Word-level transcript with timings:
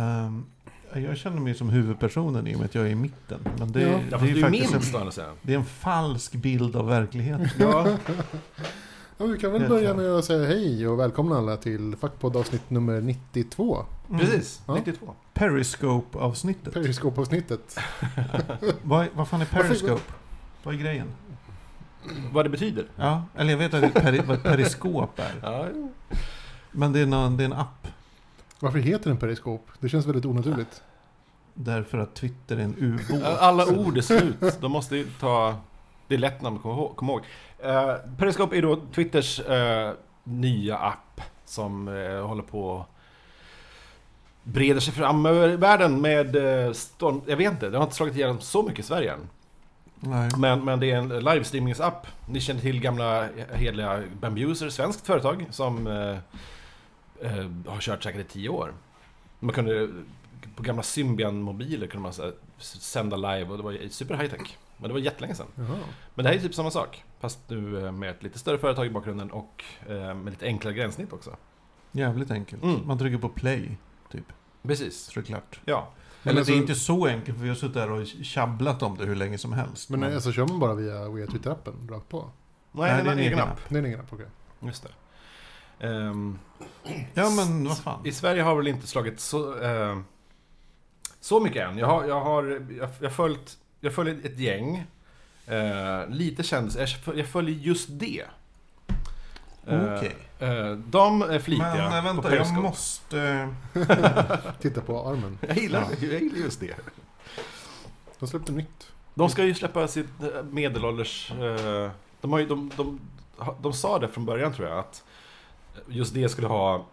Ehm, 0.00 0.44
jag 0.94 1.16
känner 1.16 1.40
mig 1.40 1.54
som 1.54 1.68
huvudpersonen 1.70 2.46
i 2.46 2.54
och 2.54 2.58
med 2.58 2.64
att 2.66 2.74
jag 2.74 2.86
är 2.86 2.90
i 2.90 2.94
mitten. 2.94 3.40
Men 3.58 3.72
det, 3.72 3.80
Ja. 3.82 3.88
Ja, 3.88 3.98
det 3.98 4.10
fast 4.10 4.22
är 4.22 4.40
faktiskt 4.40 4.72
minst 4.72 4.88
en, 4.88 4.94
å 4.94 4.98
andra 4.98 5.12
sidan. 5.12 5.36
det 5.42 5.52
är 5.54 5.58
en 5.58 5.64
falsk 5.64 6.32
bild 6.34 6.76
av 6.76 6.86
verkligheten. 6.86 7.48
Ja, 7.58 7.96
Ja, 9.18 9.26
vi 9.26 9.38
kan 9.38 9.52
väl 9.52 9.68
börja 9.68 9.94
med 9.94 10.06
att 10.06 10.24
säga 10.24 10.46
hej 10.48 10.88
och 10.88 11.00
välkomna 11.00 11.38
alla 11.38 11.56
till 11.56 11.96
Fackpodd 12.00 12.36
avsnitt 12.36 12.70
nummer 12.70 13.00
92. 13.00 13.84
Mm. 14.08 14.20
precis. 14.20 14.62
Ja. 14.66 14.74
92. 14.74 15.14
Periscope-avsnittet. 15.34 16.74
Periskopavsnittet. 16.74 17.78
vad, 18.82 19.06
vad 19.14 19.28
fan 19.28 19.40
är 19.40 19.44
Periscope? 19.44 20.02
Vad 20.62 20.74
är 20.74 20.78
grejen? 20.78 21.06
Vad 22.32 22.44
det 22.44 22.48
betyder. 22.48 22.86
Ja, 22.96 23.22
eller 23.36 23.50
jag 23.50 23.58
vet 23.58 23.74
att 23.74 23.80
det 23.80 23.86
är 23.86 24.02
peri, 24.02 24.20
vad 24.26 24.36
ett 24.36 24.42
periskop 24.42 25.18
är. 25.18 25.34
Ja, 25.42 25.68
Men 26.72 26.92
det 26.92 27.00
är, 27.00 27.06
någon, 27.06 27.36
det 27.36 27.42
är 27.42 27.46
en 27.46 27.52
app. 27.52 27.86
Varför 28.60 28.78
heter 28.78 29.10
den 29.10 29.16
periskop? 29.16 29.68
Det 29.80 29.88
känns 29.88 30.06
väldigt 30.06 30.24
onaturligt. 30.24 30.82
Därför 31.54 31.98
att 31.98 32.14
Twitter 32.14 32.56
är 32.56 32.60
en 32.60 32.76
ubåt. 32.78 33.22
Alla 33.40 33.66
ord 33.66 33.98
är 33.98 34.02
slut. 34.02 34.60
De 34.60 34.72
måste 34.72 34.96
ju 34.96 35.06
ta... 35.20 35.56
Det 36.08 36.14
är 36.14 36.18
lätt 36.18 36.42
namn 36.42 36.56
att 36.56 36.62
komma 36.62 36.74
ihåg. 36.74 36.96
Komma 36.96 37.12
ihåg. 37.12 37.22
Uh, 37.64 38.16
Periscope 38.18 38.58
är 38.58 38.62
då 38.62 38.80
Twitters 38.94 39.40
eh, 39.40 39.92
nya 40.24 40.76
app 40.76 41.20
som 41.44 41.88
eh, 41.88 42.26
håller 42.26 42.42
på 42.42 42.86
breder 44.42 44.80
sig 44.80 44.94
fram 44.94 45.26
över 45.26 45.56
världen 45.56 46.00
med 46.00 46.36
uh, 46.36 46.72
storm... 46.72 47.22
Jag 47.26 47.36
vet 47.36 47.52
inte, 47.52 47.70
det 47.70 47.76
har 47.76 47.84
inte 47.84 47.96
slagit 47.96 48.16
igenom 48.16 48.40
så 48.40 48.62
mycket 48.62 48.78
i 48.78 48.82
Sverige 48.82 49.12
än. 49.12 49.28
Nej. 50.00 50.30
Men, 50.38 50.64
men 50.64 50.80
det 50.80 50.90
är 50.90 50.96
en 50.96 51.08
livestreamingsapp. 51.08 52.06
Ni 52.28 52.40
känner 52.40 52.60
till 52.60 52.80
gamla 52.80 53.28
hedliga 53.52 54.02
Bambuser, 54.20 54.68
svenskt 54.68 55.06
företag 55.06 55.46
som 55.50 55.86
eh, 57.22 57.50
har 57.66 57.80
kört 57.80 58.02
säkert 58.02 58.20
i 58.20 58.24
tio 58.24 58.48
år. 58.48 58.74
Man 59.40 59.54
kunde, 59.54 59.88
på 60.56 60.62
gamla 60.62 60.82
Symbian-mobiler 60.82 61.86
kunde 61.86 62.02
man 62.02 62.12
så 62.12 62.22
här, 62.22 62.32
sända 62.58 63.16
live 63.16 63.50
och 63.50 63.56
det 63.56 63.62
var 63.62 63.88
super 63.88 64.14
high 64.14 64.30
tech. 64.30 64.56
Men 64.76 64.88
det 64.88 64.92
var 64.94 65.00
jättelänge 65.00 65.34
sedan. 65.34 65.46
Jaha. 65.54 65.78
Men 66.14 66.24
det 66.24 66.30
här 66.30 66.36
är 66.36 66.40
typ 66.40 66.54
samma 66.54 66.70
sak. 66.70 67.04
Fast 67.20 67.38
nu 67.50 67.86
eh, 67.86 67.92
med 67.92 68.10
ett 68.10 68.22
lite 68.22 68.38
större 68.38 68.58
företag 68.58 68.86
i 68.86 68.90
bakgrunden 68.90 69.30
och 69.30 69.64
eh, 69.88 70.14
med 70.14 70.30
lite 70.30 70.46
enklare 70.46 70.74
gränssnitt 70.74 71.12
också. 71.12 71.36
Jävligt 71.92 72.30
enkelt. 72.30 72.62
Mm. 72.62 72.86
Man 72.86 72.98
trycker 72.98 73.18
på 73.18 73.28
play, 73.28 73.76
typ. 74.12 74.24
Precis. 74.62 74.98
Så 74.98 75.20
är 75.20 75.22
det 75.22 75.26
klart. 75.26 75.60
Ja. 75.64 75.88
Men 76.22 76.30
Eller 76.30 76.40
alltså- 76.40 76.52
det 76.52 76.58
är 76.58 76.60
inte 76.62 76.74
så 76.74 77.06
enkelt, 77.06 77.36
för 77.36 77.42
vi 77.42 77.48
har 77.48 77.56
suttit 77.56 77.74
där 77.74 77.90
och 77.90 78.06
tjabblat 78.06 78.82
om 78.82 78.96
det 78.98 79.04
hur 79.06 79.14
länge 79.16 79.38
som 79.38 79.52
helst. 79.52 79.90
Men 79.90 80.02
alltså 80.02 80.32
kör 80.32 80.46
man 80.46 80.58
bara 80.58 80.74
via, 80.74 81.08
via 81.08 81.26
Twitter-appen 81.26 81.88
rakt 81.90 82.08
på? 82.08 82.30
Nej, 82.72 83.04
det 83.04 83.08
är 83.08 83.12
en 83.12 83.18
egen 83.18 83.38
app. 83.38 83.60
Det 83.68 83.74
är 83.74 83.78
en 83.78 83.86
egen 83.86 84.00
app, 84.00 84.12
okej. 84.12 84.26
Just 84.60 84.82
det. 84.82 84.88
Ehm, 85.80 86.38
Ja, 87.14 87.30
men 87.30 87.68
vad 87.68 87.78
fan. 87.78 88.06
I 88.06 88.12
Sverige 88.12 88.42
har 88.42 88.56
väl 88.56 88.66
inte 88.68 88.86
slagit 88.86 89.20
så, 89.20 89.58
eh, 89.62 89.98
så 91.20 91.40
mycket 91.40 91.68
än. 91.68 91.78
Jag 91.78 91.86
har, 91.86 92.04
jag 92.04 92.20
har 92.20 92.62
jag, 92.78 92.88
jag 93.00 93.12
följt, 93.12 93.58
jag 93.80 93.94
följer 93.94 94.26
ett 94.26 94.38
gäng. 94.38 94.84
Eh, 95.46 96.08
lite 96.08 96.42
kändisar. 96.42 96.80
Jag, 96.80 96.90
föl- 96.90 97.18
jag 97.18 97.28
följer 97.28 97.54
just 97.56 97.88
det. 97.90 98.24
Eh, 99.66 99.94
Okej. 99.96 100.16
eh, 100.38 100.72
de 100.72 101.22
är 101.22 101.38
flitiga 101.38 101.90
Men 102.02 102.16
på 102.16 102.22
vänta, 102.22 102.36
jag 102.36 102.62
måste... 102.62 103.48
Titta 104.60 104.80
på 104.80 105.08
armen. 105.08 105.38
Jag 105.40 105.56
gillar, 105.58 105.86
jag 106.00 106.22
gillar 106.22 106.38
just 106.38 106.60
det. 106.60 106.74
De 108.18 108.28
släppte 108.28 108.52
nytt. 108.52 108.88
De 109.14 109.28
ska 109.30 109.44
ju 109.44 109.54
släppa 109.54 109.88
sitt 109.88 110.06
medelålders... 110.50 111.32
De, 112.20 112.32
har 112.32 112.38
ju, 112.38 112.46
de, 112.46 112.70
de, 112.76 113.00
de 113.62 113.72
sa 113.72 113.98
det 113.98 114.08
från 114.08 114.24
början 114.24 114.52
tror 114.52 114.68
jag 114.68 114.78
att 114.78 115.04
just 115.88 116.14
det 116.14 116.28
skulle 116.28 116.46
ha 116.48 116.86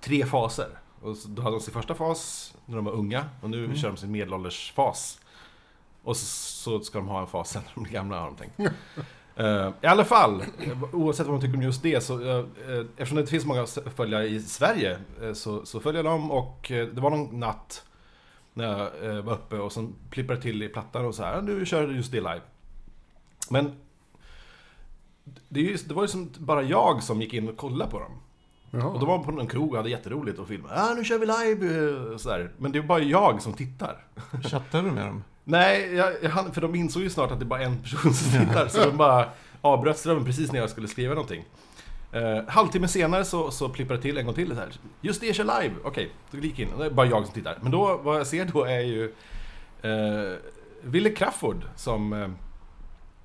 tre 0.00 0.26
faser. 0.26 0.68
Och 1.02 1.16
då 1.28 1.42
hade 1.42 1.56
de 1.56 1.60
sin 1.60 1.74
första 1.74 1.94
fas 1.94 2.54
när 2.66 2.76
de 2.76 2.84
var 2.84 2.92
unga 2.92 3.24
och 3.42 3.50
nu 3.50 3.64
Mm. 3.64 3.76
kör 3.76 3.88
de 3.88 3.96
sin 3.96 4.10
medelåldersfas. 4.10 5.20
Och 6.02 6.16
så, 6.16 6.24
så 6.26 6.80
ska 6.84 6.98
de 6.98 7.08
ha 7.08 7.20
en 7.20 7.26
fas 7.26 7.50
sen 7.50 7.62
när 7.66 7.74
de 7.74 7.82
blir 7.82 7.92
gamla 7.92 8.20
har 8.20 8.26
de 8.26 8.36
tänkt. 8.36 8.74
Eh, 9.40 9.70
I 9.82 9.86
alla 9.86 10.04
fall, 10.04 10.42
oavsett 10.92 11.26
vad 11.26 11.32
man 11.34 11.40
tycker 11.40 11.56
om 11.56 11.62
just 11.62 11.82
det 11.82 12.00
så 12.00 12.20
eh, 12.20 12.36
eh, 12.38 12.80
eftersom 12.96 13.16
det 13.16 13.20
inte 13.20 13.30
finns 13.30 13.44
många 13.44 13.66
följare 13.96 14.26
i 14.28 14.40
Sverige 14.40 14.98
så, 15.34 15.66
så 15.66 15.80
följer 15.80 16.02
dem 16.02 16.30
och 16.30 16.66
det 16.68 17.00
var 17.00 17.10
någon 17.10 17.40
natt 17.40 17.84
när 18.54 18.64
jag 19.04 19.22
var 19.22 19.32
uppe 19.32 19.58
och 19.58 19.72
sen 19.72 19.94
plippade 20.10 20.38
det 20.38 20.42
till 20.42 20.62
i 20.62 20.68
plattan 20.68 21.06
och 21.06 21.14
så 21.14 21.22
här, 21.22 21.42
nu 21.42 21.66
kör 21.66 21.86
du 21.86 21.96
just 21.96 22.12
det 22.12 22.20
live. 22.20 22.40
Men 23.50 23.72
det, 25.48 25.60
är 25.60 25.64
ju, 25.64 25.76
det 25.76 25.94
var 25.94 26.02
ju 26.02 26.08
som 26.08 26.30
bara 26.38 26.62
jag 26.62 27.02
som 27.02 27.22
gick 27.22 27.34
in 27.34 27.48
och 27.48 27.56
kollade 27.56 27.90
på 27.90 27.98
dem. 27.98 28.12
Jaha. 28.70 28.84
Och 28.84 29.00
de 29.00 29.08
var 29.08 29.18
på 29.18 29.30
någon 29.30 29.46
krog 29.46 29.70
och 29.70 29.76
hade 29.76 29.90
jätteroligt 29.90 30.38
och 30.38 30.48
filmade. 30.48 30.74
Ah, 30.82 30.94
nu 30.94 31.04
kör 31.04 31.18
vi 31.18 31.26
live! 31.26 31.88
eh, 31.88 32.12
och 32.14 32.20
Så 32.20 32.28
där. 32.28 32.52
Men 32.58 32.72
det 32.72 32.78
är 32.78 32.82
bara 32.82 32.98
jag 32.98 33.42
som 33.42 33.52
tittar. 33.52 34.06
Chattar 34.42 34.82
du 34.82 34.90
med 34.90 35.06
dem? 35.06 35.24
Nej, 35.44 35.94
jag, 35.94 36.12
jag, 36.22 36.54
för 36.54 36.60
de 36.60 36.74
insåg 36.74 37.02
ju 37.02 37.10
snart 37.10 37.30
att 37.30 37.38
det 37.38 37.44
är 37.44 37.46
bara 37.46 37.62
en 37.62 37.78
person 37.78 38.14
som 38.14 38.40
tittar. 38.46 38.68
Så 38.68 38.84
de 38.84 38.96
bara 38.96 39.28
avbröt 39.60 39.98
strömmen 39.98 40.24
precis 40.24 40.52
när 40.52 40.60
jag 40.60 40.70
skulle 40.70 40.88
skriva 40.88 41.14
någonting. 41.14 41.44
Uh, 42.14 42.48
halvtimme 42.48 42.88
senare 42.88 43.24
så, 43.24 43.50
så 43.50 43.68
plippar 43.68 43.94
det 43.94 44.00
till 44.02 44.18
en 44.18 44.26
gång 44.26 44.34
till. 44.34 44.48
Så 44.48 44.54
här. 44.54 44.68
Just 45.00 45.20
det, 45.20 45.34
kör 45.34 45.60
live! 45.60 45.74
Okej, 45.84 46.10
då 46.30 46.38
gick 46.38 46.58
jag 46.58 46.68
in. 46.68 46.78
Det 46.78 46.86
är 46.86 46.90
bara 46.90 47.06
jag 47.06 47.24
som 47.24 47.34
tittar. 47.34 47.58
Men 47.60 47.72
då, 47.72 48.00
vad 48.02 48.20
jag 48.20 48.26
ser 48.26 48.44
då 48.44 48.64
är 48.64 48.80
ju 48.80 49.04
uh, 49.84 50.36
Wille 50.82 51.10
Crafoord 51.10 51.64
som, 51.76 52.12
uh, 52.12 52.28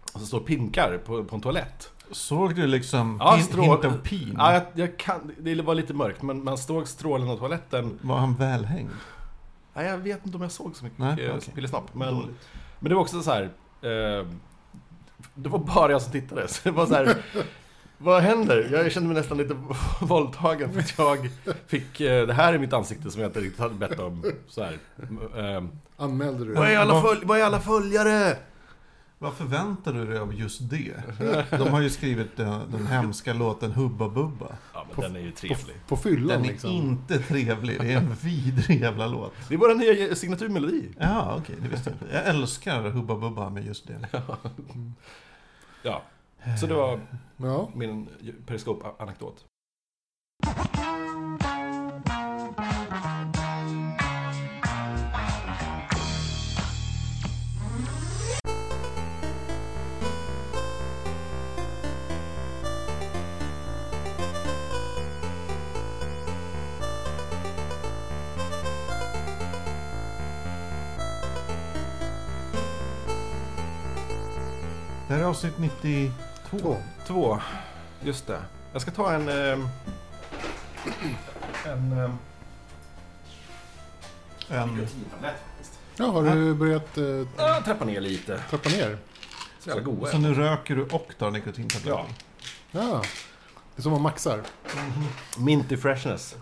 som 0.06 0.26
står 0.26 0.40
och 0.40 0.46
pinkar 0.46 0.98
på, 1.06 1.24
på 1.24 1.36
en 1.36 1.42
toalett. 1.42 1.93
Såg 2.14 2.56
du 2.56 2.68
liksom 2.68 3.18
Ja, 3.20 3.38
strål- 3.42 3.64
hint 3.66 3.86
of 3.86 3.94
pin? 4.04 4.36
Ja, 4.38 4.54
jag, 4.54 4.64
jag 4.74 4.98
kan, 4.98 5.32
det 5.40 5.62
var 5.62 5.76
lite 5.76 5.94
mörkt, 5.94 6.22
men 6.22 6.44
man 6.44 6.58
stod 6.58 6.88
strålen 6.88 7.30
av 7.30 7.38
toaletten. 7.38 8.00
Var 8.02 8.18
han 8.18 8.36
välhängd? 8.36 8.90
Nej, 9.74 9.86
jag 9.88 9.98
vet 9.98 10.26
inte 10.26 10.36
om 10.38 10.42
jag 10.42 10.52
såg 10.52 10.76
så 10.76 10.84
mycket 10.84 11.00
Nej, 11.00 11.26
eh, 11.26 11.36
okej. 11.38 11.54
pillesnopp. 11.56 11.94
Men, 11.96 12.14
Dåligt. 12.16 12.36
men 12.80 12.90
det 12.90 12.96
var 12.96 13.02
också 13.02 13.22
så 13.22 13.32
här. 13.32 13.44
Eh, 13.82 14.26
det 15.36 15.50
var 15.50 15.60
bara 15.60 15.92
jag 15.92 16.02
som 16.02 16.12
tittade. 16.12 16.48
Så 16.48 16.60
det 16.64 16.72
var 16.72 16.86
så 16.86 16.94
här. 16.96 17.16
vad 17.98 18.22
händer? 18.22 18.70
Jag 18.72 18.92
kände 18.92 19.08
mig 19.10 19.18
nästan 19.18 19.38
lite 19.38 19.56
våldtagen 20.02 20.74
för 20.74 20.80
att 20.80 20.98
jag 20.98 21.30
fick 21.68 22.02
eh, 22.02 22.28
det 22.28 22.34
här 22.34 22.54
i 22.54 22.60
mitt 22.60 22.74
ansikte 22.74 23.12
som 23.12 23.22
jag 23.22 23.30
inte 23.30 23.40
riktigt 23.40 23.60
hade 23.60 23.76
bett 23.76 24.00
om. 24.00 24.24
Så 24.48 24.64
här. 24.64 24.78
Eh, 25.56 25.64
Anmälde 25.98 26.46
du 26.46 26.54
vad, 26.54 26.66
är 26.68 26.72
det? 26.72 26.82
alla 26.82 26.94
Vad- 26.94 27.04
följ- 27.04 27.22
vad 27.26 27.40
är 27.40 27.44
alla 27.44 27.60
följare? 27.60 28.38
Vad 29.24 29.34
förväntar 29.34 29.94
du 29.94 30.06
dig 30.06 30.18
av 30.20 30.34
just 30.34 30.70
det? 30.70 30.94
De 31.50 31.68
har 31.70 31.82
ju 31.82 31.90
skrivit 31.90 32.38
den, 32.38 32.72
den 32.72 32.88
hemska 32.88 33.34
låten 33.34 33.72
Hubba 33.72 34.10
Bubba. 34.10 34.48
Ja, 34.74 34.84
men 34.88 34.96
På- 34.96 35.02
den 35.02 35.16
är 35.16 35.20
ju 35.20 35.32
På, 35.32 35.38
trevlig. 35.38 35.76
på 35.88 35.98
fyllan 35.98 36.28
Den 36.28 36.44
är 36.46 36.48
liksom? 36.52 36.72
inte 36.72 37.20
trevlig, 37.20 37.80
det 37.82 37.94
är 37.94 37.98
en 37.98 38.16
vidrig 38.16 38.82
jävla 38.82 39.08
låt. 39.08 39.34
Det 39.50 39.54
är 39.54 39.58
vår 39.60 39.76
nya 39.76 40.16
signaturmelodi. 40.16 40.90
Ja, 41.00 41.36
okej, 41.40 41.56
det 41.62 41.68
visste 41.68 41.90
jag 41.90 41.96
inte. 41.96 42.16
Jag 42.16 42.28
älskar 42.28 42.82
Hubba 42.90 43.16
Bubba 43.16 43.50
med 43.50 43.66
just 43.66 43.88
det. 43.88 44.08
Ja, 45.84 46.02
så 46.60 46.68
det 46.68 46.74
var 46.74 47.00
Ja. 47.38 47.70
min 47.76 48.08
periskop-anekdot. 48.46 49.46
Det 75.14 75.18
här 75.18 75.24
är 75.26 75.30
avsnitt 75.30 75.54
92. 75.58 76.14
Två. 76.60 76.78
Två, 77.08 77.40
just 78.02 78.28
det. 78.28 78.40
Jag 78.74 78.82
ska 78.82 78.92
ta 78.92 79.12
en... 79.14 79.30
ehm, 79.30 79.68
en... 81.66 81.92
ehm, 81.92 82.18
En. 84.50 84.88
Ja, 85.96 86.06
har 86.06 86.24
du 86.36 86.54
börjat 86.54 86.98
eh, 86.98 87.04
Ja, 87.38 87.62
trappa 87.66 87.86
ner 87.86 88.02
lite. 88.02 88.42
trappa 88.50 88.70
ner? 88.70 88.98
Så 89.60 89.70
jävla 89.70 89.84
goda. 89.84 90.12
så 90.12 90.18
nu 90.18 90.34
röker 90.34 90.76
du 90.76 90.84
och 90.84 91.08
tar 91.20 91.32
nikotintabletter? 91.32 91.90
Ja. 92.72 92.82
Ja. 92.82 93.02
Det 93.76 93.80
är 93.80 93.82
som 93.82 93.92
man 93.92 94.02
maxar. 94.02 94.42
Minty 95.38 95.78
freshness. 95.78 96.36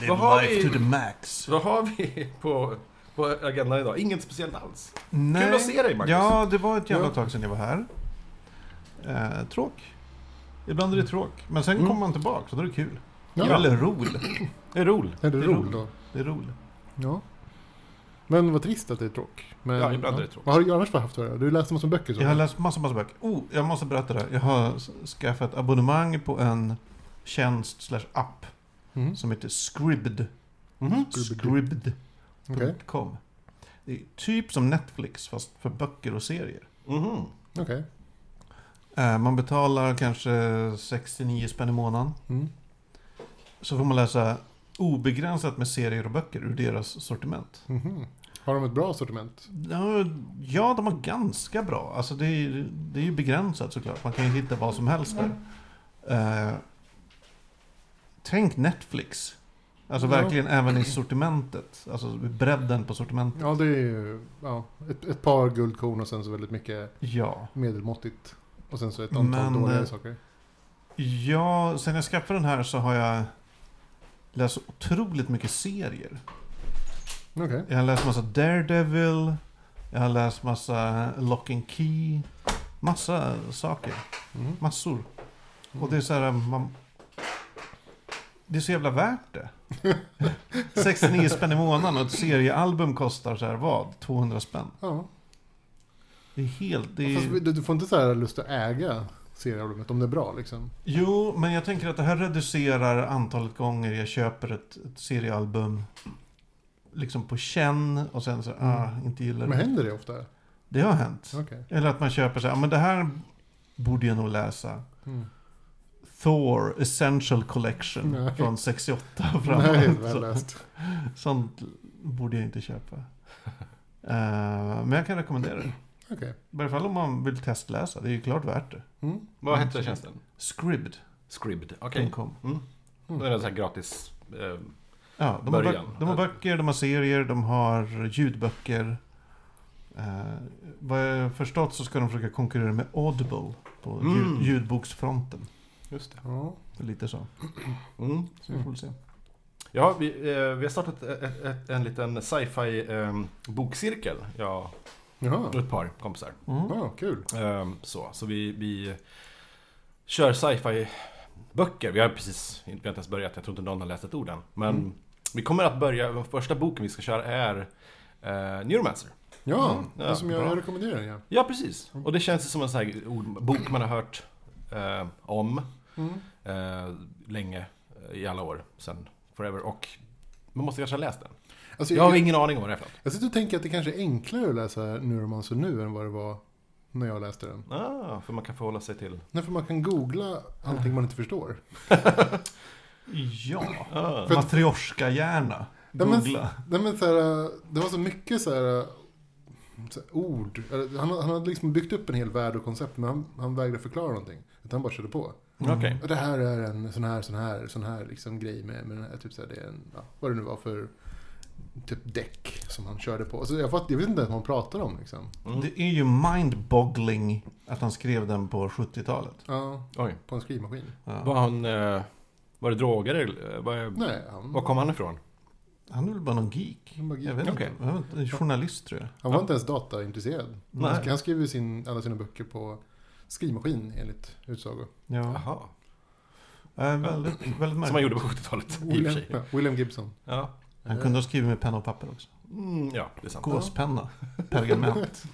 Live 0.00 0.06
Vad 0.08 0.18
har 0.18 0.42
life 0.42 0.54
vi- 0.54 0.62
to 0.62 0.72
the 0.72 0.78
max. 0.78 1.48
Vad 1.48 1.62
har 1.62 1.82
vi 1.82 2.32
på, 2.40 2.76
på 3.18 3.46
agendan 3.46 3.78
idag? 3.80 3.98
Inget 3.98 4.22
speciellt 4.22 4.54
alls. 4.54 4.94
Nej. 5.10 5.44
Kul 5.44 5.54
att 5.54 5.62
se 5.62 5.82
dig, 5.82 5.94
Marcus. 5.96 6.10
Ja, 6.10 6.48
det 6.50 6.58
var 6.58 6.78
ett 6.78 6.90
jävla 6.90 7.06
Ja. 7.06 7.14
tag 7.14 7.30
sedan 7.30 7.42
jag 7.42 7.48
var 7.48 7.56
här. 7.56 7.84
Eh, 9.06 9.46
tråk. 9.48 9.92
Ibland 10.66 10.92
är 10.92 10.96
det 10.96 11.06
tråk. 11.06 11.44
Men 11.48 11.62
sen 11.62 11.76
Mm. 11.76 11.88
kommer 11.88 12.00
man 12.00 12.12
tillbaka 12.12 12.44
och 12.50 12.56
då 12.56 12.62
är 12.62 12.66
det 12.66 12.72
kul. 12.72 12.98
Ja. 13.34 13.44
Eller 13.44 13.76
roligt. 13.76 14.16
Det 14.72 14.80
är 14.80 14.84
roligt. 14.84 15.24
Är 15.24 15.30
det 15.30 15.38
Det 15.38 15.44
är 15.44 15.48
roligt 15.48 15.58
roligt. 15.58 15.72
då? 15.72 15.86
Det 16.12 16.18
är 16.18 16.24
roligt. 16.24 16.48
Ja. 16.94 17.20
Men 18.26 18.52
vad 18.52 18.62
trist 18.62 18.90
att 18.90 18.98
det 18.98 19.04
är 19.04 19.08
tråk. 19.08 19.54
Men, 19.62 19.76
Ja, 19.76 19.92
ibland 19.92 20.16
är 20.18 20.22
det 20.22 20.28
tråk. 20.28 20.46
Vad 20.46 20.54
har 20.54 20.62
du 20.62 20.74
annars 20.74 20.92
haft 20.92 21.14
för 21.14 21.24
det? 21.30 21.38
Du 21.38 21.50
läste 21.50 21.74
massor 21.74 21.86
av 21.86 21.90
böcker 21.90 22.14
så? 22.14 22.20
Jag 22.22 22.28
har 22.28 22.34
läst 22.34 22.58
massa, 22.58 22.80
massa 22.80 22.94
böcker. 22.94 23.14
Oh, 23.20 23.40
jag 23.50 23.64
måste 23.64 23.86
berätta 23.86 24.14
det. 24.14 24.26
Jag 24.32 24.40
har 24.40 24.72
skaffat 25.06 25.54
abonnemang 25.54 26.20
på 26.20 26.38
en 26.40 26.76
tjänst 27.24 27.82
slash 27.82 28.00
app 28.12 28.46
Mm. 28.94 29.16
som 29.16 29.30
heter 29.30 29.48
Scribd. 29.48 30.20
Mhm. 30.78 31.04
Scribd.com. 31.10 31.92
Okej. 32.48 32.74
Det 33.84 33.92
är 33.92 34.00
typ 34.16 34.52
som 34.52 34.70
Netflix 34.70 35.28
fast 35.28 35.50
för 35.58 35.70
böcker 35.70 36.14
och 36.14 36.22
serier. 36.22 36.68
Mhm. 36.84 37.24
Okej. 37.58 37.82
Eh, 38.96 39.18
Man 39.18 39.36
betalar 39.36 39.94
kanske 39.96 40.30
69 40.78 41.48
spänn 41.48 41.68
i 41.68 41.72
månaden. 41.72 42.12
Mm. 42.28 42.48
Så 43.60 43.78
får 43.78 43.84
man 43.84 43.96
läsa 43.96 44.36
obegränsat 44.78 45.58
med 45.58 45.68
serier 45.68 46.04
och 46.04 46.10
böcker 46.10 46.40
ur 46.40 46.54
deras 46.54 47.04
sortiment. 47.04 47.62
Mhm. 47.66 48.06
Har 48.44 48.54
de 48.54 48.64
ett 48.64 48.72
bra 48.72 48.94
sortiment? 48.94 49.48
Ja, 49.70 50.04
Ja, 50.40 50.74
de 50.76 50.86
har 50.86 50.96
ganska 51.00 51.62
bra. 51.62 51.92
Alltså 51.96 52.14
det 52.14 52.26
är, 52.26 52.68
det 52.72 53.00
är 53.00 53.04
ju 53.04 53.12
begränsat 53.12 53.72
såklart. 53.72 54.04
Man 54.04 54.12
kan 54.12 54.24
ju 54.24 54.30
hitta 54.42 54.56
vad 54.56 54.74
som 54.74 54.88
helst 54.88 55.16
där. 55.16 55.30
Eh, 56.48 56.54
tänk 58.22 58.56
Netflix. 58.56 59.34
Alltså 59.88 60.06
Ja. 60.06 60.10
verkligen 60.10 60.46
även 60.46 60.76
i 60.76 60.84
sortimentet. 60.84 61.86
Alltså 61.92 62.16
bredden 62.16 62.84
på 62.84 62.94
sortimentet. 62.94 63.40
Ja, 63.42 63.54
det 63.54 63.64
är 63.64 63.68
ju 63.76 64.20
ja, 64.42 64.64
ett, 64.90 65.04
ett 65.04 65.22
par 65.22 65.50
guldkorn 65.50 66.00
och 66.00 66.08
sen 66.08 66.24
så 66.24 66.30
väldigt 66.30 66.50
mycket 66.50 66.94
Ja. 67.00 67.48
medelmåttigt. 67.52 68.34
Och 68.70 68.78
sen 68.78 68.92
så 68.92 69.02
ett 69.02 69.10
antal 69.16 69.24
Men, 69.50 69.52
dåliga 69.62 69.78
eh, 69.78 69.84
saker. 69.84 70.16
Ja, 71.26 71.78
sen 71.78 71.94
jag 71.94 72.04
skaffade 72.04 72.38
den 72.38 72.44
här 72.48 72.62
så 72.62 72.78
har 72.78 72.94
jag 72.94 73.22
läst 74.32 74.58
otroligt 74.66 75.28
mycket 75.28 75.50
serier. 75.50 76.18
Okej. 77.34 77.64
Jag 77.68 77.76
har 77.76 77.84
läst 77.84 78.06
massa 78.06 78.22
Daredevil. 78.22 79.34
Jag 79.90 80.00
har 80.00 80.08
läst 80.08 80.42
massa 80.42 81.08
Lock 81.18 81.50
and 81.50 81.62
Key. 81.68 82.20
Massa 82.80 83.34
saker. 83.50 83.94
Mm. 84.34 84.52
Massor. 84.58 84.98
Och 85.80 85.90
det 85.90 85.96
är 85.96 86.00
så 86.00 86.14
här, 86.14 86.32
man... 86.32 86.68
Det 88.48 88.56
är 88.58 88.60
så 88.60 88.72
jävla 88.72 88.90
värt 88.90 89.32
det. 89.32 89.48
69 90.82 91.28
spänn 91.28 91.52
i 91.52 91.56
månaden 91.56 91.96
och 91.96 92.06
ett 92.06 92.12
seriealbum 92.12 92.94
kostar 92.94 93.36
så 93.36 93.46
här 93.46 93.54
vad? 93.54 94.00
200 94.00 94.40
spänn. 94.40 94.66
Ja. 94.80 95.04
Det 96.34 96.42
är 96.42 96.46
helt... 96.46 96.88
Det 96.96 97.14
Fast 97.14 97.26
är... 97.26 97.30
du, 97.40 97.52
du 97.52 97.62
får 97.62 97.74
inte 97.74 97.86
så 97.86 97.96
här 98.00 98.14
lust 98.14 98.38
att 98.38 98.46
äga 98.48 99.04
seriealbumet 99.34 99.90
om 99.90 99.98
det 99.98 100.04
är 100.04 100.08
bra 100.08 100.34
liksom. 100.36 100.70
Jo, 100.84 101.34
men 101.38 101.52
jag 101.52 101.64
tänker 101.64 101.88
att 101.88 101.96
det 101.96 102.02
här 102.02 102.16
reducerar 102.16 103.06
antalet 103.06 103.56
gånger 103.56 103.92
jag 103.92 104.08
köper 104.08 104.52
ett, 104.52 104.76
ett 104.76 104.98
seriealbum. 104.98 105.82
Liksom 106.92 107.22
på 107.28 107.36
känn 107.36 107.98
och 108.12 108.22
sen 108.24 108.42
så, 108.42 108.50
ah, 108.60 108.90
inte 109.04 109.24
gillar 109.24 109.46
Men 109.46 109.58
det. 109.58 109.64
händer 109.64 109.84
det 109.84 109.92
ofta? 109.92 110.12
Det 110.68 110.80
har 110.80 110.92
hänt. 110.92 111.32
Okej. 111.34 111.64
Eller 111.68 111.88
att 111.88 112.00
man 112.00 112.10
köper 112.10 112.40
så 112.40 112.46
här, 112.46 112.54
"Ah, 112.54 112.58
men 112.58 112.70
det 112.70 112.76
här 112.78 113.10
borde 113.76 114.06
jag 114.06 114.16
nog 114.16 114.28
läsa. 114.28 114.82
Mm. 115.06 115.26
Thor 116.22 116.82
Essential 116.82 117.44
Collection 117.44 118.10
Nej. 118.12 118.34
från 118.34 118.56
68 118.58 119.24
och 119.34 119.44
framåt. 119.44 119.64
Nej, 119.66 120.20
läst. 120.20 120.56
Sånt 121.16 121.62
borde 122.02 122.36
jag 122.36 122.44
inte 122.46 122.60
köpa. 122.60 122.96
Eh, 124.02 124.84
men 124.84 124.92
jag 124.92 125.06
kan 125.06 125.16
rekommendera 125.16 125.56
det. 125.56 125.72
Okej. 126.10 126.28
I 126.30 126.34
varje 126.50 126.70
fall 126.70 126.86
om 126.86 126.92
man 126.94 127.24
vill 127.24 127.38
testläsa. 127.38 128.00
Det 128.00 128.08
är 128.08 128.12
ju 128.12 128.20
klart 128.20 128.44
värt 128.44 128.70
det. 128.70 128.82
Mm. 129.06 129.20
Vad 129.40 129.58
hette 129.58 129.82
tjänsten? 129.82 130.12
Scribd.com. 130.36 131.00
Scribd. 131.28 131.72
Okej. 131.78 132.12
Mm. 132.44 132.58
Då 133.06 133.24
är 133.24 133.30
det 133.30 133.40
så 133.40 133.46
här 133.46 133.54
gratis. 133.54 134.12
Eh, 134.32 134.60
Ja, 135.16 135.40
de 135.44 135.54
har, 135.54 135.62
Början. 135.62 135.84
böck, 135.86 135.94
de 135.98 136.08
har 136.08 136.16
böcker, 136.16 136.56
de 136.56 136.66
har 136.66 136.74
serier, 136.74 137.24
de 137.24 137.42
har 137.42 138.04
ljudböcker. 138.12 138.96
Eh, 139.96 140.04
vad 140.78 141.00
jag 141.08 141.22
har 141.22 141.30
förstått 141.30 141.74
så 141.74 141.84
ska 141.84 142.00
de 142.00 142.08
försöka 142.10 142.30
konkurrera 142.34 142.72
med 142.72 142.86
Audible 142.94 143.54
på 143.82 144.00
Mm. 144.00 144.14
ljud, 144.16 144.42
ljudboksfronten. 144.46 145.40
Just 145.88 146.12
det. 146.12 146.18
Ja. 146.24 146.54
Lite 146.76 147.08
så. 147.08 147.26
Mm. 147.98 148.22
Så 148.40 148.52
vi 148.52 148.62
får 148.62 148.70
väl 148.70 148.78
se. 148.78 148.92
Ja, 149.72 149.96
vi, 149.98 150.06
eh, 150.32 150.38
vi 150.54 150.64
har 150.64 150.68
startat 150.68 151.02
ett, 151.02 151.44
ett, 151.44 151.70
en 151.70 151.84
liten 151.84 152.22
sci-fi 152.22 152.86
eh, 152.88 153.20
bokcirkel. 153.48 154.16
Jag 154.36 154.70
Jaha. 155.18 155.36
och 155.36 155.54
ett 155.54 155.70
par 155.70 155.90
kompisar. 156.00 156.32
Mm. 156.46 156.62
Ja, 156.68 156.88
kul. 156.88 157.24
Ehm, 157.36 157.76
så 157.82 158.08
så 158.12 158.26
vi, 158.26 158.52
vi 158.52 158.94
kör 160.06 160.32
sci-fi 160.32 160.88
böcker. 161.52 161.92
Vi 161.92 162.00
har 162.00 162.08
precis, 162.08 162.62
vi 162.64 162.72
har 162.72 162.76
inte 162.76 162.88
ens 162.88 163.08
börjat, 163.08 163.32
jag 163.34 163.44
tror 163.44 163.52
inte 163.52 163.62
någon 163.62 163.80
har 163.80 163.88
läst 163.88 164.04
ett 164.04 164.14
ord 164.14 164.28
än. 164.28 164.38
Men 164.54 164.68
Mm. 164.68 164.92
vi 165.34 165.42
kommer 165.42 165.64
att 165.64 165.80
börja, 165.80 166.12
den 166.12 166.24
första 166.24 166.54
boken 166.54 166.82
vi 166.82 166.88
ska 166.88 167.02
köra 167.02 167.24
är 167.24 167.56
uh, 167.56 168.66
Neuromancer. 168.66 169.10
Ja, 169.44 169.72
Mm. 169.72 169.84
det 169.96 170.04
Ja, 170.04 170.14
som 170.14 170.30
jag, 170.30 170.40
bra. 170.40 170.48
jag 170.48 170.58
rekommenderar 170.58 171.02
ja. 171.02 171.20
Ja, 171.28 171.44
precis. 171.44 171.90
Och 172.04 172.12
det 172.12 172.20
känns 172.20 172.50
som 172.50 172.62
en 172.62 172.68
sån 172.68 172.80
här 172.80 173.02
bok 173.40 173.70
man 173.70 173.80
har 173.80 173.88
hört 173.88 174.22
eh, 174.72 175.06
om 175.22 175.60
Mm. 175.98 176.12
eh, 176.44 176.94
länge, 177.28 177.66
eh, 178.10 178.18
i 178.18 178.26
alla 178.26 178.42
år, 178.42 178.64
sen 178.78 179.08
forever. 179.34 179.66
Och 179.66 179.88
man 180.52 180.64
måste 180.64 180.80
kanske 180.80 180.96
ha 180.96 181.00
läst 181.00 181.20
den. 181.20 181.28
Alltså, 181.78 181.94
Jag 181.94 182.02
har 182.02 182.10
jag, 182.10 182.18
ingen 182.18 182.34
aning 182.34 182.56
om 182.56 182.60
vad 182.60 182.70
det 182.70 182.74
är 182.74 182.76
för 182.78 182.84
något. 182.84 182.92
jag 183.02 183.12
sitter 183.12 183.26
och 183.26 183.32
tänker 183.32 183.56
att 183.56 183.62
det 183.62 183.68
kanske 183.68 183.92
är 183.92 183.98
enklare 183.98 184.48
att 184.48 184.54
läsa 184.54 184.80
Neuromancer 184.84 185.54
nu 185.54 185.82
än 185.82 185.92
vad 185.92 186.04
det 186.04 186.10
var 186.10 186.36
när 186.92 187.06
jag 187.06 187.20
läste 187.22 187.46
den. 187.46 187.64
Ah, 187.70 188.20
för 188.20 188.32
man 188.32 188.44
kan 188.44 188.56
förhålla 188.56 188.80
sig 188.80 188.94
till... 188.98 189.20
Nej, 189.30 189.42
för 189.44 189.52
man 189.52 189.66
kan 189.66 189.82
googla 189.82 190.42
allting 190.64 190.94
man 190.94 191.04
inte 191.04 191.16
förstår. 191.16 191.56
Ja, 193.48 193.64
Ah. 193.92 194.26
Matryoshka-hjärna. 194.34 195.66
Ja, 195.92 196.04
men- 196.06 196.20
Googla. 196.20 196.48
Nej, 196.68 196.80
men 196.80 196.98
så 196.98 197.04
här, 197.06 197.50
det 197.74 197.80
var 197.80 197.88
så 197.88 197.98
mycket 197.98 198.42
så 198.42 198.54
här, 198.54 198.86
så 199.90 200.00
här 200.00 200.16
ord. 200.16 200.62
Han, 200.98 201.10
han 201.10 201.30
hade 201.30 201.46
liksom 201.50 201.72
byggt 201.72 201.92
upp 201.92 202.08
en 202.08 202.14
hel 202.14 202.30
värld 202.30 202.56
och 202.56 202.64
koncept, 202.64 202.96
men 202.96 203.08
han, 203.08 203.26
han 203.38 203.54
vägrade 203.56 203.78
förklara 203.78 204.08
någonting. 204.08 204.38
Utan 204.62 204.70
han 204.76 204.82
bara 204.82 204.92
körde 204.92 205.08
på. 205.08 205.32
Okej. 205.58 205.96
Och 206.02 206.08
det 206.08 206.14
här 206.14 206.38
är 206.38 206.62
en 206.64 206.92
sån 206.92 207.04
här, 207.04 207.22
sån 207.22 207.34
här, 207.34 207.66
sån 207.66 207.84
här 207.84 208.06
liksom 208.10 208.38
grej 208.38 208.62
med, 208.62 208.86
med 208.86 208.96
den 208.96 209.04
här, 209.04 209.16
typ 209.16 209.32
så 209.32 209.42
här, 209.42 209.48
det 209.48 209.60
är 209.60 209.66
en, 209.68 209.80
ja, 209.94 210.00
vad 210.20 210.30
det 210.30 210.34
nu 210.34 210.42
var 210.42 210.56
för 210.56 210.88
typ 211.86 212.14
däck 212.14 212.62
som 212.68 212.86
han 212.86 212.98
körde 212.98 213.24
på. 213.24 213.46
Så 213.46 213.54
jag, 213.58 213.70
fatt, 213.70 213.84
jag 213.88 213.98
vet 213.98 214.08
inte 214.08 214.20
ens 214.20 214.28
vad 214.30 214.38
han 214.38 214.46
pratar 214.46 214.80
om 214.80 214.96
liksom. 214.98 215.18
Mm. 215.46 215.60
Det 215.60 215.80
är 215.80 215.90
ju 215.90 216.04
mind-boggling 216.04 217.42
att 217.66 217.80
han 217.80 217.90
skrev 217.92 218.26
den 218.26 218.48
på 218.48 218.68
70-talet. 218.68 219.34
Ja, 219.46 219.82
Oj. 219.96 220.14
på 220.26 220.34
en 220.34 220.40
skrivmaskin. 220.40 220.84
Ja. 221.04 221.22
Var 221.24 221.34
han... 221.34 221.64
Eh, 221.64 222.02
var 222.58 222.70
det 222.70 222.76
droger 222.76 223.14
eller? 223.14 223.54
eh, 223.56 223.62
Var, 223.62 223.90
Nej, 223.96 224.22
han, 224.30 224.52
var 224.52 224.62
kom 224.62 224.76
han 224.76 224.90
ifrån? 224.90 225.18
Han 225.90 226.08
är 226.08 226.12
väl 226.12 226.20
bara 226.20 226.34
någon 226.34 226.50
geek. 226.50 226.94
han, 226.96 227.08
var, 227.08 227.16
Jag 227.16 227.34
vet 227.34 227.48
inte. 227.48 227.70
Jag 227.80 227.86
vet 227.92 227.96
inte. 227.96 228.20
En 228.20 228.28
journalist 228.28 228.86
tror 228.86 229.00
jag. 229.00 229.08
han 229.20 229.32
var 229.32 229.40
inte 229.40 229.52
ens 229.52 229.66
dataintresserad. 229.66 230.56
Nej. 230.70 231.08
Han 231.08 231.18
skrev 231.18 231.40
ju 231.40 231.46
sin, 231.48 231.88
alla 231.88 232.02
sina 232.02 232.14
böcker 232.16 232.44
på 232.44 232.78
skrivmaskin 233.28 233.92
enligt 233.96 234.36
utsago. 234.46 234.84
Ja. 235.06 235.16
Jaha. 235.44 235.58
Äh, 236.76 237.00
väldigt, 237.00 237.40
väldigt 237.60 237.86
Som 237.86 237.92
man 237.92 238.02
gjorde 238.02 238.14
på 238.14 238.20
70-talet, 238.20 238.66
i 238.70 238.76
och 238.76 238.78
för 238.80 238.86
William, 238.86 239.16
ja, 239.30 239.40
William 239.50 239.74
Gibson. 239.74 240.10
Ja. 240.24 240.50
Han 240.84 240.98
kunde 240.98 241.18
ha 241.18 241.22
skrivit 241.22 241.48
med 241.48 241.60
penna 241.60 241.76
och 241.76 241.84
papper 241.84 242.08
också. 242.10 242.28
Mm, 242.50 242.90
ja, 242.94 243.10
det 243.20 243.26
är 243.26 243.30
sant. 243.30 243.44
Gåspenna. 243.44 244.08
Pergament. 244.50 245.24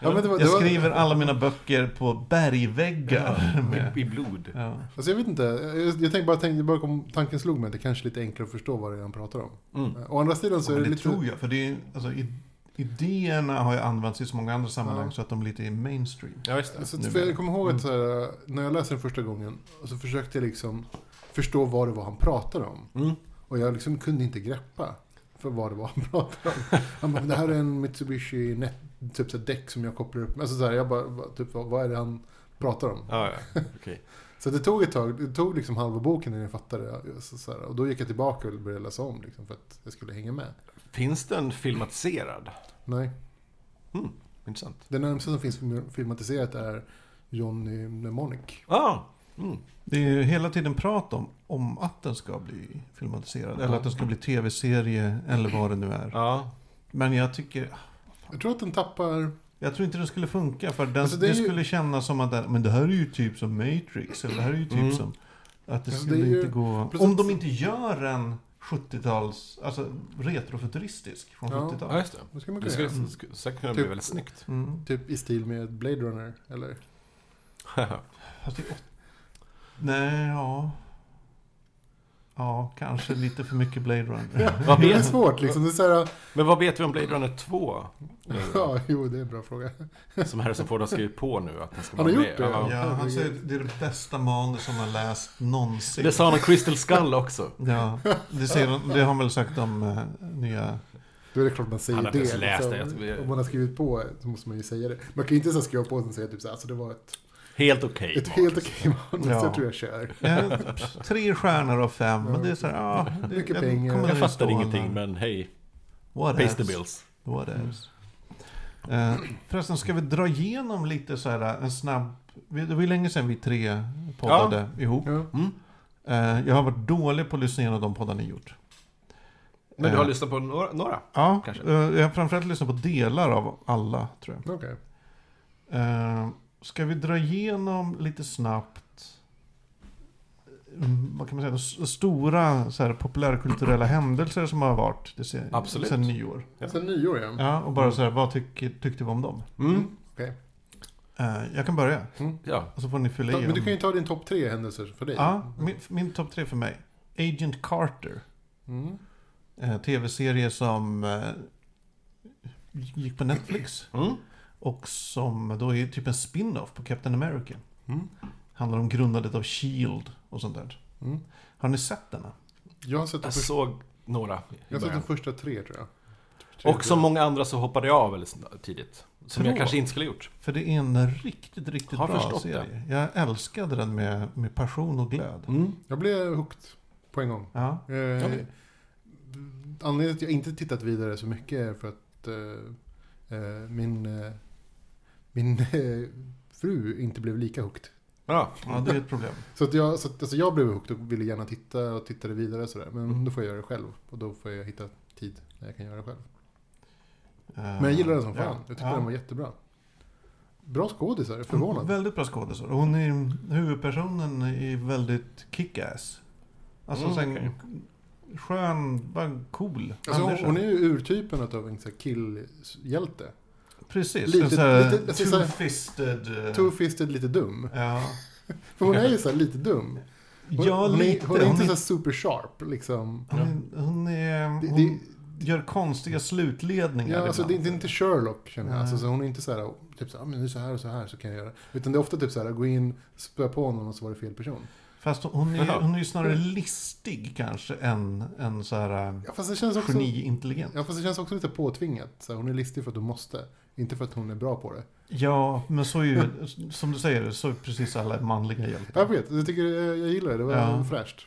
Ja, 0.00 0.12
men 0.12 0.22
det 0.22 0.28
var, 0.28 0.38
det 0.38 0.44
Jag 0.44 0.52
var, 0.52 0.60
skriver 0.60 0.90
alla 0.90 1.14
mina 1.14 1.34
böcker 1.34 1.86
på 1.98 2.14
bergväggar. 2.14 3.62
Med. 3.70 3.98
I, 3.98 4.04
blod. 4.04 4.48
Ja. 4.54 4.74
Alltså 4.96 5.10
jag 5.10 5.16
vet 5.18 5.28
inte, 5.28 5.42
jag, 5.42 5.76
jag 5.86 5.98
tänkte 5.98 6.22
bara, 6.22 6.36
tänkte, 6.36 6.62
bara 6.62 6.78
kom, 6.78 7.04
tanken 7.12 7.40
slog 7.40 7.58
mig 7.58 7.66
att 7.66 7.72
det 7.72 7.78
kanske 7.78 8.02
är 8.02 8.04
lite 8.04 8.20
enklare 8.20 8.44
att 8.46 8.52
förstå 8.52 8.76
vad 8.76 8.92
det 8.92 8.98
är 8.98 9.02
han 9.02 9.12
pratar 9.12 9.40
om. 9.40 9.50
Mm. 9.74 9.96
Å 10.08 10.20
andra 10.20 10.34
sidan 10.34 10.62
så 10.62 10.72
Ja, 10.72 10.76
är 10.76 10.78
det 10.78 10.84
det 10.84 10.90
lite... 10.90 11.02
tror 11.02 11.24
jag. 11.24 11.38
För 11.38 11.48
det 11.48 11.68
är, 11.68 11.76
alltså, 11.94 12.12
i- 12.12 12.32
idéerna 12.76 13.60
har 13.62 13.72
ju 13.72 13.78
använts 13.80 14.20
i 14.20 14.26
så 14.26 14.36
många 14.36 14.54
andra 14.54 14.68
sammanhang 14.68 15.04
Ja. 15.06 15.10
så 15.10 15.22
att 15.22 15.28
de 15.28 15.40
är 15.40 15.44
lite 15.44 15.62
i 15.62 15.70
mainstream. 15.70 16.34
Ja, 16.46 16.56
just 16.56 16.72
det. 16.72 16.78
Alltså, 16.78 16.96
Nu 16.96 17.10
för 17.10 17.18
jag 17.18 17.36
kommer 17.36 17.52
ihåg 17.52 17.70
att 17.70 17.80
så 17.80 17.88
här, 17.88 18.28
när 18.46 18.62
jag 18.62 18.72
läste 18.72 18.94
den 18.94 19.00
första 19.00 19.22
gången 19.22 19.58
så 19.84 19.96
försökte 19.96 20.38
jag 20.38 20.44
liksom 20.46 20.86
förstå 21.32 21.64
vad 21.64 21.88
det 21.88 21.92
var 21.92 22.04
han 22.04 22.16
pratade 22.16 22.64
om. 22.64 22.78
Mm. 23.02 23.14
Och 23.48 23.58
jag 23.58 23.72
liksom 23.74 23.98
kunde 23.98 24.24
inte 24.24 24.40
greppa 24.40 24.94
för 25.38 25.50
vad 25.50 25.70
det 25.70 25.74
var 25.74 25.90
han 25.94 26.04
pratade 26.10 26.54
om. 26.70 26.78
Han 27.00 27.12
bara, 27.12 27.22
det 27.22 27.34
här 27.36 27.48
är 27.48 27.54
en 27.54 27.80
Mitsubishi 27.80 28.54
net, 28.56 28.74
typ 29.14 29.30
så 29.30 29.38
här 29.38 29.44
däck 29.46 29.70
som 29.70 29.84
jag 29.84 29.96
kopplar 29.96 30.22
upp. 30.22 30.40
Alltså 30.40 30.56
så 30.58 30.64
här, 30.64 30.72
jag 30.72 30.88
bara, 30.88 31.02
vad- 31.02 31.36
typ, 31.36 31.48
vad, 31.54 31.84
är 31.84 31.88
det 31.88 31.96
han 31.96 32.20
pratar 32.58 32.88
om? 32.88 32.98
Ja, 33.10 33.30
ja. 33.54 33.60
Okej. 33.80 34.02
Så 34.42 34.50
det 34.50 34.58
tog 34.58 34.82
ett 34.82 34.92
tag, 34.92 35.20
det 35.20 35.34
tog 35.34 35.56
liksom 35.56 35.76
halva 35.76 36.00
boken 36.00 36.32
innan 36.32 36.42
jag 36.42 36.50
fattade. 36.50 37.02
Så, 37.20 37.38
så 37.38 37.52
här, 37.52 37.60
och 37.60 37.74
då 37.74 37.88
gick 37.88 38.00
jag 38.00 38.06
tillbaka 38.06 38.48
och 38.48 38.60
började 38.60 38.84
läsa 38.84 39.02
om 39.02 39.22
liksom, 39.22 39.46
för 39.46 39.54
att 39.54 39.80
jag 39.82 39.92
skulle 39.92 40.12
hänga 40.12 40.32
med. 40.32 40.54
Finns 40.90 41.24
den 41.24 41.52
filmatiserad? 41.52 42.50
Nej, 42.84 43.10
Intressant. 44.46 44.76
det 44.88 44.98
närmaste 44.98 45.30
som 45.30 45.40
finns 45.40 45.60
filmatiserat 45.92 46.54
är 46.54 46.84
Johnny 47.30 47.88
Mnemonic. 47.88 48.40
Ah. 48.66 48.98
Mm. 49.38 49.56
Det 49.84 49.96
är 49.96 50.10
ju 50.10 50.22
hela 50.22 50.50
tiden 50.50 50.74
prat 50.74 51.12
om, 51.12 51.28
om 51.46 51.78
att 51.78 52.02
den 52.02 52.14
ska 52.14 52.38
bli 52.38 52.82
filmatiserad. 52.94 53.60
Eller 53.60 53.76
att 53.76 53.82
den 53.82 53.92
ska 53.92 54.04
bli 54.04 54.16
tv-serie 54.16 55.18
eller 55.28 55.50
vad 55.50 55.70
det 55.70 55.76
nu 55.76 55.92
är. 55.92 56.10
Ja. 56.12 56.50
Men 56.90 57.12
jag 57.12 57.34
tycker... 57.34 57.74
Jag 58.30 58.40
tror 58.40 58.52
att 58.52 58.60
den 58.60 58.72
tappar... 58.72 59.30
Jag 59.62 59.74
tror 59.74 59.86
inte 59.86 59.98
det 59.98 60.06
skulle 60.06 60.26
funka 60.26 60.72
för 60.72 60.86
den, 60.86 61.02
Alltså, 61.02 61.16
det, 61.16 61.26
det 61.28 61.32
ju- 61.32 61.44
skulle 61.44 61.64
kännas 61.64 62.06
som 62.06 62.20
att 62.20 62.30
den, 62.30 62.52
men 62.52 62.62
det 62.62 62.70
här 62.70 62.82
är 62.82 62.86
ju 62.88 63.10
typ 63.10 63.38
som 63.38 63.56
Matrix. 63.56 64.24
Eller 64.24 64.34
det 64.36 64.42
här 64.42 64.52
är 64.52 64.56
ju 64.56 64.64
typ 64.64 64.72
Mm. 64.78 64.92
som... 64.92 65.12
Att 65.66 65.84
det 65.84 65.90
Ja, 65.92 65.98
skulle 65.98 66.16
det 66.16 66.26
ju- 66.28 66.36
inte 66.36 66.48
gå... 66.52 66.88
plus 66.90 67.02
Om 67.02 67.16
de 67.16 67.30
inte 67.30 67.46
gör 67.48 68.04
en 68.04 68.34
70-tals... 68.60 69.58
Alltså 69.64 69.92
retrofuturistisk 70.20 71.34
från 71.34 71.50
Ja. 71.50 71.56
ja, 71.56 71.76
70-talet. 71.76 71.96
just 72.00 72.12
det. 72.12 72.18
Vad 72.32 72.42
ska 72.42 72.52
man 72.52 72.60
Det 72.60 72.70
skulle 72.70 72.88
göra? 72.88 72.96
sk- 72.96 73.34
säkert 73.34 73.60
kunna 73.60 73.74
bli 73.74 73.82
Typ- 73.82 73.90
väldigt 73.90 74.04
snyggt. 74.06 74.44
Mm. 74.48 74.84
Typ 74.86 75.10
i 75.10 75.16
stil 75.16 75.46
med 75.46 75.72
Blade 75.72 75.96
Runner, 75.96 76.32
eller? 76.48 76.76
Fast 78.44 78.56
det 78.56 78.62
är 78.62 78.72
åt- 78.72 78.82
Nej, 79.78 80.28
ja. 80.28 80.70
Ja, 82.36 82.72
kanske 82.78 83.14
lite 83.14 83.44
för 83.44 83.54
mycket 83.56 83.82
Blade 83.82 84.02
Runner. 84.02 84.52
Vad 84.66 84.80
Det 84.80 84.92
är 84.92 85.02
svårt 85.02 85.40
liksom. 85.40 85.62
Det 85.62 85.68
är 85.68 85.72
så 85.72 85.94
här, 85.94 86.08
men 86.32 86.46
vad 86.46 86.58
vet 86.58 86.80
vi 86.80 86.84
om 86.84 86.92
Blade 86.92 87.06
Runner 87.06 87.36
2? 87.36 87.84
nu 88.26 88.34
då? 88.52 88.58
ja, 88.60 88.80
jo, 88.88 89.08
det 89.08 89.18
är 89.18 89.22
en 89.22 89.28
bra 89.28 89.42
fråga. 89.42 89.70
Som 90.26 90.40
Harrison 90.40 90.66
Ford 90.66 90.80
har 90.80 90.86
skrivit 90.86 91.16
på 91.16 91.40
nu 91.40 91.62
att 91.62 91.70
den 91.74 91.84
ska 91.84 91.96
Han 91.96 92.06
vara 92.06 92.14
har 92.14 92.20
med. 92.22 92.28
gjort 92.28 92.38
det, 92.38 92.44
Ja. 92.44 92.68
Ja, 92.70 92.76
han 93.00 93.10
säger 93.10 93.26
att 93.26 93.48
det 93.48 93.54
är 93.54 93.58
det 93.58 93.80
bästa 93.80 94.18
manus 94.18 94.64
som 94.64 94.74
han 94.74 94.92
läst 94.92 95.30
någonsin. 95.40 96.04
Det 96.04 96.12
sa 96.12 96.24
han 96.24 96.32
om 96.32 96.38
Crystal 96.38 96.76
Skull 96.76 97.14
också. 97.14 97.50
Ja, 97.66 97.98
det, 98.30 98.46
säger, 98.46 98.80
det 98.94 99.00
har 99.00 99.06
han 99.06 99.18
väl 99.18 99.30
sagt 99.30 99.58
om 99.58 99.82
eh, 99.82 100.28
nya... 100.34 100.78
Då 101.34 101.40
är 101.40 101.44
det 101.44 101.50
klart 101.50 101.68
man 101.68 101.78
säger 101.78 101.96
Han 101.96 102.04
har 102.06 102.12
det. 102.12 102.18
liksom. 102.18 103.00
det. 103.00 103.18
Om 103.20 103.28
man 103.28 103.38
har 103.38 103.44
skrivit 103.44 103.76
på 103.76 104.02
så 104.22 104.28
måste 104.28 104.48
man 104.48 104.58
ju 104.58 104.62
säga 104.64 104.88
det. 104.88 104.96
Man 105.14 105.24
kan 105.26 105.30
ju 105.34 105.36
inte 105.36 105.52
så 105.52 105.60
skriva 105.62 105.84
på 105.84 105.96
och 105.96 106.14
säga 106.14 106.26
typ 106.26 106.40
så 106.40 106.48
här, 106.48 106.52
alltså 106.52 106.68
det 106.68 106.74
var 106.74 106.90
ett, 106.90 107.12
Helt 107.64 107.84
okej. 107.84 108.16
ett 108.18 108.28
helt 108.28 108.58
okej 108.58 108.94
manus. 109.12 109.26
Ja. 109.26 109.44
Jag 109.44 109.54
tror 109.54 109.66
jag 109.66 109.74
kör. 109.74 110.10
Ja, 110.20 110.42
tre 111.04 111.34
stjärnor 111.34 111.82
av 111.82 111.88
fem, 111.88 112.22
men 112.24 112.42
det 112.42 112.50
är 112.50 112.54
så 112.54 112.66
här, 112.66 112.74
ja... 112.74 113.06
Det, 113.28 113.36
Mycket 113.36 113.60
pengar. 113.60 113.92
kommer 113.94 114.08
Jag 114.08 114.22
att 114.22 114.30
fattar 114.32 114.50
ingenting, 114.50 114.92
men 114.94 115.16
hej. 115.16 115.50
What 116.12 116.36
Pays 116.36 116.56
the 116.56 116.64
bills. 116.64 117.04
What 117.24 117.48
else? 117.48 117.88
Eh, 118.90 119.14
förresten, 119.48 119.76
ska 119.76 119.92
vi 119.92 120.00
dra 120.00 120.26
igenom 120.26 120.86
lite 120.86 121.16
så 121.16 121.30
här 121.30 121.40
en 121.62 121.70
snabb... 121.70 122.12
Det 122.48 122.74
var 122.74 122.80
ju 122.80 122.86
länge 122.86 123.10
sedan 123.10 123.28
vi 123.28 123.36
tre 123.36 123.82
poddade 124.20 124.68
ihop. 124.78 125.04
Ja. 125.06 125.12
Mm. 125.12 125.50
Eh, 126.04 126.48
jag 126.48 126.54
har 126.54 126.62
varit 126.62 126.76
dålig 126.88 127.30
på 127.30 127.36
att 127.36 127.42
lyssna 127.42 127.62
igenom 127.62 127.80
de 127.80 127.94
poddar 127.94 128.14
ni 128.14 128.24
gjort. 128.28 128.54
Men 129.78 129.90
du 129.90 129.96
har 129.96 130.04
Eh, 130.04 130.08
lyssnat 130.08 130.30
på 130.30 130.38
några? 130.38 130.72
några? 130.72 130.98
Ja, 131.12 131.40
kanske? 131.44 131.62
eh, 131.62 131.72
jag 131.74 132.02
har 132.02 132.10
framförallt 132.10 132.46
lyssnat 132.46 132.68
på 132.68 132.74
delar 132.76 133.30
av 133.30 133.58
alla, 133.66 134.08
tror 134.24 134.36
jag. 134.44 134.54
Okej. 134.54 134.74
Eh, 136.62 136.64
ska 136.64 136.84
vi 136.84 136.94
dra 136.94 137.18
igenom 137.18 137.96
lite 138.00 138.24
snabbt 138.24 139.18
mm, 140.78 141.18
vad 141.18 141.28
kan 141.28 141.40
man 141.40 141.58
säga, 141.58 141.86
stora 141.86 142.70
så 142.70 142.82
här, 142.82 142.92
populärkulturella 142.92 143.84
händelser 143.84 144.46
som 144.46 144.62
har 144.62 144.74
varit 144.74 145.16
det 145.16 145.24
ser, 145.24 145.48
Absolut. 145.52 145.88
sen 145.88 146.02
nyår. 146.02 146.46
Ja. 146.58 146.68
Sen 146.68 146.86
nyår 146.86 147.18
ja. 147.18 147.34
Ja, 147.38 147.60
och 147.60 147.72
bara 147.72 147.92
så 147.92 148.02
här, 148.02 148.10
vad 148.10 148.30
tycker, 148.32 148.68
tyckte 148.80 149.04
vi 149.04 149.10
om 149.10 149.22
dem? 149.22 149.42
Mm. 149.58 149.96
Okej. 150.12 150.32
Eh, 151.16 151.42
jag 151.54 151.66
kan 151.66 151.76
börja, 151.76 152.06
Ja. 152.44 152.72
och 152.74 152.82
så 152.82 152.88
får 152.88 152.98
ni 152.98 153.08
fylla 153.08 153.32
i. 153.40 153.46
Men 153.46 153.54
du 153.54 153.62
kan 153.62 153.72
ju 153.72 153.78
ta 153.78 153.92
din 153.92 154.04
topp 154.04 154.26
tre 154.26 154.48
händelser 154.48 154.92
för 154.96 155.06
dig. 155.06 155.14
Ja, 155.18 155.52
min, 155.58 155.76
min 155.88 156.12
topp 156.12 156.30
tre 156.30 156.46
för 156.46 156.56
mig. 156.56 156.80
Agent 157.18 157.62
Carter. 157.62 158.20
Mm. 158.68 158.98
Eh, 159.56 159.78
Tv-serie 159.80 160.50
som 160.50 161.04
eh, 161.04 161.20
gick 162.72 163.18
på 163.18 163.24
Netflix. 163.24 163.86
Mm. 163.92 164.12
Och 164.62 164.88
som 164.88 165.58
då 165.58 165.76
är 165.76 165.86
typ 165.86 166.06
en 166.06 166.14
spin-off 166.14 166.74
på 166.74 166.82
Captain 166.82 167.14
America. 167.14 167.54
Mm. 167.86 168.08
Handlar 168.52 168.78
om 168.78 168.88
grundandet 168.88 169.34
av 169.34 169.42
Shield 169.42 170.10
och 170.28 170.40
sånt 170.40 170.54
där. 170.54 170.80
Mm. 171.00 171.20
Har 171.58 171.68
ni 171.68 171.78
sett 171.78 172.10
denna? 172.10 172.32
Jag 172.86 172.98
har 172.98 173.06
sett 173.06 173.24
Jag 173.24 173.34
första, 173.34 173.46
såg 173.46 173.74
några 174.04 174.42
jag 174.68 174.80
har 174.80 174.86
sett 174.86 174.92
de 174.92 175.02
första 175.02 175.32
tre 175.32 175.62
tror 175.62 175.76
jag. 175.78 175.86
Tre, 176.62 176.72
Och 176.72 176.84
som 176.84 176.98
många 176.98 177.22
andra 177.22 177.44
så 177.44 177.58
hoppade 177.58 177.86
jag 177.86 177.96
av 177.96 178.10
väldigt 178.12 178.36
tidigt. 178.62 179.04
Som 179.26 179.44
jag 179.44 179.56
kanske 179.56 179.76
inte 179.76 179.90
skulle 179.90 180.06
ha 180.06 180.12
gjort. 180.12 180.30
För 180.40 180.52
det 180.52 180.68
är 180.68 180.78
en 180.78 181.10
riktigt, 181.10 181.68
riktigt 181.68 181.98
Har 181.98 182.08
bra 182.08 182.38
serie. 182.42 182.82
Jag 182.88 183.08
älskade 183.14 183.76
den 183.76 183.94
med, 183.94 184.28
med 184.34 184.54
passion 184.54 184.98
och 184.98 185.10
glöd. 185.10 185.70
Jag 185.88 185.98
blev 185.98 186.34
hooked 186.34 186.58
på 187.12 187.20
en 187.20 187.28
gång. 187.28 187.46
Ja. 187.52 187.68
Eh, 187.70 188.26
Okej. 188.26 188.46
Anledningen 189.82 189.96
till 189.96 190.10
att 190.14 190.22
jag 190.22 190.30
inte 190.30 190.52
tittat 190.52 190.82
vidare 190.82 191.16
så 191.16 191.26
mycket 191.26 191.58
är 191.58 191.74
för 191.74 191.88
att 191.88 192.28
eh, 192.28 193.38
eh, 193.38 193.68
min, 193.68 194.06
eh, 194.24 194.32
min 195.32 195.58
eh, 195.60 196.08
fru 196.50 197.00
inte 197.00 197.20
blev 197.20 197.38
lika 197.38 197.62
hooked. 197.62 197.82
Ja. 198.26 198.52
ja, 198.66 198.80
det 198.86 198.90
är 198.90 198.94
ett 198.94 199.08
problem. 199.08 199.32
Så 199.54 199.64
att 199.64 199.74
jag, 199.74 199.98
så 199.98 200.08
att, 200.08 200.22
alltså 200.22 200.36
jag 200.36 200.54
blev 200.54 200.66
hooked 200.66 200.96
och 200.96 201.12
ville 201.12 201.24
gärna 201.24 201.44
titta 201.44 201.94
och 201.94 202.06
tittade 202.06 202.34
vidare 202.34 202.66
sådär. 202.66 202.88
Men 202.92 203.04
Mm. 203.04 203.24
då 203.24 203.30
får 203.30 203.42
jag 203.42 203.48
göra 203.48 203.56
det 203.56 203.62
själv. 203.66 203.86
Och 204.10 204.18
då 204.18 204.32
får 204.34 204.50
jag 204.50 204.64
hitta 204.64 204.84
tid 205.18 205.40
när 205.58 205.68
jag 205.68 205.76
kan 205.76 205.86
göra 205.86 205.96
det 205.96 206.02
själv. 206.02 206.18
Eh, 207.54 207.62
Men 207.62 207.82
jag 207.84 207.92
gillar 207.92 208.12
den 208.12 208.22
som 208.22 208.34
fan. 208.34 208.44
ja. 208.44 208.56
Jag 208.58 208.66
tyckte 208.68 208.84
Ja. 208.84 208.94
den 208.94 209.04
var 209.04 209.12
jättebra. 209.12 209.52
Bra 210.64 210.88
skådisar, 210.88 211.42
förvånad. 211.42 211.86
Väldigt 211.86 212.14
bra 212.14 212.24
skådisar. 212.24 212.66
Hon 212.66 212.94
är, 212.94 213.10
huvudpersonen 213.54 214.42
är 214.42 214.76
väldigt 214.76 215.46
kick-ass. 215.50 216.20
Alltså 216.86 217.04
Mm, 217.04 217.16
sen, 217.16 217.30
okej. 217.36 217.50
skön, 218.38 219.12
bara 219.12 219.40
cool. 219.50 219.94
Alltså, 220.06 220.46
hon, 220.46 220.56
är 220.56 220.62
ju 220.62 220.78
urtypen 220.78 221.42
av 221.42 221.68
en 221.68 221.78
killhjälte. 221.98 223.32
Precis, 223.92 224.34
lite- 224.34 224.90
lite- 224.90 225.12
two-fisted... 225.24 226.46
eh, 226.48 226.54
Two-fisted, 226.54 227.06
lite 227.10 227.28
dum. 227.28 227.68
Ja, 227.74 228.02
För 228.76 228.86
hon 228.86 228.96
är 228.96 229.08
ju 229.08 229.18
så 229.18 229.28
här 229.30 229.36
lite 229.36 229.58
dum. 229.58 229.98
Hon, 230.48 230.66
ja 230.66 230.88
hon, 230.88 230.98
lite. 230.98 231.24
är, 231.24 231.28
hon 231.28 231.36
är 231.36 231.40
inte 231.44 231.48
Hon 231.50 231.56
så 231.58 231.62
är, 231.64 231.68
här 231.68 231.74
super 231.74 232.12
sharp 232.12 232.62
liksom. 232.70 233.26
hon 233.30 233.40
är, 233.40 233.80
hon, 233.80 234.06
är, 234.08 234.60
Det- 234.62 234.68
hon 234.68 235.00
gör 235.40 235.62
konstiga 235.62 236.20
slutledningar 236.20 237.18
Ja, 237.18 237.26
alltså, 237.26 237.42
det, 237.42 237.58
det 237.58 237.68
är 237.68 237.72
inte 237.72 237.88
Sherlock 237.88 238.48
känner 238.48 238.72
jag. 238.72 238.80
Alltså, 238.80 238.98
så 238.98 239.06
hon 239.06 239.20
är 239.22 239.26
inte 239.26 239.42
så 239.42 239.52
här, 239.52 239.70
typ 239.98 240.10
så 240.10 240.16
här, 240.18 240.24
"Ah, 240.24 240.28
men 240.28 240.38
det 240.40 240.46
är 240.46 240.48
så 240.48 240.58
här 240.58 240.72
och 240.72 240.80
så 240.80 240.88
här 240.88 241.06
så 241.06 241.16
kan 241.16 241.30
jag 241.30 241.38
göra. 241.38 241.50
Utan 241.72 241.92
det 241.92 241.96
är 241.96 242.00
ofta 242.00 242.16
typ 242.16 242.30
så 242.32 242.42
här, 242.42 242.50
gå 242.50 242.66
in, 242.66 242.94
spöa 243.16 243.48
på 243.48 243.72
någon 243.72 243.86
och 243.88 243.94
så 243.94 244.04
var 244.04 244.12
det 244.12 244.18
fel 244.20 244.34
person. 244.34 244.58
Fast 245.00 245.22
hon 245.22 245.54
är, 245.54 245.80
hon 245.80 245.94
är 245.94 245.98
ju 245.98 246.04
snarare 246.04 246.34
listig 246.34 247.34
kanske 247.36 247.74
än, 247.74 248.24
än 248.38 248.64
så 248.64 248.76
här 248.76 249.20
Ja, 249.26 249.32
fast 249.34 249.50
det 249.50 249.56
känns 249.56 249.76
också, 249.76 249.92
geni-intelligent. 249.92 250.72
ja, 250.74 250.84
fast 250.84 250.98
det 250.98 251.04
känns 251.04 251.18
också 251.18 251.34
lite 251.34 251.48
påtvingat. 251.48 252.08
Så 252.20 252.32
här, 252.32 252.36
hon 252.36 252.48
är 252.48 252.54
listig 252.54 252.84
för 252.84 252.90
att 252.90 252.96
hon 252.96 253.04
måste. 253.06 253.44
Inte 253.76 253.96
för 253.96 254.04
att 254.04 254.14
hon 254.14 254.30
är 254.30 254.34
bra 254.34 254.56
på 254.56 254.72
det. 254.72 254.82
Ja, 255.08 255.62
men 255.68 255.84
så 255.84 256.00
är 256.00 256.04
ju, 256.04 256.46
som 256.70 256.92
du 256.92 256.98
säger, 256.98 257.30
så 257.30 257.48
är 257.48 257.52
precis 257.54 257.96
alla 257.96 258.20
manliga 258.20 258.68
hjältar. 258.68 259.00
Jag 259.00 259.06
vet, 259.08 259.30
jag 259.30 259.46
tycker 259.46 259.62
jag, 259.62 259.96
gillar 259.98 260.30
det. 260.32 260.38
Det 260.38 260.44
var 260.44 260.54
Ja. 260.56 260.84
fräscht. 260.84 261.26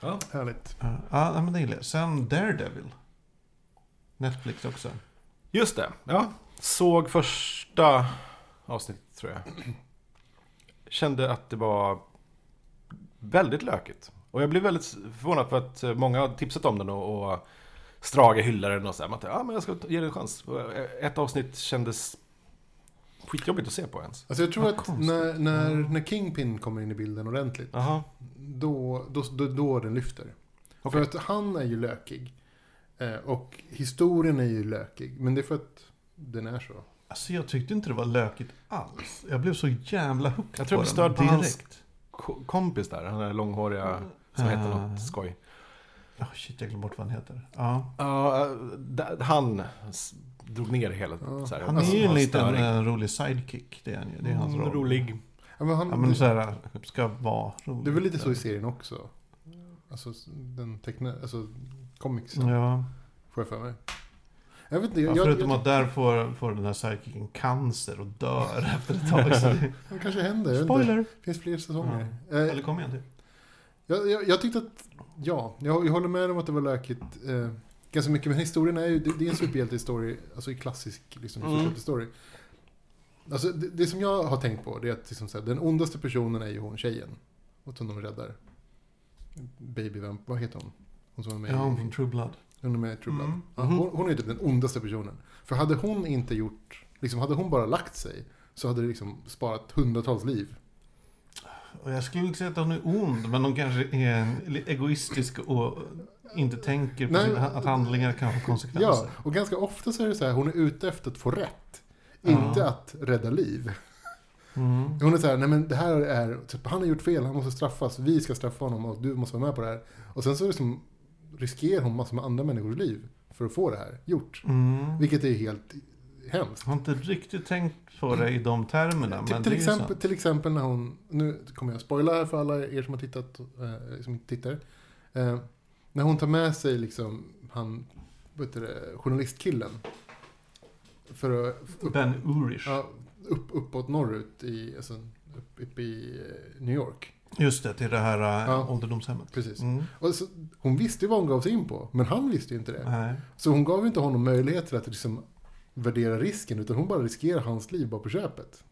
Ja. 0.00 0.18
Härligt. 0.32 0.76
Ja, 0.80 0.96
ja, 1.10 1.42
men 1.42 1.52
det 1.52 1.60
gillar 1.60 1.74
jag. 1.74 1.84
Sen 1.84 2.28
Daredevil. 2.28 2.84
Netflix 4.16 4.64
också. 4.64 4.88
Just 5.50 5.76
det. 5.76 5.92
Ja. 6.04 6.32
Såg 6.60 7.10
första 7.10 8.06
avsnittet 8.66 9.16
tror 9.16 9.32
jag. 9.32 9.40
Kände 10.88 11.32
att 11.32 11.50
det 11.50 11.56
var 11.56 11.98
väldigt 13.18 13.62
lökigt. 13.62 14.12
Och 14.30 14.42
jag 14.42 14.50
blev 14.50 14.62
väldigt 14.62 14.84
förvånad 14.84 15.48
för 15.48 15.58
att 15.58 15.98
många 15.98 16.20
har 16.20 16.28
tipsat 16.28 16.64
om 16.64 16.78
den 16.78 16.88
och, 16.90 17.32
och 17.32 17.48
Strage 18.00 18.42
hyllar 18.42 18.70
den 18.70 18.86
och 18.86 18.94
så 18.94 19.02
här. 19.02 19.10
Man 19.10 19.18
tänkte, 19.20 19.38
ja 19.38 19.42
men 19.44 19.54
jag 19.54 19.62
ska 19.62 19.76
ge 19.88 19.96
den 20.00 20.04
en 20.08 20.12
chans. 20.14 20.44
Eh, 20.74 21.06
Ett 21.06 21.18
avsnitt 21.18 21.56
kändes 21.56 22.16
skitjobbigt 23.28 23.68
att 23.68 23.74
se 23.74 23.86
på 23.86 24.00
ens. 24.02 24.24
Alltså 24.28 24.42
jag 24.44 24.52
tror 24.52 24.64
Vad 24.64 24.72
att 24.74 24.84
konstigt. 24.86 25.06
när, 25.08 25.34
när, 25.38 25.74
när 25.74 26.04
Kingpin 26.04 26.58
kommer 26.58 26.80
in 26.82 26.90
i 26.90 26.94
bilden 26.94 27.26
ordentligt. 27.28 27.68
Jaha. 27.72 28.02
Då, 28.36 29.04
då, 29.10 29.22
då, 29.32 29.46
då 29.46 29.80
den 29.80 29.94
lyfter. 29.94 30.34
Okej. 30.82 31.04
För 31.06 31.18
att 31.18 31.24
han 31.24 31.56
är 31.56 31.64
ju 31.64 31.80
lökig. 31.80 32.34
Eh, 32.98 33.14
och 33.14 33.62
historien 33.68 34.40
är 34.40 34.44
ju 34.44 34.64
lökig. 34.64 35.20
Men 35.20 35.34
det 35.34 35.40
är 35.40 35.42
för 35.42 35.54
att 35.54 35.80
den 36.14 36.46
är 36.46 36.60
så. 36.60 36.72
Alltså 37.08 37.32
jag 37.32 37.48
tyckte 37.48 37.74
inte 37.74 37.88
det 37.88 37.94
var 37.94 38.04
lökigt 38.04 38.50
alls. 38.68 39.24
Jag 39.30 39.40
blev 39.40 39.54
så 39.54 39.68
jävla 39.68 40.28
hooked 40.30 40.58
Jag 40.60 40.68
tror 40.68 40.78
jag 40.78 40.84
blev 40.84 40.92
störd 40.92 41.16
på 41.16 41.22
hans- 41.24 41.58
Kompis 42.46 42.88
där, 42.88 43.04
han 43.04 43.20
är 43.20 43.32
långhåriga, 43.32 44.02
som 44.34 44.44
heter 44.44 44.70
Ah. 44.72 44.86
något 44.86 45.02
skoj. 45.06 45.36
Oh, 46.20 46.34
shit, 46.34 46.60
jag 46.60 46.70
glömde 46.70 46.88
bort 46.88 46.98
vad 46.98 47.06
han 47.06 47.16
heter. 47.16 47.48
Ja. 47.56 47.94
Ja, 47.98 48.46
eh, 48.46 48.52
d- 48.78 49.04
han 49.20 49.62
drog 50.44 50.70
ner 50.72 50.90
hela... 50.90 51.18
Ja. 51.26 51.46
Så 51.46 51.54
här, 51.54 51.62
Han 51.66 51.76
alltså, 51.78 51.92
är 51.92 51.96
ju 51.96 52.02
en 52.02 52.08
var 52.08 52.16
liten 52.16 52.54
en 52.54 52.84
rolig 52.84 53.10
sidekick. 53.10 53.80
Det 53.84 53.92
är, 53.92 53.98
han 53.98 54.08
ju. 54.10 54.22
det 54.22 54.30
är 54.30 54.34
hans 54.34 54.54
Mm, 54.54 54.66
roll. 54.66 54.74
Rolig. 54.74 55.16
Ja, 55.58 55.64
men 55.64 55.76
han, 55.76 55.88
Ja, 55.90 55.96
men 55.96 56.10
det, 56.10 56.16
så 56.16 56.24
här, 56.24 56.54
ska 56.84 57.08
vara 57.08 57.52
rolig. 57.64 57.84
det 57.84 57.90
är 57.90 57.94
väl 57.94 58.02
lite 58.02 58.18
så 58.18 58.30
i 58.30 58.34
serien 58.34 58.64
också. 58.64 59.08
Alltså 59.90 60.12
den 60.34 60.78
teckna, 60.78 61.14
alltså 61.22 61.46
comicsen. 61.98 62.48
Ja. 62.48 62.84
Får 63.30 63.40
jag 63.42 63.48
för 63.48 63.58
mig. 63.60 63.72
Jag 64.68 64.80
vet 64.80 64.88
inte, 64.90 65.00
Ja, 65.00 65.12
jag, 65.16 65.24
förutom 65.26 65.50
jag, 65.50 65.58
att 65.58 65.64
där 65.64 65.86
får, 65.86 66.32
får 66.32 66.54
den 66.54 66.64
här 66.64 66.72
sidekicken 66.72 67.28
cancer 67.28 68.00
och 68.00 68.06
dör 68.06 68.74
efter 68.76 68.94
ett 68.94 69.10
tag. 69.10 69.24
Det, 69.88 69.98
kanske 70.02 70.22
händer. 70.22 70.64
spoiler! 70.64 70.96
Det 70.96 71.04
finns 71.24 71.40
fler 71.40 71.56
säsonger. 71.58 72.08
Eller 72.30 72.54
Eh, 72.56 72.60
kom 72.60 72.78
igen 72.78 72.90
till. 72.90 73.02
Jag, 73.88 74.10
jag, 74.10 74.28
jag 74.28 74.40
tyckte 74.40 74.58
att, 74.58 74.88
ja, 75.22 75.56
jag, 75.60 75.86
jag 75.86 75.92
håller 75.92 76.08
med 76.08 76.30
om 76.30 76.38
att 76.38 76.46
det 76.46 76.52
var 76.52 76.60
lökigt. 76.60 77.02
Eh, 77.26 77.48
ganska 77.92 78.12
mycket, 78.12 78.26
men 78.30 78.38
historien 78.38 78.76
är 78.76 78.86
ju, 78.86 78.98
det, 78.98 79.12
det 79.18 79.26
är 79.26 79.30
en 79.30 79.36
superhjältehistoria, 79.36 80.16
alltså 80.34 80.50
i 80.50 80.54
klassisk 80.54 81.02
liksom, 81.20 81.42
Mm. 81.42 81.52
superhjältehistoria. 81.52 82.08
Alltså 83.32 83.52
det, 83.52 83.68
det 83.68 83.86
som 83.86 84.00
jag 84.00 84.22
har 84.22 84.36
tänkt 84.36 84.64
på, 84.64 84.78
det 84.78 84.88
är 84.88 84.92
att 84.92 85.10
liksom, 85.10 85.28
så 85.28 85.38
här, 85.38 85.46
den 85.46 85.58
ondaste 85.60 85.98
personen 85.98 86.42
är 86.42 86.48
ju 86.48 86.58
hon 86.60 86.76
tjejen. 86.78 87.08
Och 87.64 87.76
som 87.78 87.88
de 87.88 88.00
räddar. 88.02 88.34
Baby 89.58 90.00
Vamp, 90.00 90.20
vad 90.26 90.38
heter 90.38 90.60
hon? 90.62 90.72
Hon 91.14 91.24
som 91.24 91.32
var 91.32 91.40
med 91.40 91.50
Ja, 91.50 91.88
i... 91.88 91.90
True 91.90 92.06
Blood. 92.06 92.30
Hon 92.60 92.74
är 92.74 92.78
med 92.78 92.92
i 92.92 92.96
True 92.96 93.14
Blood. 93.14 93.28
Mm. 93.28 93.42
Ja, 93.56 93.62
hon, 93.62 93.88
hon 93.92 94.10
är 94.10 94.14
typ 94.14 94.26
den 94.26 94.40
ondaste 94.40 94.80
personen. 94.80 95.14
För 95.44 95.56
hade 95.56 95.74
hon 95.74 96.06
inte 96.06 96.34
gjort, 96.34 96.84
liksom 97.00 97.20
hade 97.20 97.34
hon 97.34 97.50
bara 97.50 97.66
lagt 97.66 97.96
sig, 97.96 98.24
så 98.54 98.68
hade 98.68 98.80
det 98.82 98.88
liksom 98.88 99.16
sparat 99.26 99.72
hundratals 99.72 100.24
liv. 100.24 100.56
Och 101.82 101.92
jag 101.92 102.04
skulle 102.04 102.26
inte 102.26 102.38
säga 102.38 102.50
att 102.50 102.56
hon 102.56 102.72
är 102.72 102.80
ond, 102.84 103.28
men 103.28 103.44
hon 103.44 103.54
kanske 103.54 103.88
är 103.92 104.26
egoistisk 104.66 105.38
och 105.38 105.78
inte 106.36 106.56
tänker 106.56 107.06
på 107.06 107.12
Nej, 107.12 107.36
att 107.36 107.64
handlingar 107.64 108.12
kan 108.12 108.32
få 108.32 108.46
konsekvenser. 108.46 108.86
Ja, 108.86 109.22
och 109.22 109.34
ganska 109.34 109.56
ofta 109.56 109.92
så 109.92 110.04
är 110.04 110.08
det 110.08 110.14
så 110.14 110.24
här, 110.24 110.32
hon 110.32 110.48
är 110.48 110.52
ute 110.52 110.88
efter 110.88 111.10
att 111.10 111.18
få 111.18 111.30
rätt. 111.30 111.82
Ja. 112.20 112.30
Inte 112.30 112.68
att 112.68 112.94
rädda 113.00 113.30
liv. 113.30 113.72
Mm. 114.54 115.00
Hon 115.00 115.14
är 115.14 115.18
så 115.18 115.26
här, 115.26 115.36
nej 115.36 115.48
men 115.48 115.68
det 115.68 115.76
här 115.76 116.00
är, 116.00 116.38
typ, 116.46 116.66
han 116.66 116.80
har 116.80 116.86
gjort 116.86 117.02
fel, 117.02 117.24
han 117.24 117.34
måste 117.34 117.50
straffas, 117.50 117.98
vi 117.98 118.20
ska 118.20 118.34
straffa 118.34 118.64
honom 118.64 118.84
och 118.84 119.02
du 119.02 119.14
måste 119.14 119.36
vara 119.36 119.46
med 119.46 119.54
på 119.54 119.60
det 119.60 119.66
här. 119.66 119.80
Och 120.14 120.24
sen 120.24 120.36
så 120.36 120.46
liksom 120.46 120.80
riskerar 121.38 121.82
hon 121.82 121.96
massor 121.96 122.16
med 122.16 122.24
andra 122.24 122.44
människors 122.44 122.76
liv 122.76 123.08
för 123.30 123.44
att 123.44 123.54
få 123.54 123.70
det 123.70 123.76
här 123.76 124.00
gjort. 124.04 124.42
Mm. 124.44 124.98
Vilket 124.98 125.24
är 125.24 125.34
helt 125.34 125.74
hemskt. 126.28 126.62
Jag 126.66 126.72
har 126.72 126.78
inte 126.78 126.94
riktigt 126.94 127.46
tänkt 127.46 128.00
på 128.00 128.16
det 128.16 128.28
i 128.30 128.38
de 128.38 128.66
termerna. 128.66 129.24
Till, 129.26 129.34
men 129.34 129.42
till, 129.44 129.52
exempel, 129.52 129.96
till 129.96 130.12
exempel 130.12 130.52
när 130.52 130.62
hon, 130.62 130.98
nu 131.08 131.40
kommer 131.54 131.72
jag 131.72 131.80
spoila 131.80 132.12
här 132.12 132.26
för 132.26 132.40
alla 132.40 132.56
er 132.66 132.82
som 132.82 132.94
har 132.94 133.00
tittat, 133.00 133.40
eh, 133.40 134.02
som 134.04 134.12
inte 134.12 134.26
tittar. 134.26 134.58
Eh, 135.12 135.38
när 135.92 136.02
hon 136.02 136.16
tar 136.16 136.26
med 136.26 136.56
sig 136.56 136.78
liksom 136.78 137.24
han, 137.50 137.86
vet 138.34 138.52
du 138.52 138.60
det, 138.60 138.96
journalistkillen. 138.96 139.70
För 141.14 141.48
att, 141.48 141.56
upp, 141.80 141.92
Ben 141.92 142.14
Urish. 142.24 142.66
ja, 142.66 142.86
upp, 143.28 143.46
uppåt 143.52 143.88
norrut 143.88 144.44
i, 144.44 144.76
alltså, 144.76 144.92
upp, 145.36 145.50
upp 145.56 145.78
i 145.78 146.20
eh, 146.58 146.62
New 146.62 146.74
York. 146.74 147.12
Just 147.38 147.62
det, 147.62 147.74
till 147.74 147.90
det 147.90 147.98
här 147.98 148.18
äh, 148.18 148.50
Ja. 148.50 148.68
ålderdomshemmet. 148.68 149.32
Precis. 149.32 149.60
Mm. 149.60 149.84
Och 149.98 150.14
så, 150.14 150.24
hon 150.58 150.76
visste 150.76 151.04
ju 151.04 151.08
vad 151.08 151.18
hon 151.18 151.28
gav 151.28 151.40
sig 151.40 151.52
in 151.52 151.64
på, 151.68 151.88
men 151.92 152.06
han 152.06 152.30
visste 152.30 152.54
ju 152.54 152.60
inte 152.60 152.72
det. 152.72 152.90
Nej. 152.90 153.14
Så 153.36 153.50
hon 153.50 153.64
gav 153.64 153.80
ju 153.80 153.86
inte 153.86 154.00
honom 154.00 154.24
möjligheter 154.24 154.76
att 154.76 154.86
liksom 154.86 155.22
värdera 155.82 156.18
risken, 156.18 156.58
utan 156.58 156.76
hon 156.76 156.88
bara 156.88 157.02
riskerar 157.02 157.40
hans 157.40 157.72
liv 157.72 157.88
bara 157.88 158.00
på 158.00 158.08
köpet. 158.08 158.64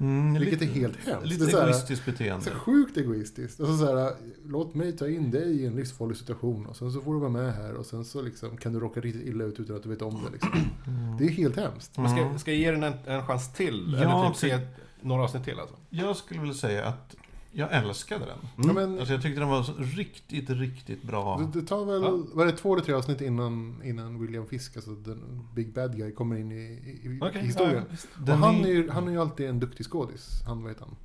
Mm, 0.00 0.34
Vilket 0.34 0.60
lite, 0.60 0.72
är 0.72 0.80
helt 0.80 0.96
hemskt. 1.06 1.26
Lite 1.26 1.44
det 1.44 1.50
är 1.50 1.52
så 1.52 1.58
här, 1.60 1.66
egoistiskt 1.68 2.04
beteende. 2.06 2.44
så 2.44 2.50
sjukt 2.50 2.96
egoistiskt. 2.96 3.60
Alltså 3.60 3.76
så 3.78 3.96
här, 3.96 4.12
låt 4.46 4.74
mig 4.74 4.96
ta 4.96 5.08
in 5.08 5.30
dig 5.30 5.60
i 5.62 5.66
en 5.66 5.76
livsfarlig 5.76 6.16
situation 6.16 6.66
och 6.66 6.76
sen 6.76 6.92
så 6.92 7.00
får 7.00 7.14
du 7.14 7.20
vara 7.20 7.30
med 7.30 7.54
här 7.54 7.74
och 7.74 7.86
sen 7.86 8.04
så 8.04 8.22
liksom 8.22 8.56
kan 8.56 8.72
du 8.72 8.80
råka 8.80 9.00
riktigt 9.00 9.26
illa 9.26 9.44
ut 9.44 9.60
utan 9.60 9.76
att 9.76 9.82
du 9.82 9.88
vet 9.88 10.02
om 10.02 10.20
det. 10.26 10.32
Liksom. 10.32 10.50
Mm. 10.86 11.16
Det 11.18 11.24
är 11.24 11.28
helt 11.28 11.56
hemskt. 11.56 11.98
Men 11.98 12.08
ska, 12.10 12.20
Mm. 12.20 12.38
ska 12.38 12.50
jag 12.50 12.60
ge 12.60 12.70
den 12.70 12.82
en, 12.82 12.92
en 13.06 13.26
chans 13.26 13.52
till? 13.52 13.96
Ja, 14.02 14.22
Eller 14.22 14.28
typ 14.28 14.36
se 14.36 14.58
några 15.00 15.22
avsnitt 15.22 15.44
till 15.44 15.60
alltså? 15.60 15.76
Jag 15.90 16.16
skulle 16.16 16.40
vilja 16.40 16.54
säga 16.54 16.84
att 16.86 17.16
jag 17.56 17.72
älskade 17.72 18.24
den. 18.24 18.38
Mm. 18.64 18.76
Ja, 18.76 18.86
men, 18.86 18.98
Alltså 18.98 19.14
jag 19.14 19.22
tyckte 19.22 19.40
den 19.40 19.48
var 19.48 19.62
så 19.62 19.72
riktigt, 19.78 20.50
riktigt 20.50 21.02
bra. 21.02 21.38
det, 21.52 21.60
det 21.60 21.66
tar 21.66 21.84
väl, 21.84 22.02
Ja. 22.02 22.18
vad 22.32 22.48
är 22.48 22.52
det, 22.52 22.58
två 22.58 22.74
eller 22.74 22.84
tre 22.84 22.94
avsnitt 22.94 23.20
innan, 23.20 23.80
innan 23.84 24.20
William 24.20 24.46
Fisk, 24.46 24.76
alltså 24.76 24.90
den 24.90 25.48
Big 25.54 25.72
Bad 25.74 25.96
Guy, 25.96 26.12
kommer 26.12 26.36
in 26.36 26.52
i, 26.52 26.56
i, 26.56 27.18
Okej, 27.22 27.40
i 27.42 27.46
historien. 27.46 27.84
ja, 28.26 28.32
och 28.32 28.38
han 28.38 28.54
är, 28.54 28.68
ju, 28.68 28.90
han 28.90 29.08
är 29.08 29.12
ju 29.12 29.20
alltid 29.20 29.48
en 29.48 29.60
duktig 29.60 29.86
skådis. 29.86 30.42
Han, 30.46 30.62
vad 30.62 30.70
heter 30.72 30.84
han? 30.84 30.96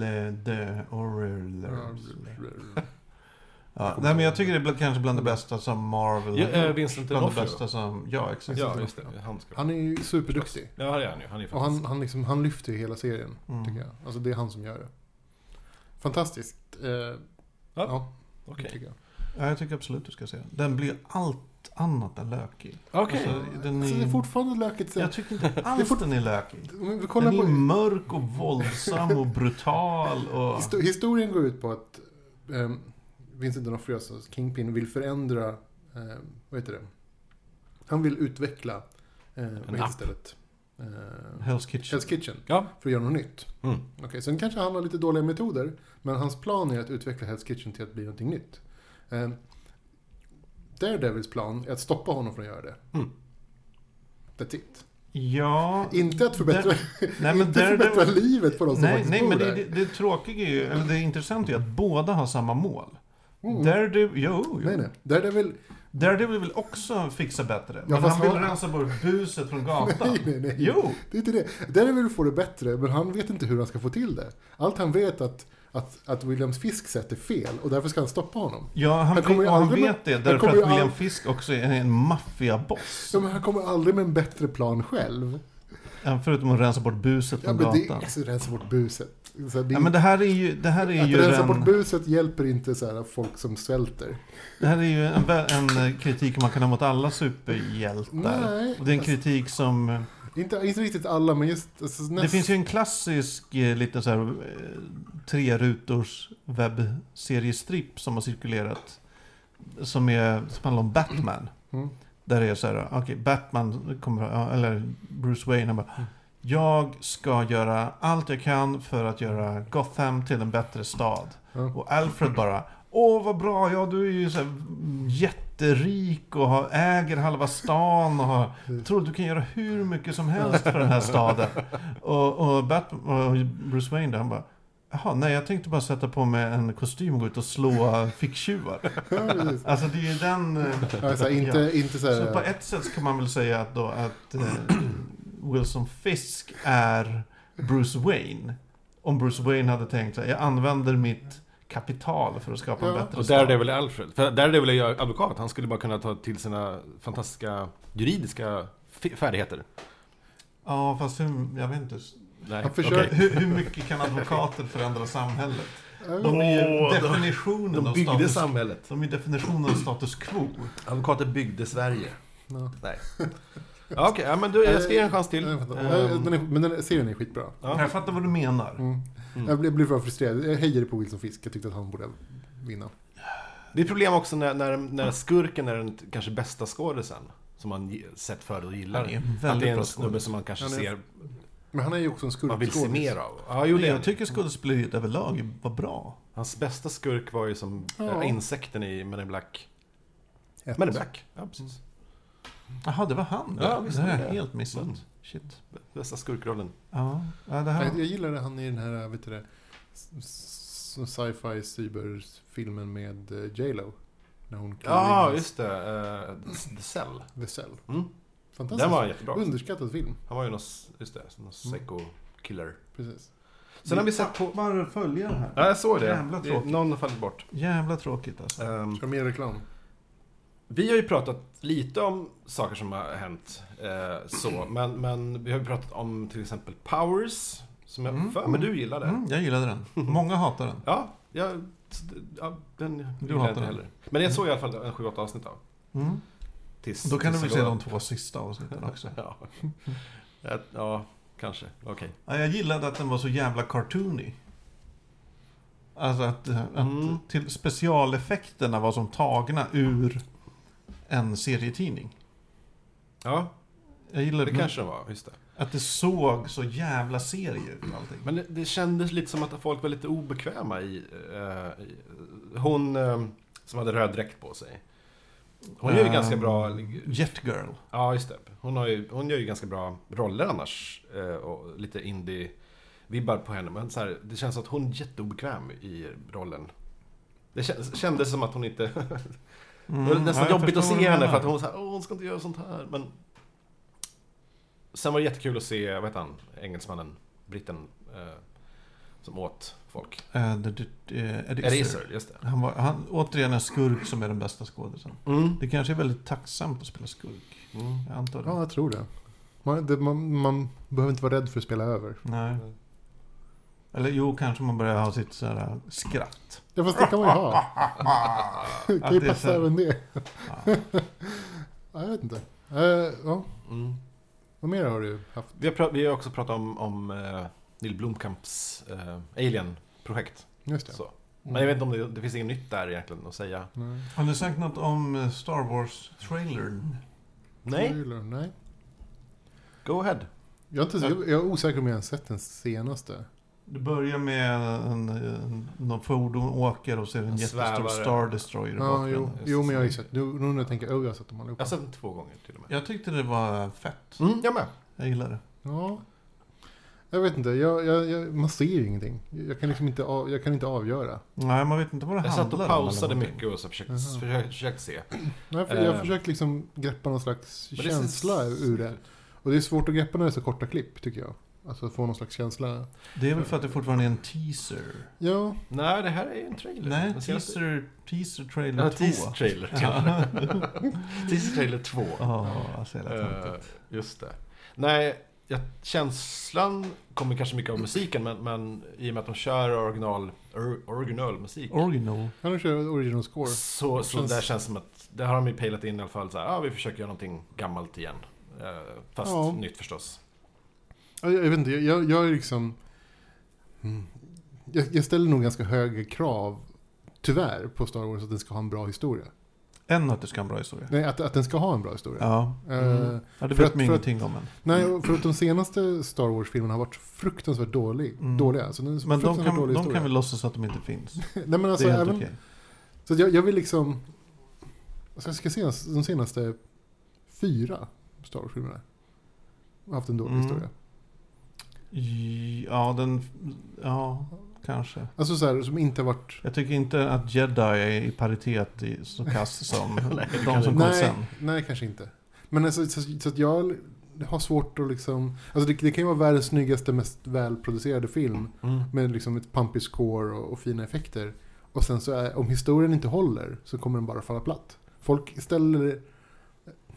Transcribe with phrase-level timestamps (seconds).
[0.00, 2.00] Le, de Orlers.
[3.76, 6.76] Ja, nej men jag tycker det är kanske bland det bästa som Marvel Ja, gjort.
[6.76, 8.06] Vincent Bland det bästa som...
[8.10, 8.58] Ja, exakt.
[8.58, 9.02] Ja, just det.
[9.24, 10.68] Han ska Han är ju superduktig.
[10.76, 11.26] Ja, det är han ju.
[11.26, 13.64] Han är Och han, han, liksom, han lyfter ju hela serien, Mm.
[13.64, 13.88] tycker jag.
[14.04, 14.86] Alltså det är han som gör det.
[16.04, 16.56] Fantastiskt.
[16.82, 16.88] Eh,
[17.74, 18.12] ja,
[18.46, 18.70] Okej.
[18.70, 18.94] tycker jag.
[19.38, 20.46] Ja, jag tycker absolut du ska se den.
[20.50, 21.38] Den blir allt
[21.74, 22.78] annat än lökig.
[22.90, 23.18] Okej.
[23.28, 24.10] Alltså, den Alltså, det är är...
[24.10, 24.92] fortfarande lökigt.
[24.92, 26.60] så- Jag tycker inte alls fort- den är lökig.
[27.00, 27.48] Vi kollar Den är på...
[27.50, 30.58] mörk och våldsam och brutal och...
[30.58, 32.00] Histo- historien går ut på att
[32.46, 32.80] um,
[33.36, 36.16] Vincent D'Onofrio, alltså Kingpin, vill förändra, eh,
[36.50, 36.80] vad heter det?
[37.86, 38.82] Han vill utveckla,
[39.34, 39.92] eh, heter app.
[39.92, 40.36] stället?
[40.78, 40.84] Eh,
[41.46, 41.98] Hell's Kitchen.
[41.98, 42.66] Hell's Kitchen, Ja.
[42.80, 43.46] för att göra något nytt.
[43.62, 43.80] Mm.
[44.04, 47.46] Okej, sen kanske han har lite dåliga metoder, men hans plan är att utveckla Hell's
[47.46, 48.60] Kitchen till att bli någonting nytt.
[49.10, 49.28] Eh,
[50.78, 52.74] Daredevils plan är att stoppa honom från att göra det.
[52.92, 53.10] Mm.
[54.38, 54.84] That's it.
[55.12, 55.86] Ja...
[55.92, 59.20] Inte att förbättra, Nej, men inte Daredevil- förbättra livet på de som Nej, faktiskt nej
[59.20, 59.54] bor men det, där.
[59.56, 62.98] det, det tråkiga är ju, eller det intressanta är ju att båda har samma mål.
[63.44, 63.64] Mm.
[63.64, 64.60] Daredevil, jo, jo.
[64.64, 64.88] Nej, nej.
[65.02, 65.52] Daredevil,
[65.90, 67.84] Daredevil vill också fixa bättre.
[67.88, 69.96] Ja, men han vill han- rensa bort buset från gatan.
[70.10, 70.56] nej, nej, nej.
[70.58, 70.90] Jo!
[71.10, 71.46] Det är inte det.
[71.74, 74.28] Daredevil får det bättre, men han vet inte hur han ska få till det.
[74.56, 78.08] Allt han vet att, att, att Williams Fisk sätt är fel och därför ska han
[78.08, 78.70] stoppa honom.
[78.74, 81.52] Ja, han, Han kommer han aldrig med- vet det därför att William all- Fisk också
[81.52, 83.10] är en maffiaboss.
[83.14, 85.38] Ja, men han kommer aldrig med en bättre plan själv.
[86.02, 88.02] Ja, Förutom att rensa bort buset Ja, från men det gatan.
[88.04, 89.23] är så rensa bort buset.
[89.52, 91.46] Så det, Ja, men det här är ju, det här är att ju rensa en,
[91.46, 94.16] bort buset hjälper inte så här folk som svälter.
[94.60, 98.16] det här är ju en, en eh, kritik man kan ha mot alla superhjältar.
[98.16, 99.88] Nej, Och det är en alltså, kritik som...
[99.88, 100.00] eh,
[100.36, 101.68] inte, inte riktigt alla, men just...
[101.82, 104.28] Alltså, Det näst, finns ju en klassisk eh, liten så här eh,
[105.26, 109.00] tre rutors webbseriestripp som har cirkulerat.
[109.82, 111.48] Som, är, som handlar om Batman.
[111.72, 111.88] Mm.
[112.24, 116.06] Där det är så här, okej, Batman kommer, eller Bruce Wayne, han bara
[116.46, 121.28] Jag ska göra allt jag kan för att göra Gotham till en bättre stad.
[121.52, 121.60] Ja.
[121.60, 124.46] Och Alfred bara Åh vad bra, ja du är ju så här
[125.08, 128.50] jätterik och har, äger halva stan och har,
[128.84, 131.48] tror du kan göra hur mycket som helst för den här staden.
[132.00, 134.42] Och, och, Batman, och Bruce Wayne där, han bara
[134.92, 138.08] Jaha, nej jag tänkte bara sätta på mig en kostym och gå ut och slå
[138.16, 138.80] ficktjuvar.
[139.64, 140.66] Alltså det är ju den...
[141.02, 141.70] Ja, så här, inte, Ja.
[141.70, 144.76] inte så här, Så på ett sätt kan man väl säga att, då, att eh,
[145.52, 147.22] Wilson Fisk är
[147.56, 148.54] Bruce Wayne.
[149.02, 153.00] Om Bruce Wayne hade tänkt sig, jag använder mitt kapital för att skapa en Ja.
[153.04, 153.38] bättre Och stad.
[153.38, 154.08] Daredevil är Alfred.
[154.14, 155.38] För Daredevil är ju advokat.
[155.38, 158.66] Han skulle bara kunna ta till sina fantastiska juridiska
[159.16, 159.62] färdigheter.
[160.64, 161.98] Ja, fast hur, jag vet inte.
[162.48, 163.08] Nej, okej.
[163.10, 165.66] Hur, hur mycket kan advokater förändra samhället?
[166.22, 168.84] De är ju de- definitionen De av byggde status samhället.
[168.88, 170.48] De är definitionen av status quo.
[170.84, 172.08] Advokater byggde Sverige.
[172.46, 172.70] ja.
[172.82, 172.98] Nej.
[173.88, 175.44] Ja, Okej, ja, men du, jag ska ge en chans till.
[175.44, 175.76] Jag fattar.
[175.80, 177.42] Ehm, Ja, den är, men den serien är skitbra.
[177.62, 177.80] ja.
[177.80, 178.70] Jag fattar vad du menar.
[178.78, 179.00] Mm.
[179.36, 179.48] Mm.
[179.48, 180.44] Jag blev, blev bara frustrerad.
[180.44, 181.40] Jag hejade på Wilson Fisk.
[181.46, 182.04] Jag tyckte att han borde
[182.66, 182.88] vinna.
[183.74, 187.22] Det är problem också när, när, när skurken är den kanske bästa skådisen.
[187.58, 189.00] Som man ge- sett förr och gillar.
[189.00, 190.22] Han är en Att det väldigt är bra en snubbe skådis.
[190.22, 190.98] som man kanske Han är- ser,
[191.70, 192.48] Men han är ju också en skurk.
[192.48, 193.40] man vill se mer av.
[193.48, 196.18] Ja, jo, det Jag tycker skådespeleriet överlag var bra.
[196.34, 198.24] Hans bästa skurk var ju som Ja.
[198.24, 199.68] insekten i Men in Black.
[200.64, 201.80] Men in Black, ja precis.
[202.84, 204.82] Jaha, det var han Ja, visst Det har jag helt missat.
[204.82, 204.96] Mm.
[205.22, 205.62] Shit.
[205.92, 206.72] Bästa skurkrollen.
[206.90, 207.84] Ja, ja det här...
[207.84, 209.44] jag gillade han i den här, vet du det,
[211.06, 213.92] sci-fi cyberfilmen med eh, J Lo.
[214.48, 215.68] När hon Ja, just det.
[215.68, 217.22] Uh, The Cell.
[217.34, 217.70] The Cell.
[217.88, 218.04] Mm.
[218.52, 218.84] Fantastisk.
[218.84, 219.34] Den var jättebra.
[219.34, 220.14] Underskattad film.
[220.28, 220.60] Han var ju någon,
[220.98, 222.00] just det, någon psycho
[222.42, 222.74] killer.
[222.96, 223.30] Precis.
[223.82, 224.46] Sen har vi sett på...
[224.46, 225.52] Bara följa det här.
[225.56, 226.06] Ja, jag såg det.
[226.06, 226.70] Jävla det tråkigt.
[226.70, 227.46] någon har fallit bort.
[227.50, 228.62] Jävla tråkigt alltså.
[228.62, 229.54] Ehm, Ska mer reklam?
[230.68, 235.52] Vi har ju pratat lite om saker som har hänt eh, så, men, men vi
[235.52, 238.60] har ju pratat om till exempel Powers, som jag Mm, för mm.
[238.60, 239.06] du gillade.
[239.06, 239.84] Mm, jag gillade den.
[239.94, 240.76] Många hatar den.
[240.84, 241.64] Ja, jag,
[242.38, 243.68] ja, den Du hatar inte den.
[243.68, 243.88] heller.
[244.10, 245.56] Men jag såg i alla fall en 7-8 avsnitt av.
[245.94, 246.20] Mm.
[246.82, 249.08] Tills, Då kan du väl se de två sista avsnitten också.
[249.16, 249.36] Ja.
[250.74, 251.04] ja,
[251.40, 251.66] kanske.
[251.84, 252.10] Okej.
[252.26, 254.32] Ja, jag gillade att den var så jävla cartoony.
[255.96, 257.18] Alltså att, att Mm.
[257.28, 260.20] till specialeffekterna var som tagna ur
[261.08, 262.16] en serietidning.
[263.24, 263.48] Ja,
[264.12, 265.04] Jag gillade det kanske det var.
[265.08, 265.32] Just det.
[265.56, 268.18] att det såg så jävla serie ut allting.
[268.24, 271.02] Men det, det kändes lite som att folk var lite obekväma i...
[271.32, 271.96] eh, i
[272.58, 273.24] hon eh,
[273.64, 274.80] som hade röd dräkt på sig.
[275.78, 276.80] Hon gör ju Ehm, ganska bra...
[277.06, 277.66] Jet Girl.
[277.90, 278.36] Ja, just det.
[278.60, 281.04] Hon, har ju, hon gör ju ganska bra roller annars.
[281.14, 283.70] eh, Och lite indie-vibbar på henne.
[283.70, 286.66] Men så här, det känns som att hon är jätteobekväm i rollen.
[287.52, 288.90] Det kän- kändes som att hon inte...
[289.88, 292.02] Mm, det var nästan jobbigt att se henne för att hon så här, Åh, hon
[292.02, 292.86] ska inte göra sånt här.
[292.90, 293.04] Men...
[294.94, 297.16] Sen var det jättekul att se, vad heter han, engelsmannen,
[297.46, 297.76] britten,
[298.14, 298.38] eh,
[299.22, 300.22] som åt folk.
[300.32, 300.74] Eh, the-
[301.06, 302.48] the- eh, Eddie Eddie just det.
[302.48, 305.12] Han var han, återigen en skurk som är den bästa skådisen.
[305.26, 305.56] Mm.
[305.60, 307.56] Det kanske är väldigt tacksamt att spela skurk.
[307.72, 307.98] Mm.
[308.08, 308.48] Jag antar det.
[308.48, 309.04] Ja, jag tror det.
[309.62, 312.14] Man, det, man, man behöver inte vara rädd för att spela över.
[312.22, 312.56] Nej.
[313.92, 316.62] Eller jo, kanske man börjar ha sitt så här skratt.
[316.76, 317.64] Ja, fast det kan man ju ha.
[318.86, 319.96] kan Att ju det passa även det.
[320.12, 320.74] Ja.
[321.92, 322.40] Ja, jag vet inte.
[322.70, 323.94] Eh, ja, Mm.
[324.60, 325.48] vad mer har du haft?
[325.58, 327.46] Vi, har pra- vi har också pratat om, om eh,
[327.78, 330.46] Neil Blomkamps eh, Alien-projekt.
[330.64, 330.92] Just det.
[330.92, 331.10] Så.
[331.42, 333.66] Men jag vet inte om det, det finns inget nytt där egentligen att säga.
[333.72, 334.00] Nej.
[334.16, 336.96] Har ni sagt något om Star Wars-trailern?
[337.62, 338.50] Nej, Trailer, nej.
[339.86, 340.18] go ahead.
[340.68, 343.24] Jag är, inte, jag är osäker om jag ens sett den senaste.
[343.64, 344.54] Det börjar med
[344.92, 347.88] en, en, någon fordon åker och ser en En jättestor.
[347.88, 349.38] Star Destroyer i Ja, jo, bakgrunden.
[349.44, 350.12] jo, men jag har ju sett.
[350.12, 351.62] Nu nu när jag tänker, oh, jag har sett dem Jag allihopa.
[351.62, 352.76] har sett den två gånger till och med.
[352.76, 354.20] Jag tyckte det var fett.
[354.20, 354.66] Mm, jag med.
[354.96, 355.38] Jag gillar det.
[355.62, 355.98] Ja.
[357.10, 359.20] Jag vet inte, jag, jag, jag, man ser ju ingenting.
[359.48, 361.18] Jag kan liksom inte, av, jag kan inte avgöra.
[361.34, 362.82] Nej, man vet inte vad det Jag satt och handlar om.
[362.82, 363.34] eller pausade någonting.
[363.34, 365.00] mycket och så försökte, försökte, försökte se.
[365.48, 366.00] Nej, för jag har Eh.
[366.00, 368.92] försökt liksom greppa någon slags det känsla s- ur det.
[369.42, 371.34] Och det är svårt att greppa när det är så korta klipp, tycker jag.
[371.68, 372.86] Alltså få någon slags känsla.
[373.20, 374.82] Det är väl för att det fortfarande är en teaser.
[375.18, 376.88] Ja, Nej, det här är ju en trailer.
[376.90, 378.96] Nej, teaser, teaser trailer Ja, 2.
[378.98, 379.66] teaser trailer.
[381.30, 382.02] teaser trailer 2.
[382.18, 382.48] Ja,
[382.78, 383.74] alltså jävla Eh, töntigt.
[383.88, 384.32] just det.
[384.74, 389.34] Nej, jag, känslan kommer kanske mycket av musiken, men, men i och med att de
[389.34, 391.74] kör original, or, originalmusik.
[391.74, 392.28] Original.
[392.42, 393.46] kan du köra original score?
[393.50, 396.08] Så, så Känns- där känns som att, det har de ju pejlat in i alla
[396.10, 398.14] fall så här, ja vi försöker göra någonting gammalt igen.
[398.60, 398.66] Eh,
[399.14, 399.52] fast Ja.
[399.52, 400.20] nytt förstås.
[401.24, 402.74] Ja, Jag, jag vet inte, jag, jag är liksom...
[403.82, 404.02] Mm.
[404.72, 406.56] Jag, jag ställer nog ganska höga krav,
[407.20, 409.24] tyvärr, på Star Wars att den ska ha en bra historia.
[409.86, 410.88] Än att det ska ha en bra historia.
[410.90, 412.18] Nej, att, att den ska ha en bra historia.
[412.20, 412.54] Ja.
[412.68, 413.20] Eh, Mm.
[413.38, 414.42] ja det vet man ingenting om än.
[414.62, 418.36] Nej, för att de senaste Star Wars-filmerna har varit fruktansvärt dålig, Mm.
[418.36, 418.72] dåliga.
[418.72, 421.14] Så den Men de kan, de kan väl låtsas att de inte finns.
[421.34, 422.30] Nej, men alltså, det är helt även, okej.
[423.04, 424.00] Så jag, jag vill liksom...
[425.14, 425.62] Alltså jag ska se
[425.94, 426.54] de senaste
[427.40, 427.88] fyra
[428.24, 428.80] Star Wars-filmerna.
[429.86, 430.42] Har haft en dålig Mm.
[430.42, 430.68] historia.
[432.66, 433.22] Ja, den...
[433.82, 434.26] Ja,
[434.66, 435.06] kanske.
[435.16, 436.40] Alltså så här, som inte varit...
[436.42, 440.72] Jag tycker inte att Jedi är i paritet i så kass som Nej, de som
[440.72, 441.14] kom Nej, sen.
[441.38, 442.08] nej, kanske inte.
[442.48, 443.76] Men alltså, så, så att jag
[444.26, 445.36] har svårt att liksom...
[445.52, 448.48] Alltså det, det kan ju vara världens snyggaste, mest välproducerade film.
[448.62, 448.82] Mm.
[448.92, 451.34] Med liksom ett pumpy score och, och fina effekter.
[451.72, 454.78] Och sen så är, om historien inte håller så kommer den bara falla platt.
[455.00, 456.00] Folk ställer...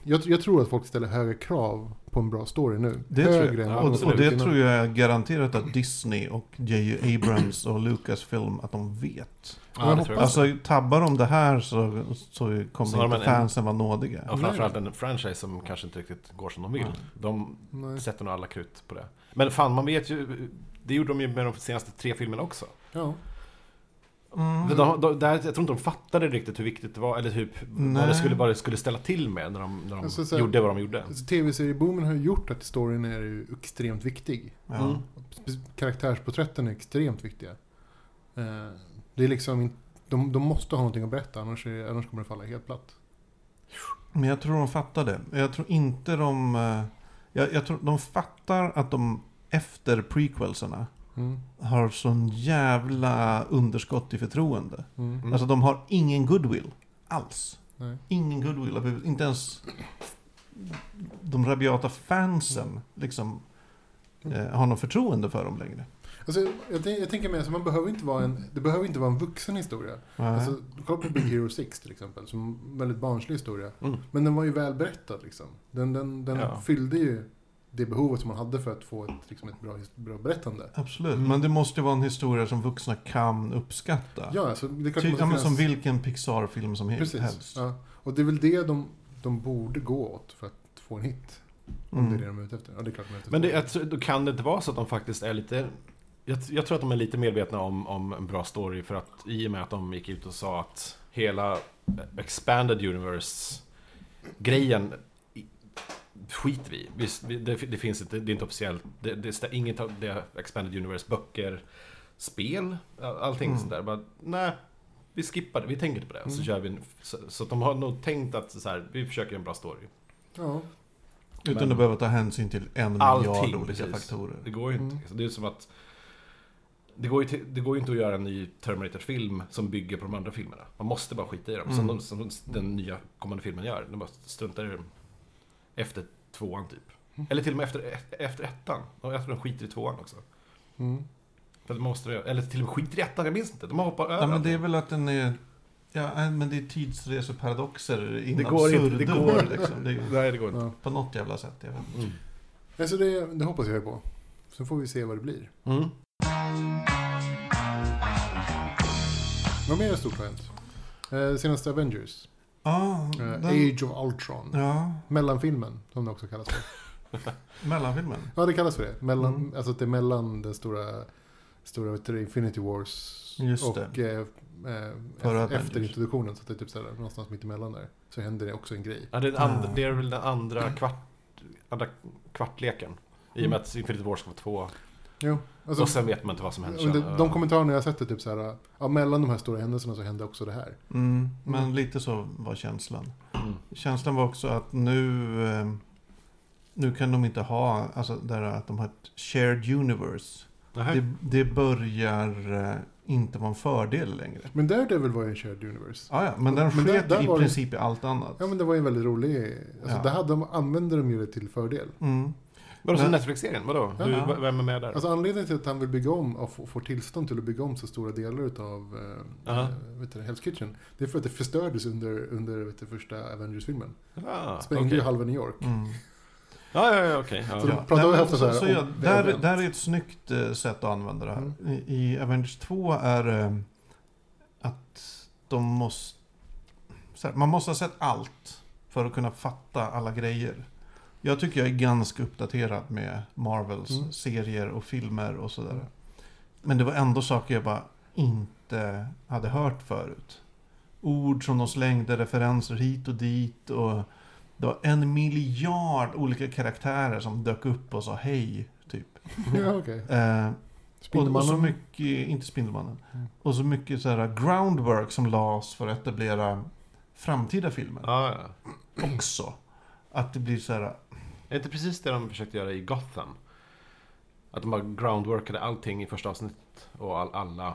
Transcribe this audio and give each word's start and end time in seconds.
Jag, 0.04 0.22
jag 0.26 0.42
tror 0.42 0.62
att 0.62 0.68
folk 0.68 0.86
ställer 0.86 1.08
höga 1.08 1.34
krav 1.34 1.94
på 2.17 2.21
en 2.21 2.30
bra 2.30 2.45
story 2.45 2.80
nu. 2.80 3.03
Det 3.08 3.23
tror 3.23 3.34
Högre 3.34 3.62
jag. 3.62 3.67
än 3.71 3.73
Ja, 3.77 3.80
och, 3.80 4.03
och 4.03 4.17
det 4.17 4.27
innan. 4.27 4.39
tror 4.39 4.58
jag 4.58 4.69
är 4.73 4.88
garanterat 4.88 5.56
att 5.56 5.73
Disney 5.73 6.27
och 6.27 6.47
J.J. 6.56 7.15
Abrams 7.15 7.65
och 7.65 7.80
Lucasfilm 7.80 8.60
att 8.60 8.71
de 8.71 8.99
vet. 8.99 9.60
Ja, 9.77 9.95
tror 9.95 10.15
jag. 10.15 10.23
Alltså 10.23 10.45
tabbar 10.63 11.01
de 11.01 11.17
det 11.17 11.25
här 11.25 11.60
så, 11.60 12.03
så 12.13 12.63
kommer 12.71 12.91
Så 12.91 13.03
inte 13.06 13.15
en- 13.17 13.23
fansen 13.23 13.63
vara 13.63 13.75
nådiga. 13.75 14.21
Ja, 14.27 14.38
framförallt 14.38 14.75
en 14.75 14.91
franchise 14.93 15.36
som 15.36 15.60
kanske 15.62 15.88
inte 15.88 15.99
riktigt 15.99 16.32
går 16.38 16.49
som 16.49 16.63
de 16.63 16.71
vill. 16.73 16.86
De 17.13 17.56
Nej. 17.69 17.99
sätter 17.99 18.25
nog 18.25 18.34
alla 18.34 18.47
krut 18.47 18.84
på 18.88 18.95
det. 18.95 19.06
Men 19.34 19.51
fan, 19.51 19.71
man 19.71 19.86
vet 19.86 20.10
ju... 20.10 20.49
Det 20.84 20.93
gjorde 20.93 21.08
de 21.10 21.21
ju 21.21 21.27
med 21.27 21.45
de 21.45 21.53
senaste 21.53 21.91
tre 21.91 22.13
filmerna 22.13 22.41
också. 22.43 22.65
Ja. 22.91 23.13
Mm. 24.38 24.78
De, 24.78 25.02
de, 25.02 25.19
där, 25.19 25.32
jag 25.32 25.41
tror 25.41 25.60
inte 25.60 25.73
de 25.73 25.78
fattade 25.78 26.28
riktigt 26.28 26.60
hur 26.60 26.63
viktigt 26.63 26.95
det 26.95 27.02
var, 27.02 27.17
eller 27.17 27.32
typ 27.32 27.52
vad 27.69 27.82
Nej. 27.82 28.08
det, 28.08 28.15
skulle, 28.15 28.36
vad 28.36 28.50
det 28.50 28.56
skulle 28.56 28.78
ställa 28.78 29.00
till 29.00 29.30
med 29.30 29.52
när 29.52 29.60
de, 29.60 29.80
när 29.82 29.95
de 29.95 30.04
Alltså, 30.04 30.26
så 30.26 30.38
gjorde 30.39 30.62
vad 30.62 30.69
de 30.69 30.80
gjorde. 30.80 31.04
Alltså, 31.04 31.26
Tv-serieboomen 31.26 32.06
har 32.06 32.13
ju 32.13 32.21
gjort 32.21 32.50
att 32.52 32.63
storyn 32.63 33.06
är 33.06 33.19
ju 33.19 33.47
extremt 33.62 34.06
viktig. 34.06 34.54
Ja. 34.67 34.76
Mm. 34.76 34.97
Karaktärsporträtten 35.76 36.67
är 36.67 36.71
extremt 36.71 37.26
viktiga. 37.26 37.50
Eh, 38.36 38.71
det 39.15 39.23
är 39.23 39.28
liksom 39.28 39.73
de, 40.10 40.32
de 40.32 40.41
måste 40.41 40.76
ha 40.76 40.82
någonting 40.82 41.04
att 41.04 41.10
berätta, 41.10 41.41
annars, 41.41 41.65
är, 41.67 41.89
annars 41.89 42.08
kommer 42.08 42.23
det 42.23 42.30
falla 42.30 42.43
helt 42.43 42.65
platt. 42.65 42.95
Men 44.12 44.23
jag 44.30 44.41
tror 44.41 44.54
de 44.54 44.67
fattar 44.67 45.06
det. 45.06 45.19
Jag 45.32 45.54
tror 45.54 45.71
inte 45.71 46.15
de... 46.15 46.56
eh, 46.56 46.84
Jag, 47.34 47.54
jag 47.54 47.65
tror 47.65 47.80
de 47.82 48.00
fattar 48.00 48.71
att 48.76 48.91
de 48.91 49.23
efter 49.50 50.02
prequelserna 50.02 50.88
Mm. 51.17 51.38
har 51.60 51.89
sån 51.89 52.27
jävla 52.27 53.43
underskott 53.43 54.13
i 54.13 54.17
förtroende. 54.17 54.84
Mm. 54.97 55.19
Mm. 55.19 55.34
Alltså 55.34 55.47
de 55.47 55.62
har 55.62 55.86
ingen 55.88 56.25
goodwill 56.25 56.71
alls. 57.08 57.60
Nej. 57.77 57.97
Ingen 58.08 58.41
goodwill. 58.41 59.01
Inte 59.06 59.23
ens 59.23 59.63
de 61.21 61.45
rabiata 61.45 61.89
fansen 61.89 62.80
liksom 62.95 63.39
eh, 64.21 64.47
har 64.47 64.65
något 64.65 64.80
förtroende 64.80 65.30
för 65.30 65.45
dem 65.45 65.58
längre. 65.60 65.86
Alltså, 66.25 66.41
jag, 66.71 66.88
jag 66.99 67.10
tänker 67.10 67.30
mig, 67.30 67.49
man 67.49 67.63
behöver 67.63 67.89
inte 67.89 68.06
vara 68.06 68.23
en, 68.23 68.43
det 68.53 68.62
behöver 68.62 68.86
inte 68.86 68.99
vara 68.99 69.12
en 69.12 69.17
vuxen 69.17 69.56
historia. 69.56 69.95
Nej. 70.15 70.27
Alltså, 70.27 70.56
kolla 70.86 71.01
på 71.01 71.10
Big 71.10 71.23
Hero 71.23 71.49
6 71.49 71.80
till 71.80 71.91
exempel, 71.91 72.27
som 72.27 72.60
en 72.71 72.77
väldigt 72.77 72.97
barnslig 72.97 73.36
historia. 73.36 73.71
Mm. 73.82 73.97
Men 74.12 74.23
den 74.23 74.36
var 74.36 74.43
ju 74.43 74.51
väl 74.51 74.73
berättad 74.73 75.17
liksom. 75.23 75.45
Den, 75.71 75.93
den, 75.93 76.25
den 76.25 76.39
Ja. 76.39 76.62
fyllde 76.62 76.97
ju 76.97 77.30
det 77.78 77.86
behovet 77.86 78.22
som 78.22 78.28
man 78.28 78.38
hade 78.38 78.62
för 78.62 78.72
att 78.72 78.84
få 78.84 79.04
ett, 79.04 79.12
liksom 79.28 79.50
ett 79.50 79.62
bra, 79.62 79.78
bra 79.96 80.18
berättande. 80.18 80.70
Absolut, 80.74 81.16
Mm. 81.16 81.28
men 81.30 81.42
det 81.42 81.50
måste 81.50 81.80
ju 81.80 81.84
vara 81.84 81.94
en 81.96 82.04
historia 82.04 82.48
som 82.48 82.62
vuxna 82.62 82.96
kan 82.96 83.54
uppskatta. 83.54 84.30
Ja, 84.34 84.50
alltså, 84.50 84.68
det 84.68 84.92
klart 84.92 85.04
Ty, 85.04 85.16
ja, 85.20 85.26
men 85.26 85.40
som 85.40 85.56
vilken 85.56 86.00
Pixar-film 86.02 86.76
som 86.76 86.88
Precis. 86.98 87.22
helst. 87.22 87.58
Ja. 87.58 87.74
Och 87.88 88.13
det 88.13 88.22
är 88.22 88.26
väl 88.26 88.38
det 88.40 88.68
de, 88.68 88.86
de 89.24 89.42
borde 89.42 89.80
gå 89.80 90.08
åt 90.08 90.32
för 90.32 90.48
att 90.48 90.54
få 90.80 90.98
en 90.98 91.04
hit. 91.04 91.42
Om 91.90 92.00
Mm. 92.00 92.12
det 92.12 92.18
är 92.18 92.22
det 92.22 92.28
de 92.28 92.40
är 92.40 92.44
ute 92.44 92.56
efter. 92.56 92.74
Ja, 92.78 92.82
det 92.84 92.90
är 92.90 92.94
klart 92.94 93.08
de 93.10 93.16
är 93.16 93.20
ute 93.20 93.30
Men 93.32 93.42
det, 93.42 93.52
efter. 93.52 93.80
jag 93.80 93.90
tror- 93.90 93.92
då 93.98 93.98
kan 94.06 94.26
det 94.26 94.32
inte 94.32 94.44
vara 94.44 94.62
så 94.62 94.72
att 94.72 94.78
de 94.78 94.86
faktiskt 94.86 95.24
är 95.24 95.34
lite... 95.34 95.68
Jag, 96.26 96.38
jag 96.50 96.66
tror 96.66 96.76
att 96.76 96.82
de 96.82 96.92
är 96.92 96.96
lite 96.96 97.18
medvetna 97.18 97.60
om, 97.60 97.88
om 97.88 98.13
en 98.13 98.28
bra 98.28 98.44
story 98.44 98.84
för 98.84 98.96
att 98.96 99.10
i 99.28 99.48
och 99.48 99.52
med 99.52 99.62
att 99.63 99.70
de 99.70 99.94
gick 99.94 100.10
ut 100.10 100.26
och 100.26 100.34
sa 100.34 100.60
att 100.60 100.98
hela 101.12 101.58
Expanded 102.18 102.86
Universe-grejen 102.86 104.94
i- 104.94 104.98
skiter 106.30 106.71
vi 106.71 106.77
i. 106.77 106.89
Visst, 106.97 107.27
det, 107.27 107.38
det 107.56 107.77
finns 107.77 108.01
inte, 108.01 108.19
det 108.19 108.32
är 108.32 108.34
inte 108.34 108.45
officiellt. 108.45 108.84
Det, 109.01 109.15
det, 109.15 109.41
det, 109.41 109.56
inget 109.56 109.80
av 109.80 109.91
det 109.99 110.23
Expanded 110.38 110.75
Universe-böcker, 110.75 111.63
spel, 112.17 112.77
all- 113.01 113.17
allting 113.17 113.47
Mm. 113.47 113.60
sånt 113.60 113.71
där. 113.71 113.82
Bara, 113.82 113.99
nej, 114.19 114.51
vi 115.13 115.23
skippar 115.23 115.62
det, 115.62 115.67
vi 115.67 115.75
tänker 115.75 115.95
inte 116.01 116.08
på 116.08 116.13
det. 116.13 116.23
Och 116.23 116.32
så 116.32 116.36
Mm. 116.36 116.45
kör 116.45 116.60
vi 116.60 116.69
en, 116.69 116.80
så, 117.01 117.17
så 117.27 117.45
de 117.45 117.62
har 117.62 117.73
nog 117.75 118.03
tänkt 118.03 118.36
att 118.36 118.51
så 118.51 118.69
här, 118.69 118.88
vi 118.91 119.06
försöker 119.06 119.36
en 119.36 119.43
bra 119.43 119.53
story. 119.53 119.88
Ja. 120.36 120.62
Utan 121.43 121.53
Men- 121.63 121.71
att 121.71 121.77
behöva 121.77 121.95
ta 121.95 122.06
hänsyn 122.06 122.49
till 122.49 122.63
en 122.73 123.01
Allting, 123.01 123.32
miljard 123.32 123.56
olika 123.62 123.84
precis. 123.84 123.91
faktorer. 124.10 124.36
Det 124.43 124.49
går 124.49 124.71
ju 124.71 124.77
inte. 124.77 124.95
Mm. 124.95 125.08
Så 125.08 125.13
Det 125.13 125.23
är 125.25 125.30
som 125.30 125.45
att... 125.45 125.67
Det 126.99 127.08
går, 127.08 127.23
ju 127.23 127.30
till, 127.30 127.43
det 127.53 127.62
går 127.62 127.75
ju 127.75 127.80
inte 127.80 127.91
att 127.91 127.97
göra 127.97 128.15
en 128.15 128.23
ny 128.23 128.45
Terminator-film 128.62 129.43
som 129.49 129.69
bygger 129.69 129.97
på 129.97 130.06
de 130.06 130.13
andra 130.13 130.32
filmerna. 130.32 130.62
Man 130.77 130.88
måste 130.88 131.15
bara 131.15 131.27
skita 131.27 131.51
i 131.51 131.56
dem. 131.56 131.65
Som, 131.71 131.80
Mm. 131.84 131.88
de, 131.88 132.01
som 132.01 132.30
den 132.45 132.75
nya 132.75 132.97
kommande 133.19 133.43
filmen 133.43 133.65
gör. 133.65 133.88
De 133.91 133.99
bara 133.99 134.10
struntar 134.25 134.65
i 134.65 134.69
dem 134.69 134.86
efter 135.78 136.06
tvåan 136.32 136.68
typ. 136.68 136.80
Mm. 137.16 137.28
Eller 137.30 137.44
till 137.44 137.54
och 137.54 137.58
med 137.58 137.63
efter, 137.63 137.98
efter 138.12 138.44
ettan. 138.44 138.82
Jag 139.02 139.26
tror 139.26 139.36
de 139.36 139.42
skiter 139.42 139.66
i 139.66 139.68
tvåan 139.68 139.96
också. 140.00 140.16
Mm. 140.78 141.04
För 141.66 141.74
att 141.74 141.78
de 141.78 141.84
måste, 141.84 142.13
eller 142.13 142.42
till 142.42 142.62
och 142.62 142.66
med 142.66 142.76
skiter 142.76 143.00
i 143.00 143.02
ettan, 143.02 143.26
jag 143.26 143.34
minns 143.34 143.52
inte. 143.52 143.68
De 143.68 143.80
har 143.80 143.86
hoppat 143.86 144.10
över 144.10 144.22
Ja, 144.22 144.28
men 144.28 144.44
det 144.44 144.52
är 144.52 144.58
väl 144.58 144.76
att 144.76 144.90
den 144.90 145.10
är... 145.10 145.34
Ja, 145.92 146.30
men 146.30 146.50
det 146.50 146.58
är 146.58 146.68
tidsreseparadoxer 146.68 148.28
in 148.28 148.38
Det 148.38 148.44
går 148.44 148.74
inte, 148.74 148.98
det 148.98 149.04
absurdum, 149.04 149.26
går. 149.26 149.48
Liksom. 149.52 149.84
Det 149.84 150.02
Nej, 150.12 150.32
det 150.32 150.38
går 150.38 150.50
inte. 150.50 150.72
På 150.82 150.90
något 150.90 151.16
jävla 151.16 151.38
sätt, 151.38 151.54
jag 151.60 151.72
vet 151.72 151.80
inte. 151.88 152.00
Mm. 152.00 152.12
Alltså 152.78 152.98
det, 152.98 153.26
det 153.26 153.46
hoppas 153.46 153.68
jag 153.68 153.84
på. 153.84 154.02
Så 154.52 154.66
får 154.66 154.78
vi 154.78 154.88
se 154.88 155.04
vad 155.04 155.18
det 155.18 155.22
blir. 155.22 155.52
Mm. 155.63 155.84
Vad 159.70 159.80
mer 159.80 159.92
är 159.92 159.96
stort 159.96 160.18
har 160.18 160.26
hänt? 160.26 160.52
Eh, 161.12 161.36
senaste 161.36 161.70
Avengers. 161.70 162.28
Ja, 162.67 163.10
Eh, 163.19 163.32
den, 163.32 163.45
Age 163.45 163.84
of 163.84 164.06
Ultron. 164.13 164.49
ja, 164.53 164.91
Mellanfilmen, 165.08 165.80
som 165.93 166.06
det 166.06 166.12
också 166.12 166.27
kallas 166.27 166.47
för. 166.49 167.32
mellanfilmen. 167.69 168.19
Ja, 168.36 168.45
det 168.45 168.53
kallas 168.53 168.75
för 168.75 168.84
det. 168.84 169.01
Mellan, 169.01 169.36
Mm. 169.36 169.53
Alltså 169.56 169.71
att 169.71 169.80
det 169.80 169.86
är 169.86 169.89
mellan 169.89 170.41
den 170.41 170.53
stora, 170.53 171.03
stora 171.63 172.19
Infinity 172.19 172.60
Wars 172.62 173.23
Just 173.39 173.63
och 173.63 173.99
eh, 173.99 174.19
eh, 174.67 175.51
efter, 175.51 175.84
introduktionen. 175.84 176.36
Så 176.36 176.41
att 176.41 176.47
det 176.47 176.53
är 176.53 176.58
typ 176.58 176.69
såhär, 176.69 176.91
någonstans 176.91 177.30
mitt 177.30 177.43
emellan 177.43 177.71
där. 177.71 177.88
Så 178.10 178.21
händer 178.21 178.45
det 178.45 178.53
också 178.53 178.75
en 178.75 178.84
grej. 178.84 179.08
Ja, 179.12 179.19
det, 179.19 179.27
är 179.27 179.41
andra, 179.41 179.69
Ah. 179.69 179.71
det 179.75 179.84
är 179.84 179.91
väl 179.91 180.10
den 180.10 180.21
andra, 180.21 180.71
kvart, 180.71 181.08
andra 181.69 181.88
kvartleken. 182.32 182.91
I 183.36 183.45
och 183.45 183.49
med 183.49 183.60
att 183.62 183.75
Infinity 183.75 184.03
War 184.03 184.15
ska 184.15 184.30
vara 184.30 184.38
två. 184.38 184.69
Jo, 185.19 185.38
alltså, 185.65 185.84
och 185.84 185.89
sen 185.89 186.06
vet 186.06 186.23
man 186.23 186.34
inte 186.34 186.43
vad 186.43 186.53
som 186.53 186.63
händer 186.63 186.86
det, 186.88 186.93
sen. 187.01 187.17
de 187.17 187.30
kommentarerna 187.30 187.73
jag 187.73 187.84
sett 187.84 188.01
är 188.01 188.06
typ 188.06 188.21
såhär, 188.21 188.56
ja, 188.80 188.88
mellan 188.88 189.21
de 189.21 189.30
här 189.30 189.38
stora 189.38 189.60
händelserna 189.60 189.95
så 189.95 190.01
hände 190.01 190.23
också 190.23 190.45
det 190.45 190.51
här. 190.51 190.75
Mm, 190.93 191.30
men 191.43 191.75
lite 191.75 191.99
så 191.99 192.27
var 192.38 192.56
känslan. 192.56 193.12
Mm. 193.34 193.53
Känslan 193.71 194.15
var 194.15 194.23
också 194.25 194.47
att 194.47 194.73
nu... 194.73 195.43
Eh, 195.51 195.71
nu 196.73 196.93
kan 196.93 197.12
de 197.12 197.25
inte 197.25 197.41
ha, 197.41 197.88
alltså 197.93 198.15
där 198.15 198.41
att 198.41 198.67
de 198.67 198.80
har 198.80 198.86
ett 198.86 199.12
shared 199.19 199.69
universe. 199.75 200.43
Det, 200.73 201.13
det 201.21 201.45
börjar 201.45 202.53
eh, 202.69 202.75
inte 203.06 203.38
vara 203.39 203.49
en 203.49 203.56
fördel 203.56 204.17
längre. 204.17 204.41
Men 204.53 204.67
Daredevil 204.67 205.12
var 205.12 205.23
ju 205.23 205.30
en 205.30 205.36
shared 205.36 205.63
universe. 205.63 206.08
Ja, 206.12 206.23
ja, 206.25 206.34
men 206.38 206.56
den 206.56 206.69
där- 206.69 206.71
sket 206.93 207.10
där 207.10 207.23
i 207.23 207.25
det- 207.27 207.38
princip 207.38 207.73
i 207.73 207.77
allt 207.77 208.03
annat. 208.03 208.36
Ja 208.39 208.47
men 208.47 208.58
det 208.58 208.63
var 208.63 208.73
ju 208.73 208.77
en 208.77 208.84
väldigt 208.84 209.03
rolig, 209.03 209.53
alltså 209.82 209.97
Ja. 209.97 210.03
där 210.03 210.10
hade 210.10 210.27
de, 210.30 210.43
använde 210.51 210.97
de 210.97 211.12
ju 211.12 211.25
det 211.25 211.32
till 211.32 211.49
fördel. 211.49 211.88
Mm. 211.99 212.34
Vadå, 212.88 213.00
som 213.00 213.12
Netflix-serien? 213.12 213.67
Vadå? 213.67 213.93
Ja. 214.00 214.06
Hur, 214.06 214.41
vem 214.41 214.60
är 214.60 214.63
med 214.63 214.82
där? 214.82 214.91
Alltså 214.91 215.08
anledningen 215.08 215.47
till 215.47 215.56
att 215.56 215.65
han 215.65 215.80
vill 215.80 215.89
bygga 215.89 216.12
om 216.12 216.36
och 216.36 216.52
få- 216.54 216.65
får 216.67 216.82
tillstånd 216.82 217.28
till 217.28 217.38
att 217.38 217.43
bygga 217.43 217.63
om 217.63 217.78
så 217.78 217.88
stora 217.88 218.12
delar 218.12 218.43
utav 218.43 218.97
eh, 219.45 219.52
Aha. 219.54 219.62
eh, 219.62 219.67
vet 220.00 220.13
du, 220.13 220.19
Hell's 220.21 220.41
Kitchen. 220.43 220.78
Det 220.97 221.04
är 221.04 221.08
för 221.08 221.17
att 221.17 221.23
det 221.23 221.30
förstördes 221.30 221.86
under, 221.86 222.28
under 222.34 222.58
vet 222.58 222.80
du, 222.80 222.86
första 222.86 223.34
Avengers-filmen. 223.34 223.89
ah, 224.28 224.60
Sprängde 224.62 224.86
okej. 224.88 224.97
ju 224.97 225.04
halva 225.04 225.26
New 225.26 225.36
York. 225.36 225.56
Mm. 225.62 225.86
Ja, 226.71 226.95
ja, 226.95 227.04
ja, 227.06 227.17
okej. 227.19 227.45
Ja. 227.52 227.60
Så 227.62 227.67
de 227.67 227.76
Ja. 228.00 228.21
ofta 228.23 228.38
så 228.38 228.54
så 228.54 228.65
ja, 228.67 228.88
där, 229.02 229.38
där 229.41 229.63
är 229.63 229.67
ett 229.67 229.76
snyggt 229.76 230.32
eh, 230.32 230.52
sätt 230.52 230.78
att 230.78 230.84
använda 230.91 231.26
det 231.26 231.32
här. 231.32 231.38
Mm. 231.41 231.73
I, 231.88 232.13
I 232.13 232.19
Avengers 232.19 232.58
2 232.58 232.91
är 232.93 233.23
det 233.23 233.62
att 234.62 235.28
de 235.47 235.63
måste... 235.63 236.17
Så 237.15 237.28
här, 237.28 237.36
man 237.36 237.50
måste 237.50 237.71
ha 237.71 237.76
sett 237.76 237.93
allt 237.97 238.62
för 238.89 239.06
att 239.06 239.13
kunna 239.13 239.32
fatta 239.32 239.88
alla 239.88 240.12
grejer. 240.12 240.65
Jag 241.28 241.40
tycker 241.40 241.60
jag 241.60 241.70
är 241.70 241.74
ganska 241.74 242.24
uppdaterad 242.24 242.84
med 242.88 243.22
Marvels 243.36 243.90
Mm. 243.90 244.12
serier 244.12 244.68
och 244.68 244.84
filmer 244.84 245.36
och 245.36 245.52
sådär. 245.52 245.86
Men 246.62 246.78
det 246.78 246.84
var 246.84 246.94
ändå 246.94 247.22
saker 247.22 247.54
jag 247.54 247.63
bara 247.63 247.84
inte 248.16 249.08
hade 249.28 249.50
hört 249.50 249.82
förut. 249.82 250.42
Ord 251.02 251.46
som 251.46 251.58
de 251.58 251.68
slängde, 251.68 252.18
referenser 252.18 252.76
hit 252.76 253.08
och 253.08 253.16
dit 253.16 253.70
och 253.70 254.04
det 254.58 254.66
var 254.66 254.78
en 254.84 255.13
miljard 255.13 256.16
olika 256.16 256.48
karaktärer 256.52 257.20
som 257.20 257.44
dök 257.44 257.66
upp 257.66 257.94
och 257.94 258.04
sa 258.04 258.16
hej, 258.16 258.68
typ. 258.90 259.08
Ja, 259.56 259.76
okej. 259.76 260.00
Eh, 260.10 260.52
och, 261.13 261.36
och 261.36 261.46
så 261.46 261.58
mycket, 261.58 262.28
inte 262.28 262.46
Spindelmannen. 262.46 262.98
Mm. 263.13 263.28
Och 263.42 263.56
så 263.56 263.63
mycket 263.63 264.02
så 264.02 264.10
här 264.10 264.36
groundwork 264.36 265.12
som 265.12 265.26
lades 265.26 265.76
för 265.76 265.88
att 265.88 265.98
etablera 266.00 266.63
framtida 267.16 267.72
filmer. 267.72 268.02
Ja, 268.06 268.36
ja. 268.38 268.74
Också. 269.16 269.54
Att 270.12 270.34
det 270.34 270.40
blir 270.40 270.58
så 270.58 270.74
här, 270.74 270.94
Är 271.50 271.50
det 271.50 271.56
inte 271.56 271.70
precis 271.70 272.02
det 272.02 272.10
de 272.12 272.30
försökte 272.30 272.58
göra 272.58 272.72
i 272.72 272.82
Gotham? 272.82 273.30
Att 274.52 274.62
de 274.62 274.72
bara 274.72 274.82
groundworkade 274.82 275.60
allting 275.60 276.04
i 276.04 276.08
första 276.08 276.30
avsnittet 276.30 276.90
och 276.98 277.20
all, 277.20 277.30
alla, 277.34 277.74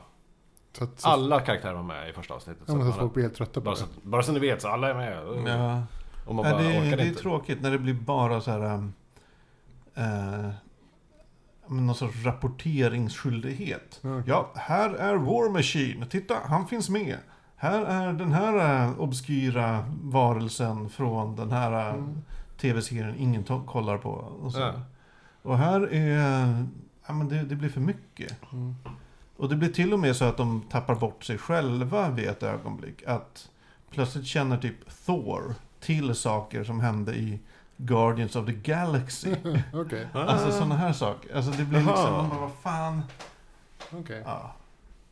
Så 0.77 0.83
att, 0.83 0.99
så, 0.99 1.09
alla 1.09 1.39
karaktärer 1.39 1.73
var 1.73 1.83
med 1.83 2.09
i 2.09 2.13
första 2.13 2.33
avsnittet. 2.33 2.63
ja, 2.67 2.73
så 2.73 2.89
att 2.89 2.95
folk 2.95 3.13
blir 3.13 3.23
helt 3.23 3.35
trötta 3.35 3.53
på 3.53 3.61
bara, 3.61 3.75
det. 3.75 3.81
så, 3.81 3.85
bara 4.03 4.23
så 4.23 4.31
ni 4.31 4.39
vet, 4.39 4.61
så 4.61 4.67
alla 4.67 4.89
är 4.89 4.93
med. 4.93 5.17
ja. 5.47 5.83
Och 6.25 6.35
man 6.35 6.45
Ja, 6.45 6.51
bara 6.51 6.61
det, 6.61 6.67
orkar 6.87 6.97
det 6.97 7.03
är 7.03 7.07
inte. 7.07 7.21
tråkigt 7.21 7.61
när 7.61 7.71
det 7.71 7.77
blir 7.79 7.93
bara 7.93 8.41
så 8.41 8.51
här... 8.51 8.89
men 11.67 11.85
någon 11.85 11.95
sorts 11.95 12.23
rapporteringsskyldighet. 12.25 13.99
Ja, 14.01 14.09
okej. 14.19 14.23
Ja, 14.27 14.51
här 14.55 14.89
är 14.93 15.15
War 15.15 15.49
Machine. 15.49 16.05
Titta, 16.09 16.35
han 16.45 16.67
finns 16.67 16.89
med. 16.89 17.17
Här 17.55 17.81
är 17.85 18.13
den 18.13 18.31
här 18.33 18.83
eh, 18.85 18.99
obskyra 18.99 19.85
varelsen 20.03 20.89
från 20.89 21.35
den 21.35 21.51
här 21.51 21.89
Mm. 21.93 22.21
Tv-serien 22.63 23.15
ingen 23.17 23.43
kollar 23.43 23.97
på. 23.97 24.09
Och, 24.09 24.51
så. 24.51 24.59
Ja. 24.59 24.73
och 25.41 25.57
här 25.57 25.93
är... 25.93 26.65
Ja, 27.07 27.13
men 27.13 27.29
det, 27.29 27.43
det 27.43 27.55
blir 27.55 27.69
för 27.69 27.81
mycket. 27.81 28.37
Mm. 28.53 28.75
Och 29.37 29.49
det 29.49 29.55
blir 29.55 29.69
till 29.69 29.93
och 29.93 29.99
med 29.99 30.15
så 30.15 30.25
att 30.25 30.37
de 30.37 30.61
tappar 30.61 30.95
bort 30.95 31.23
sig 31.23 31.37
själva 31.37 32.09
vid 32.09 32.27
ett 32.27 32.43
ögonblick. 32.43 33.03
Att 33.07 33.49
plötsligt 33.89 34.25
känner 34.25 34.57
typ 34.57 35.05
Thor 35.05 35.55
till 35.79 36.15
saker 36.15 36.63
som 36.63 36.79
hände 36.79 37.15
i 37.15 37.39
Guardians 37.77 38.35
of 38.35 38.45
the 38.45 38.51
Galaxy. 38.53 39.35
Okej, 39.73 40.07
Alltså 40.13 40.51
sådana 40.51 40.75
här 40.75 40.93
saker. 40.93 41.35
Alltså 41.35 41.51
det 41.51 41.63
blir 41.65 41.79
liksom, 41.79 42.13
man 42.13 42.29
bara, 42.29 42.39
vad 42.39 42.51
fan. 42.61 43.01
okej. 43.91 44.21
Ja, 44.25 44.51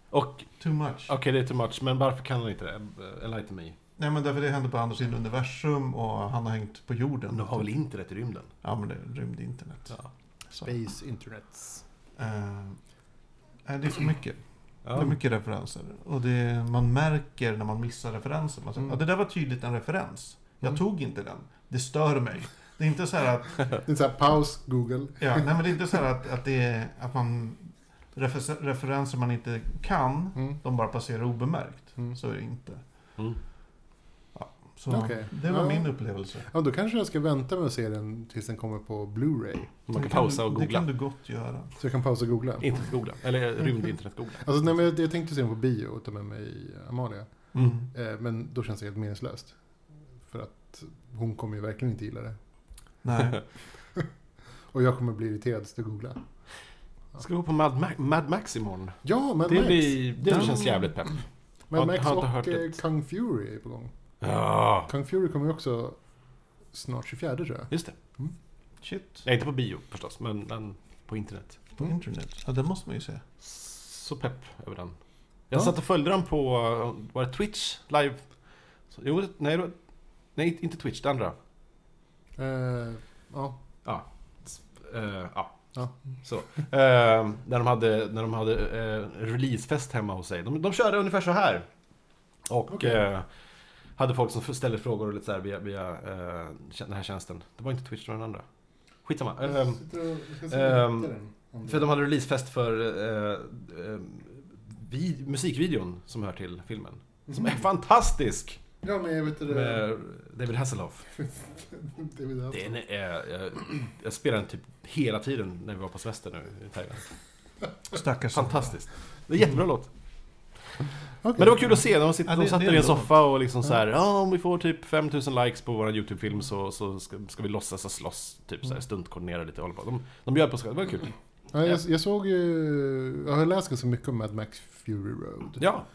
Och, 0.10 0.44
too 0.64 0.74
much. 0.74 1.08
okej 1.10 1.32
det 1.32 1.40
är 1.40 1.48
too 1.48 1.58
much, 1.58 1.84
men 1.84 1.98
varför 1.98 2.24
kan 2.24 2.42
han 2.42 2.50
inte 2.50 2.66
det? 2.66 2.82
Enlighten 3.26 3.56
me. 3.56 3.72
Nej 4.02 4.12
men 4.12 4.24
därför 4.24 4.42
det 4.42 4.50
hände 4.50 4.70
på 4.70 4.78
andra 4.78 4.96
sidan 4.96 5.14
universum 5.14 5.96
och 5.96 6.30
han 6.30 6.46
har 6.46 6.52
hängt 6.52 6.88
på 6.88 6.94
jorden. 6.94 7.38
De 7.38 7.48
har 7.48 7.58
väl 7.58 7.70
internet 7.70 8.12
i 8.12 8.16
rymden? 8.16 8.44
Ja 8.62 8.76
men 8.76 8.90
det 8.90 8.96
är 8.96 9.14
rymdinternet. 9.22 9.94
Ja. 10.04 10.12
Space 10.50 11.06
Internets. 11.08 11.86
Eh, 12.18 12.26
nej, 13.66 13.80
det 13.80 13.88
är 13.88 13.90
för 13.92 14.02
mycket. 14.02 14.36
Det 14.84 14.90
är 14.90 14.98
Ja. 14.98 15.06
mycket 15.06 15.32
referenser. 15.32 15.82
Och 16.06 16.22
det, 16.22 16.64
man 16.70 16.94
märker 16.94 17.58
när 17.58 17.66
man 17.66 17.82
missar 17.82 18.12
referenser. 18.12 18.62
Man 18.62 18.74
säger, 18.74 18.86
Mm. 18.88 19.00
ja, 19.00 19.06
det 19.06 19.12
där 19.12 19.16
var 19.18 19.26
tydligt 19.26 19.64
en 19.64 19.74
referens. 19.74 20.38
Jag 20.60 20.68
Mm. 20.68 20.78
tog 20.78 21.02
inte 21.02 21.24
den. 21.24 21.38
Det 21.68 21.80
stör 21.80 22.20
mig. 22.20 22.42
Det 22.78 22.84
är 22.84 22.88
inte 22.88 23.08
så 23.08 23.18
här 23.18 23.36
att, 23.40 23.46
Det 23.58 23.90
är 23.92 23.96
så 23.96 24.04
här, 24.04 24.14
paus, 24.14 24.64
Google. 24.66 25.08
ja, 25.20 25.36
nej, 25.36 25.46
men 25.46 25.64
det 25.64 25.70
är 25.70 25.74
inte 25.74 25.88
så 25.88 25.98
här 25.98 26.04
att, 26.04 26.30
att, 26.30 26.46
det 26.46 26.62
är, 26.64 26.88
att 27.00 27.14
man 27.14 27.58
refer, 28.14 28.56
referenser 28.56 29.18
man 29.18 29.32
inte 29.32 29.62
kan, 29.82 30.30
Mm. 30.36 30.56
de 30.64 30.78
bara 30.78 30.88
passerar 30.88 31.24
obemärkt. 31.24 31.98
Mm. 31.98 32.16
Så 32.16 32.30
är 32.30 32.34
det 32.34 32.42
inte. 32.42 32.72
Så 34.82 34.96
Okej. 34.96 35.26
det 35.32 35.52
var 35.52 35.60
Ja. 35.60 35.68
min 35.68 35.86
upplevelse. 35.88 36.38
Ja, 36.54 36.62
då 36.62 36.72
kanske 36.72 36.98
jag 36.98 37.08
ska 37.08 37.20
vänta 37.20 37.56
med 37.56 37.66
att 37.66 37.74
se 37.74 37.90
den 37.90 38.26
tills 38.26 38.48
den 38.48 38.58
kommer 38.58 38.80
på 38.80 39.06
Blu-ray. 39.06 39.58
Man 39.86 39.96
Det 39.96 40.02
kan 40.02 40.10
pausa 40.10 40.46
och 40.46 40.52
Det 40.52 40.60
googla. 40.60 40.80
kan 40.80 40.88
du 40.88 40.94
gott 40.94 41.30
göra. 41.30 41.60
Så 41.80 41.86
jag 41.86 41.92
kan 41.92 42.04
pausa 42.04 42.26
och 42.26 42.30
googla. 42.32 42.54
Internetgoogla. 42.62 43.14
Eller 43.24 43.54
rymd-internetgoogla. 43.56 44.32
Alltså, 44.46 44.64
nej, 44.64 44.74
men 44.74 44.86
jag, 44.86 45.00
jag 45.00 45.12
tänkte 45.12 45.36
se 45.36 45.42
den 45.42 45.50
på 45.50 45.56
bio 45.56 45.88
och 45.88 46.04
ta 46.04 46.12
med 46.12 46.26
mig 46.26 46.54
Amalia. 46.90 47.26
Mm. 47.54 47.70
Eh, 47.96 48.20
men 48.20 48.50
då 48.54 48.64
känns 48.64 48.80
det 48.80 48.86
helt 48.86 48.98
meningslöst. 48.98 49.56
För 50.30 50.40
att 50.42 50.84
hon 51.16 51.36
kommer 51.36 51.56
ju 51.56 51.62
verkligen 51.62 51.92
inte 51.92 52.06
gilla 52.06 52.22
det. 52.22 52.34
Nej. 53.02 53.42
Och 54.74 54.84
jag 54.84 54.98
kommer 54.98 55.14
bli 55.14 55.28
irriterad 55.28 55.68
jag 55.68 55.84
googla. 55.84 56.16
Ska 57.20 57.28
vi 57.34 57.36
gå 57.36 57.44
på 57.44 57.52
Mad, 57.52 57.72
Ma- 57.74 57.98
Mad 58.00 58.30
Max 58.30 58.56
imorgon? 58.58 58.92
Ja, 59.02 59.34
Mad 59.34 59.50
Det, 59.50 59.56
Max! 59.56 59.68
blir, 59.68 60.14
det 60.14 60.30
Ja. 60.30 60.40
känns 60.42 60.66
jävligt 60.66 60.96
pepp. 60.96 61.08
Mad 61.68 61.88
Max 61.88 62.06
och 62.06 62.24
eh, 62.24 62.44
det. 62.46 62.82
Kung 62.82 63.04
Fury 63.04 63.56
är 63.56 63.60
på 63.60 63.70
gång. 63.70 63.90
Ja, 64.24 64.88
Kung 64.90 65.06
Fury 65.06 65.30
kommer 65.32 65.46
ju 65.46 65.52
också 65.52 65.94
snart 66.72 67.06
24 67.08 67.36
tror 67.36 67.50
jag. 67.52 67.60
just 67.70 67.86
det. 67.86 67.94
Shit. 68.82 69.22
Nej, 69.26 69.34
inte 69.36 69.46
på 69.46 69.52
bio 69.52 69.78
förstås, 69.90 70.20
men, 70.20 70.40
men 70.40 70.76
på 71.08 71.18
internet. 71.18 71.60
På 71.78 71.86
internet. 71.86 72.36
Ja, 72.48 72.54
det 72.54 72.64
måste 72.64 72.90
man 72.90 72.96
ju 72.96 73.02
se. 73.02 73.20
Så 73.40 74.16
pepp 74.16 74.40
över 74.66 74.76
den. 74.76 74.92
Jag 75.50 75.60
Ja. 75.60 75.66
satt 75.66 75.78
och 75.78 75.84
följde 75.84 76.12
den 76.12 76.24
på, 76.24 76.50
var 77.14 77.26
det 77.26 77.34
Twitch 77.34 77.78
live? 77.88 78.16
Så, 78.90 79.02
jo, 79.06 79.24
nej, 79.38 79.60
nej, 80.36 80.58
inte 80.62 80.78
Twitch, 80.78 81.02
det 81.02 81.10
andra. 81.10 81.34
Eh, 82.38 82.94
ja. 83.34 83.56
Eh, 84.94 85.26
ja. 85.36 85.52
Ja. 85.74 85.90
Så. 86.24 86.36
Eh, 86.58 87.30
när 87.48 87.58
de 87.58 87.68
hade, 87.68 88.06
när 88.12 88.22
de 88.22 88.34
hade 88.34 88.54
eh, 88.56 89.08
releasefest 89.26 89.92
hemma 89.92 90.14
hos 90.14 90.28
sig. 90.28 90.44
De, 90.44 90.62
de 90.62 90.74
körde 90.74 90.98
ungefär 90.98 91.22
så 91.22 91.32
här. 91.32 91.66
Och 92.50 92.74
Okej. 92.74 93.20
Hade 94.02 94.16
folk 94.16 94.32
som 94.32 94.54
ställde 94.54 94.78
frågor 94.78 95.08
och 95.08 95.14
lite 95.14 95.26
så 95.26 95.32
här 95.32 95.40
via, 95.40 95.60
via 95.60 95.90
eh, 95.90 96.48
den 96.78 96.94
här 96.94 97.04
tjänsten. 97.04 97.44
Det 97.58 97.64
var 97.64 97.72
inte 97.72 97.84
Twitch, 97.84 98.06
det 98.06 98.12
var 98.12 98.20
den 98.20 98.24
andra. 98.24 98.42
Skitsamma. 99.04 99.44
Eh, 99.44 99.68
ehm, 100.54 101.06
för 101.68 101.80
de 101.80 101.90
hade 101.90 102.02
releasefest 102.02 102.50
för 102.50 102.80
eh, 102.80 103.32
eh, 103.86 104.00
vid, 104.90 105.28
musikvideon 105.28 106.02
som 106.06 106.24
hör 106.24 106.34
till 106.34 106.62
filmen. 106.68 106.94
Som 107.34 107.46
är 107.46 107.50
fantastisk! 107.50 108.60
Ja, 108.82 108.98
men 108.98 109.18
jag 109.18 109.26
vet 109.26 109.40
det. 109.40 109.46
Med 109.46 109.98
David 110.34 110.56
Hasselhoff. 110.56 111.06
det 111.98 112.26
vill 112.26 112.38
jag 112.38 112.54
Den 112.54 112.76
är, 112.76 113.30
jag, 113.30 113.52
jag 114.04 114.14
spelar 114.14 114.38
den 114.38 114.48
typ 114.48 114.62
hela 114.84 115.20
tiden 115.20 115.60
när 115.66 115.74
vi 115.74 115.80
var 115.80 115.90
på 115.90 115.98
semester 115.98 116.32
nu 116.32 116.66
i 116.66 116.70
Thailand. 116.70 117.00
Stackars 117.82 118.34
Fantastiskt. 118.34 118.90
Det 119.28 119.34
är 119.34 119.38
jättebra 119.38 119.66
låt. 119.66 119.90
Okej. 121.22 121.36
Men 121.38 121.46
det 121.46 121.52
var 121.52 121.58
kul 121.58 121.74
att 121.74 121.80
se. 121.80 122.00
De, 122.00 122.14
sitter, 122.14 122.32
Ja, 122.32 122.38
de 122.38 122.48
satt 122.48 122.64
i 122.64 122.78
en 122.78 122.84
soffa 122.84 123.22
och 123.22 123.40
liksom 123.40 123.64
så 123.64 123.74
här, 123.74 123.88
ja 123.88 124.20
om 124.22 124.32
vi 124.32 124.38
får 124.38 124.58
typ 124.58 124.86
5000 124.86 125.36
likes 125.36 125.62
på 125.62 125.74
vår 125.74 125.96
YouTube-film 125.96 126.42
så, 126.42 126.72
så 126.72 127.00
ska, 127.00 127.18
ska 127.30 127.44
vi 127.44 127.50
låtsas 127.50 127.86
att 127.86 127.92
slåss. 127.92 128.40
Typ 128.48 128.66
så 128.66 128.74
här 128.74 128.82
stuntkoordinera 128.82 129.44
lite 129.44 129.62
och 129.62 129.68
hålla 129.68 129.82
på. 129.82 129.90
De, 129.90 130.04
de 130.24 130.34
bjöd 130.34 130.52
på 130.52 130.58
sig. 130.58 130.70
Det 130.70 130.76
var 130.76 130.86
kul. 130.86 131.00
Ja, 131.52 131.66
jag, 131.66 131.80
jag 131.88 132.02
såg 132.02 132.28
ju... 132.28 133.24
Jag 133.28 133.36
har 133.36 133.46
läst 133.46 133.70
ganska 133.70 133.88
mycket 133.88 134.08
om 134.08 134.18
Mad 134.18 134.34
Max 134.34 134.60
Fury 134.60 135.12
Road. 135.12 135.58
Ja, 135.60 135.86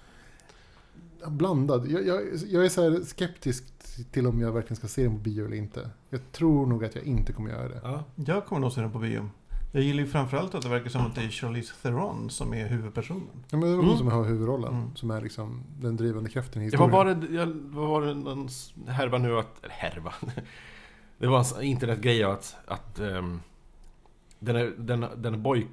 Blandad. 1.27 1.87
Jag, 1.91 2.07
jag, 2.07 2.23
jag 2.47 2.65
är 2.65 2.69
så 2.69 2.83
här 2.83 3.01
skeptisk 3.05 3.65
till 4.11 4.27
om 4.27 4.41
jag 4.41 4.53
verkligen 4.53 4.77
ska 4.77 4.87
se 4.89 5.03
den 5.03 5.13
på 5.13 5.19
bio 5.19 5.47
eller 5.47 5.57
inte. 5.57 5.91
Jag 6.11 6.33
tror 6.33 6.67
nog 6.67 6.85
att 6.85 6.95
jag 6.95 7.05
inte 7.05 7.33
kommer 7.33 7.51
göra 7.51 7.69
det. 7.69 7.81
ja. 7.83 8.05
Jag 8.15 8.47
kommer 8.47 8.61
nog 8.61 8.73
se 8.73 8.81
den 8.81 8.93
på 8.93 8.99
bio. 8.99 9.29
Jag 9.77 9.85
gillar 9.85 10.03
ju 10.03 10.09
framförallt 10.09 10.55
att 10.55 10.63
det 10.63 10.69
verkar 10.69 10.91
som 10.91 11.07
att 11.07 11.15
det 11.15 11.21
är 11.23 11.29
Charlize 11.29 11.75
Theron 11.83 12.31
som 12.31 12.55
är 12.55 12.67
huvudpersonen. 12.69 13.29
Ja, 13.51 13.57
men 13.59 13.61
det 13.61 13.67
var 13.67 13.75
Mm. 13.75 13.87
hon 13.89 13.99
som 13.99 14.09
har 14.09 14.25
huvudrollen. 14.25 14.75
Mm. 14.75 14.97
Som 14.97 15.11
är 15.11 15.21
liksom 15.21 15.63
den 15.81 15.97
drivande 15.97 16.31
kraften 16.31 16.63
i 16.63 16.65
Ja, 16.65 16.67
historien. 16.67 16.91
vad 16.91 17.07
var 17.07 17.15
det, 17.15 17.35
jag, 17.37 17.47
vad 17.47 17.89
var 17.89 18.03
det 18.03 18.15
någon 18.15 18.49
härva 18.89 19.19
nu 19.19 19.39
att, 19.39 19.65
eller 19.65 19.75
härva. 19.75 20.15
Det 21.19 21.27
var 21.27 21.59
en 21.59 21.63
internetgrej 21.63 22.25
att, 22.25 22.57
att 22.67 22.99
ehm, 22.99 23.41
den 24.39 24.57
är, 24.57 24.73
den, 24.79 25.07
den 25.17 25.35
är 25.35 25.39
boj, 25.39 25.67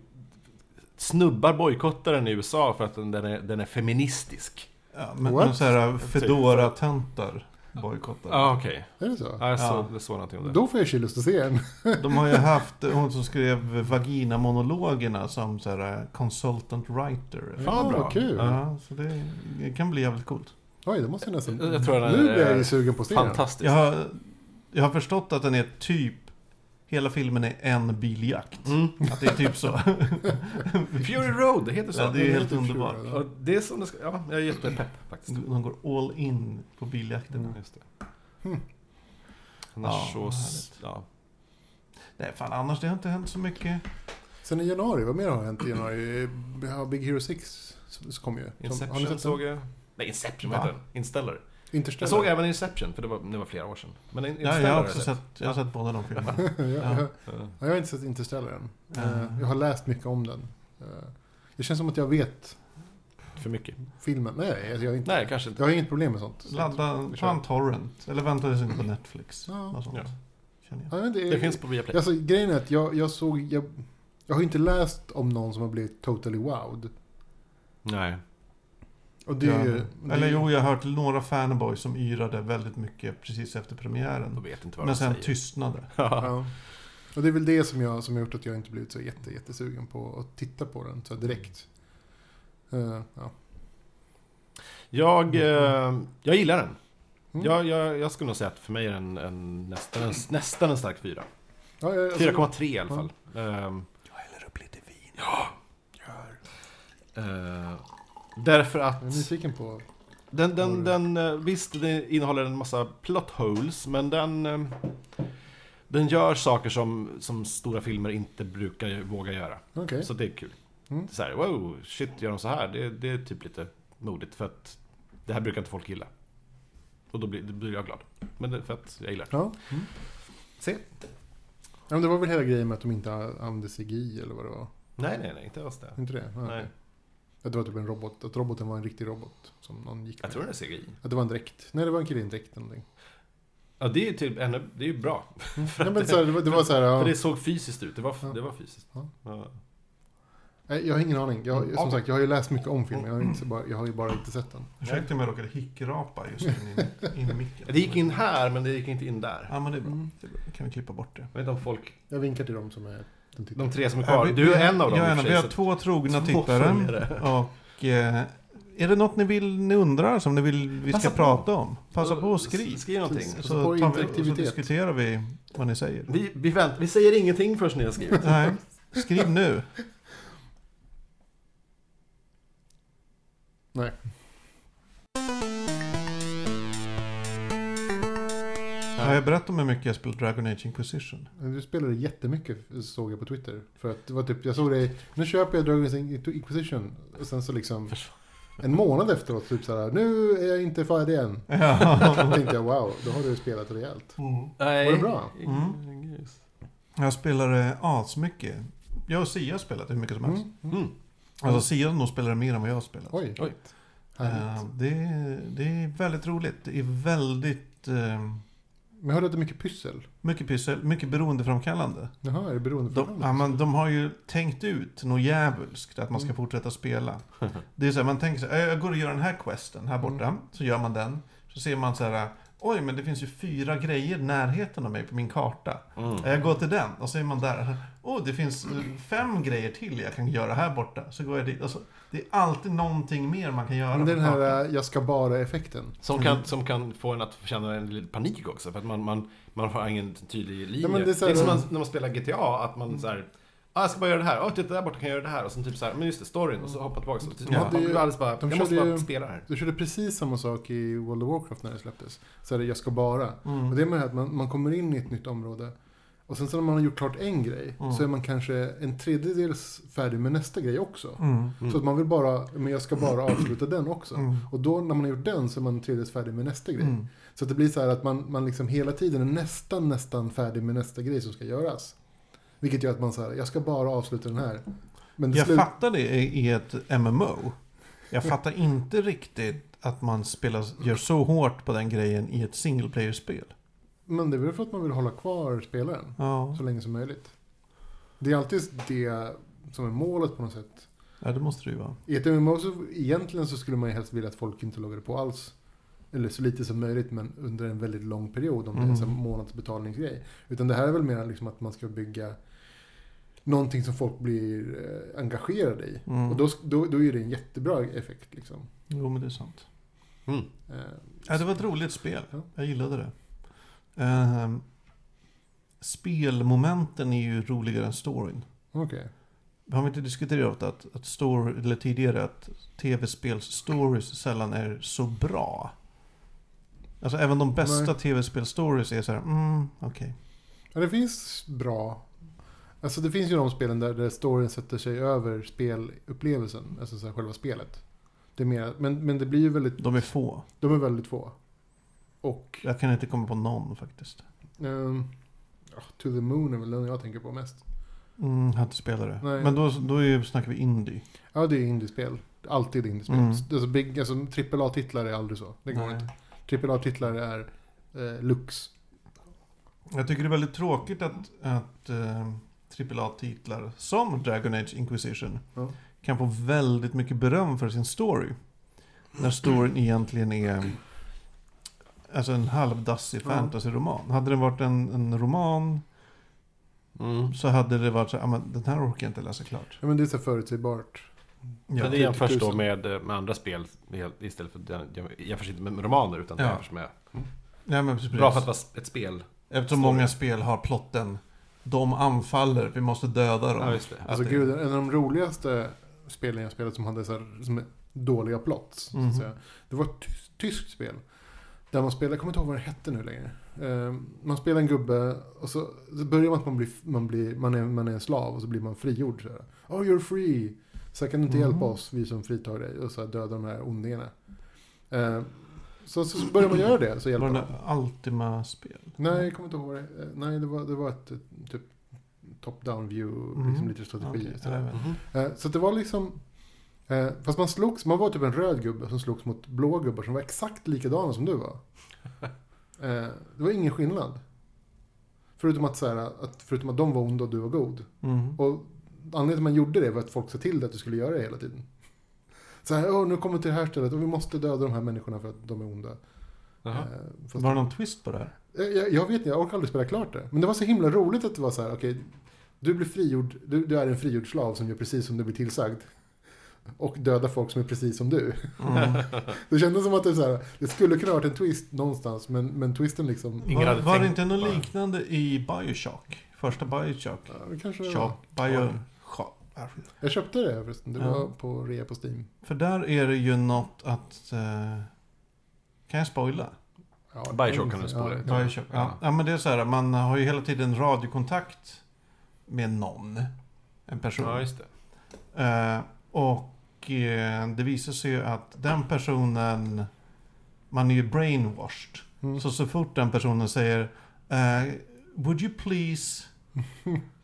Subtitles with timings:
[0.97, 4.69] snubbar bojkottar den i USA för att den, den, är, den är feministisk.
[4.95, 5.45] Ja, men, What?
[5.45, 7.47] men så här Fedora-töntar
[7.81, 8.29] bojkottar.
[8.29, 8.85] Ja, ah, okej.
[8.99, 9.27] Är det så?
[9.39, 9.99] Ja, jag såg, Ja.
[9.99, 10.51] såg någonting om det.
[10.53, 11.59] Då får jag ju lust att se den.
[12.01, 17.55] De har ju haft hon som skrev Vagina-monologerna som så här consultant writer.
[17.65, 18.09] Fan, vad bra.
[18.09, 18.35] kul.
[18.37, 19.23] Ja, så det,
[19.59, 20.47] det kan bli jävligt coolt.
[20.85, 21.73] Oj, det måste jag nästan...
[21.73, 23.25] Jag tror den nu är- blir jag ju sugen på att se den.
[23.25, 23.63] Fantastiskt.
[23.63, 23.95] Jag har,
[24.71, 26.13] jag har förstått att den är typ
[26.93, 28.67] Hela filmen är en biljakt.
[28.67, 28.87] Mm.
[29.11, 29.77] Att det är typ så.
[30.91, 32.01] Fury Road, det heter så.
[32.01, 32.95] Ja, det är helt heter underbart.
[32.95, 35.35] Fury Och det är som det ska, ja, jag är jättepepp faktiskt.
[35.47, 37.53] De går all in på biljakterna.
[37.57, 38.05] Just det.
[38.43, 38.59] Hmm.
[39.73, 41.03] Annars Ja, så, ja.
[42.17, 43.81] Nej, fan annars det har inte hänt så mycket.
[44.43, 46.29] Sen i januari, vad mer har hänt i januari?
[46.63, 48.43] Ja, Big Hero 6 så kom ju.
[48.43, 49.59] Som- Inception såg jag.
[49.95, 50.79] Nej, Inception, heter den?
[50.93, 51.39] Instellar.
[51.73, 52.05] Interstellar.
[52.05, 53.89] Jag såg även Inception, för det var, det var flera år sedan.
[54.11, 56.33] Men Ja, Interstellar jag har också sett, jag har sett båda de filmerna.
[56.57, 56.73] ja, Ja.
[56.73, 57.07] jag, Ja.
[57.25, 58.69] ja, jag har inte sett Interstellar än.
[59.03, 60.39] Eh, Jag har läst mycket om den.
[60.81, 60.85] Eh,
[61.55, 62.57] Det känns som att jag vet
[63.35, 63.75] För mycket.
[64.01, 64.33] filmen.
[64.37, 65.61] Nej, alltså jag, har inte, Nej, kanske inte.
[65.61, 66.51] jag har inget problem med sånt.
[66.51, 68.07] Ladda, ta en torrent.
[68.07, 69.45] Eller vänta tills inte på Netflix.
[69.47, 69.81] Ja.
[69.83, 69.97] Sånt.
[70.03, 70.09] Ja.
[70.89, 70.99] Jag.
[71.01, 71.95] Ja, det, Det finns på Viaplay.
[71.95, 73.39] Alltså, grejen är att jag, jag såg...
[73.53, 73.63] Jag,
[74.25, 76.89] jag har inte läst om någon som har blivit totally wowed.
[77.81, 78.15] Nej.
[79.25, 79.85] Och det är ju...
[80.07, 80.13] Ja.
[80.13, 83.81] Eller ju- jo, jag har hört några fanboys som yrade väldigt mycket precis efter De
[83.81, 84.43] premiären.
[84.43, 85.23] vet inte vad Men sen säger.
[85.25, 85.83] tystnade.
[85.95, 86.25] Ja.
[86.25, 86.45] Ja.
[87.15, 89.01] Och det är väl det som, jag, som har gjort att jag inte blivit så
[89.01, 91.67] jätte, jättesugen på att titta på den så direkt.
[92.71, 93.31] Eh, ja.
[94.89, 96.75] Jag, eh, jag gillar den.
[97.33, 97.45] Mm.
[97.45, 100.69] Jag, jag, jag skulle nog säga att för mig är den en, nästan, en, nästan
[100.69, 101.23] en stark fyra.
[101.79, 102.95] Ja, jag, alltså, 4,3 i alla ja.
[102.95, 103.11] fall.
[103.43, 105.23] Ehm, Jag häller upp lite vin.
[107.15, 107.73] eh,
[108.37, 109.01] därför att...
[109.01, 109.81] Jag är nyfiken på...
[110.29, 114.45] Den, den, den, eh, visst, det innehåller en massa plot holes, men den...
[114.45, 114.61] eh,
[115.87, 119.57] Den gör saker som, som stora filmer inte brukar våga göra.
[119.73, 120.03] Okej.
[120.05, 120.53] Så det är kul.
[120.89, 121.05] Mm.
[121.05, 122.67] Det är så här, wow, shit, gör de så här?
[122.67, 123.67] Det, det är typ lite
[123.97, 124.77] modigt, för att
[125.25, 126.07] det här brukar inte folk gilla.
[127.11, 127.99] Och då blir, då blir jag glad.
[128.37, 129.37] Men det för att jag gillar det.
[129.37, 129.51] Ja.
[129.71, 129.83] Mm.
[130.59, 130.71] Se.
[130.71, 130.77] ja,
[131.89, 134.49] men det var väl hela grejen med att de inte använde CGI eller vad det
[134.49, 134.67] var?
[134.95, 135.93] Nej, nej, nej, inte alls det.
[135.97, 136.31] Inte det?
[136.35, 136.47] Ja, Nej.
[136.59, 136.67] okej.
[137.43, 140.17] Att det var typ en robot, att roboten var en riktig robot som någon gick
[140.19, 140.31] Jag med.
[140.31, 140.85] tror det är CGI.
[141.01, 141.67] Att det var en dräkt.
[141.71, 142.83] Nej, det var en kille i en dräkt eller någonting.
[143.79, 145.23] Ja, det är ju typ ännu, det är ju bra.
[145.79, 146.99] Ja, men så här, det, var, det var så här, ja.
[147.01, 148.27] För det såg fysiskt ut, det var, Ja.
[148.27, 148.87] det var fysiskt.
[149.23, 149.47] Ja.
[150.67, 151.41] Jag har ingen aning.
[151.43, 151.77] Jag, Ja.
[151.77, 153.05] som sagt, jag har ju läst mycket om filmen.
[153.05, 154.65] Jag har, inte, bara, jag har ju bara inte sett den.
[154.81, 157.67] Ursäkta om jag råkade hickrapa just in i, in i micken.
[157.73, 159.47] Det gick in här, men det gick inte in där.
[159.51, 159.91] Ja, men det är bra.
[159.91, 160.11] Mm.
[160.21, 160.39] Det är bra.
[160.45, 161.21] Då kan vi klippa bort det.
[161.21, 163.05] Jag vet inte om folk, Jag vinkar till dem som är...
[163.37, 164.27] De tre som är kvar.
[164.27, 166.25] Ja, Du är en av dem Jag är en Vi har så- två trogna Två
[166.41, 167.19] tittare.
[167.21, 168.21] Och eh,
[168.77, 171.15] är det något ni vill, ni undrar som ni vill vi ska Passa på.
[171.15, 171.77] prata om?
[171.93, 172.75] Passa på och skriv.
[172.77, 173.27] Skriv någonting.
[173.41, 175.21] Så, på tar vi, och så diskuterar vi
[175.55, 176.05] vad ni säger.
[176.07, 178.23] Vi, vi, vänt, vi säger ingenting förrän ni har skrivit.
[178.23, 178.49] Nej,
[178.91, 179.61] skriv nu.
[183.71, 183.91] Nej.
[189.05, 191.27] Har jag berättat om hur mycket jag spelar Dragon Age Inquisition?
[191.41, 193.61] Du spelade jättemycket såg jag på Twitter.
[193.79, 196.95] För att det var typ, jag såg dig, nu köper jag Dragon Age Inquisition.
[197.19, 197.89] Och sen så liksom
[198.63, 201.39] en månad efteråt typ såhär, nu är jag inte färdig än.
[201.47, 202.13] Ja.
[202.25, 204.15] Då tänkte jag wow, då har du spelat rejält.
[204.59, 204.85] Nej.
[204.85, 205.31] Var det bra?
[205.45, 206.15] Mm.
[206.95, 208.55] Jag spelade asmycket.
[209.07, 210.45] Jag och Sia har spelat hur mycket som helst.
[210.63, 210.75] Mm.
[210.77, 210.87] Mm.
[211.41, 213.07] Alltså Sia nog spelat mer än vad jag har spelat.
[213.11, 213.53] Oj, Oj.
[214.17, 214.79] Härligt.
[214.79, 216.55] det, är- det är väldigt roligt.
[216.63, 218.35] Det är väldigt eh,
[219.03, 220.07] Men jag hörde att det är mycket pyssel.
[220.21, 222.07] mycket pyssel, mycket beroendeframkallande.
[222.21, 226.09] Jaha, är det beroende De, ja, men de har ju tänkt ut något djävulskt att
[226.09, 226.35] man ska Mm.
[226.35, 227.19] fortsätta spela.
[227.75, 229.87] Det är så här, man tänker så här, jag går och gör den här questen
[229.87, 230.23] här borta.
[230.25, 230.37] Mm.
[230.51, 231.21] Så gör man den.
[231.53, 232.29] Så ser man så här,
[232.59, 235.77] oj men det finns ju fyra grejer i närheten av mig på min karta.
[235.97, 236.17] Mm.
[236.25, 237.75] Jag går till den och så är man där.
[238.01, 238.71] Åh, det finns eh,
[239.07, 241.11] fem grejer till jag kan göra här borta.
[241.11, 241.61] Så går jag dit.
[241.61, 241.79] Och så,
[242.13, 245.83] det är alltid någonting mer man kan göra den här äh, jag ska bara-effekten.
[246.01, 248.71] Som, kan, som kan få en att känna en liten panik också.
[248.71, 250.81] För att man, man, man har ingen tydlig linje.
[250.81, 253.07] Ja, det är det, är här- som man, när man spelar GTA, att man så
[253.07, 253.25] här.
[253.73, 254.41] Ah, jag ska bara göra det här.
[254.43, 255.45] Åh, titta där borta kan jag göra det här.
[255.45, 256.61] Och sen typ så här, men just det, storyn.
[256.61, 257.25] Och så hoppa tillbaka.
[257.25, 259.43] Och man, man blir alldeles bara, De jag måste bara ju- spela det här.
[259.47, 262.19] Du körde precis samma sak i World of Warcraft när det släpptes.
[262.43, 263.29] Så är det jag ska bara.
[263.45, 263.69] Mm.
[263.69, 265.71] Och det är med att man, man kommer in i ett nytt område.
[266.33, 267.93] Och sen så när man har gjort klart en grej Mm.
[267.93, 271.17] så är man kanske en tredjedels färdig med nästa grej också.
[271.19, 271.71] Mm.
[271.71, 274.15] Så att man vill bara, men jag ska bara avsluta den också.
[274.15, 274.35] Mm.
[274.51, 276.71] Och då när man har gjort den så är man en tredjedels färdig med nästa
[276.71, 276.83] grej.
[276.83, 277.07] Mm.
[277.35, 280.29] Så att det blir så här att man, man liksom hela tiden är nästan, nästan
[280.29, 281.95] färdig med nästa grej som ska göras.
[282.59, 284.59] Vilket gör att man säger, jag ska bara avsluta den här.
[285.15, 285.59] Men Jag slut...
[285.59, 287.51] fattar det i i ett MMO.
[288.09, 292.55] Jag fattar inte riktigt att man spelar, gör så hårt på den grejen i ett
[292.55, 293.45] single player-spel.
[294.05, 296.91] Men det är väl för att man vill hålla kvar spelaren Ja, så länge som
[296.91, 297.29] möjligt.
[298.19, 299.35] Det är alltid det
[299.71, 300.87] som är målet på något sätt.
[301.19, 301.95] ja, det måste det ju vara.
[302.05, 305.01] I ett MMO så egentligen så skulle man ju helst vilja att folk inte loggade
[305.01, 305.53] på alls.
[306.11, 308.95] Eller så lite som möjligt men under en väldigt lång period om det är en
[309.03, 309.09] Mm.
[309.09, 310.23] månadsbetalningsgrej.
[310.49, 312.33] Utan det här är väl mer liksom att man ska bygga
[313.43, 314.77] någonting som folk blir
[315.15, 315.99] eh, engagerade i.
[316.07, 316.29] Mm.
[316.31, 318.57] Och då, då, då är det en jättebra effekt liksom.
[318.87, 319.65] Jo, men det är sant.
[320.25, 320.39] Mm.
[320.69, 320.75] Eh,
[321.27, 322.21] Ja, det var ett roligt spel.
[322.31, 322.41] Ja.
[322.55, 323.11] Jag gillade det.
[323.95, 324.61] Ehm,
[325.79, 328.45] spelmomenten är ju roligare än storyn.
[328.71, 329.07] Okej.
[329.71, 335.05] Har vi inte diskuterat att, att story, eller tidigare att tv-spels stories sällan är så
[335.05, 335.71] bra?
[337.01, 337.95] Alltså även de bästa Nej.
[337.95, 340.13] tv-spel-stories är så här, mm, okej.
[340.73, 342.05] Ja, det finns bra.
[342.81, 346.77] Alltså det finns ju de spelen där, där storyn sätter sig över spelupplevelsen.
[346.79, 347.83] Alltså så själva spelet.
[348.35, 350.43] Det är mer, men, men det blir ju väldigt, De är få.
[350.59, 351.31] de är väldigt få.
[352.23, 354.23] Och Jag kan inte komma på någon faktiskt.
[354.57, 357.55] ja, To the Moon är väl den jag tänker på mest.
[358.19, 359.19] Mm, jag har inte spelat det.
[359.23, 359.43] Nej.
[359.43, 361.01] Men då, då är, snackar vi indie.
[361.33, 362.17] Ja, det är indiespel.
[362.47, 363.15] Alltid indiespel.
[363.15, 363.29] Mm.
[363.29, 365.53] Alltså, big, alltså, AAA-titlar är aldrig så.
[365.63, 365.97] Det går Nej.
[366.51, 366.67] inte.
[366.67, 367.39] AAA-titlar är
[367.93, 368.69] eh, lux.
[369.89, 372.27] Jag tycker det är väldigt tråkigt att, att eh,
[372.79, 375.69] AAA-titlar som Dragon Age Inquisition Ja.
[376.01, 378.29] kan få väldigt mycket beröm för sin story.
[379.11, 380.71] När storyn egentligen är
[382.15, 383.29] alltså en halvdassig Ja.
[383.29, 384.11] fantasy-roman.
[384.11, 385.81] Hade det varit en, en roman
[386.99, 387.33] Mm.
[387.33, 389.77] så hade det varit så här, "Ah, men den här orkar jag inte läsa klart.
[389.81, 391.03] Ja, men det är så förutsägbart.
[391.41, 391.47] Ja.
[391.67, 393.65] Men det jämförs då med, eh, med andra spel
[394.19, 394.87] istället för den,
[395.17, 396.49] jämförs inte med romaner utan det Ja.
[396.49, 396.87] jämförs med...
[397.65, 398.11] Nej, men precis.
[398.11, 399.23] Bra för att vara ett spel.
[399.49, 399.81] Eftersom story.
[399.93, 401.17] många spel har plotten
[401.63, 403.61] De anfaller, vi måste döda dem.
[403.61, 403.95] Ja, just det.
[404.03, 405.69] Att Alltså det- gud, en av de roligaste
[406.07, 407.61] spelen jag spelat som hade så här, som
[407.93, 408.83] dåliga plots.
[408.83, 409.31] Så att säga.
[409.69, 410.95] Det var ett tys- tyskt spel.
[411.73, 413.31] Där man spelar, jag kommer inte ihåg vad det hette nu längre.
[413.61, 415.67] Eh, man spelar en gubbe och så,
[415.97, 418.41] så börjar man att man blir, man, blir, man, är, man är en slav och
[418.41, 419.21] så blir man frigjord.
[419.21, 419.41] Så här.
[419.67, 420.53] Oh you're free!
[420.93, 421.49] Så här, kan du inte Mhm.
[421.49, 422.79] hjälpa oss, vi som fritar dig.
[422.79, 424.09] Och så här, döda de här ondingarna.
[424.89, 425.21] Eh,
[425.85, 428.79] så, så börjar man göra det, så hjälper Var det Ultima-spel?
[428.95, 431.05] Nej, jag kommer inte ihåg vad det eh, Nej, det var, det var ett
[431.51, 431.61] typ
[432.41, 433.49] top-down view, Mm.
[433.49, 434.29] liksom lite strategi.
[434.43, 434.73] Jag vet.
[434.73, 434.93] Mhm.
[435.25, 436.11] Eh, Så det var liksom...
[436.87, 440.03] Eh, fast man slogs, man var typ en röd gubbe som slogs mot blå gubbar
[440.03, 441.57] som var exakt likadana som du var.
[442.81, 443.07] Eh,
[443.37, 444.19] det var ingen skillnad.
[445.37, 447.85] Förutom att, så här, att, förutom att de var onda och du var god.
[448.01, 448.39] Mm.
[448.39, 448.65] Och
[449.03, 450.97] anledningen till att man gjorde det var att folk sa till dig att du skulle
[450.97, 451.63] göra det hela tiden.
[452.63, 454.71] Så här, Åh, nu kommer vi till det här stället och vi måste döda de
[454.71, 455.89] här människorna för att de är onda.
[456.63, 456.75] Eh,
[457.33, 458.37] Var det någon twist på det här?
[458.53, 460.27] Eh, jag, jag vet inte, jag orkar aldrig spela klart det.
[460.31, 462.01] Men det var så himla roligt att det var så här, okej,
[462.59, 465.35] du blir frigjord, du, du är en frigjord slav som gör precis som du blir
[465.35, 465.77] tillsagd.
[466.77, 468.33] Och döda folk som är precis som du.
[468.67, 468.93] Mm.
[469.49, 472.45] Det kändes som att det, så här, det skulle kunna varit en twist någonstans, men,
[472.45, 473.43] men twisten liksom...
[473.47, 476.27] Ingen Var, var det inte något liknande i Bioshock?
[476.37, 477.19] Första Bioshock?
[477.25, 477.91] Ja, det kanske det.
[477.91, 479.39] Shock, Bioshock.
[479.99, 481.11] Jag köpte det förresten, det Ja.
[481.11, 482.25] var på rea på Steam.
[482.41, 484.31] För där är det ju något att...
[484.33, 484.39] Eh,
[485.87, 486.49] kan jag spoila?
[487.13, 488.15] Ja, Bioshock kan du ja, spoila.
[488.27, 488.37] ja.
[488.39, 488.65] Bioshock.
[488.71, 488.77] Ja.
[488.79, 488.97] Ja.
[489.01, 491.81] ja, men det är så här, man har ju hela tiden radiokontakt
[492.45, 493.19] med någon.
[493.85, 494.25] En person.
[494.25, 495.43] Ja, just det.
[495.43, 495.79] Eh,
[496.11, 496.52] och
[496.91, 499.85] eh, det visar sig ju att den personen,
[500.69, 501.99] man är ju brainwashed.
[502.23, 502.39] Mm.
[502.39, 503.79] Så så fort den personen säger
[504.29, 504.73] eh,
[505.15, 506.23] Would you please?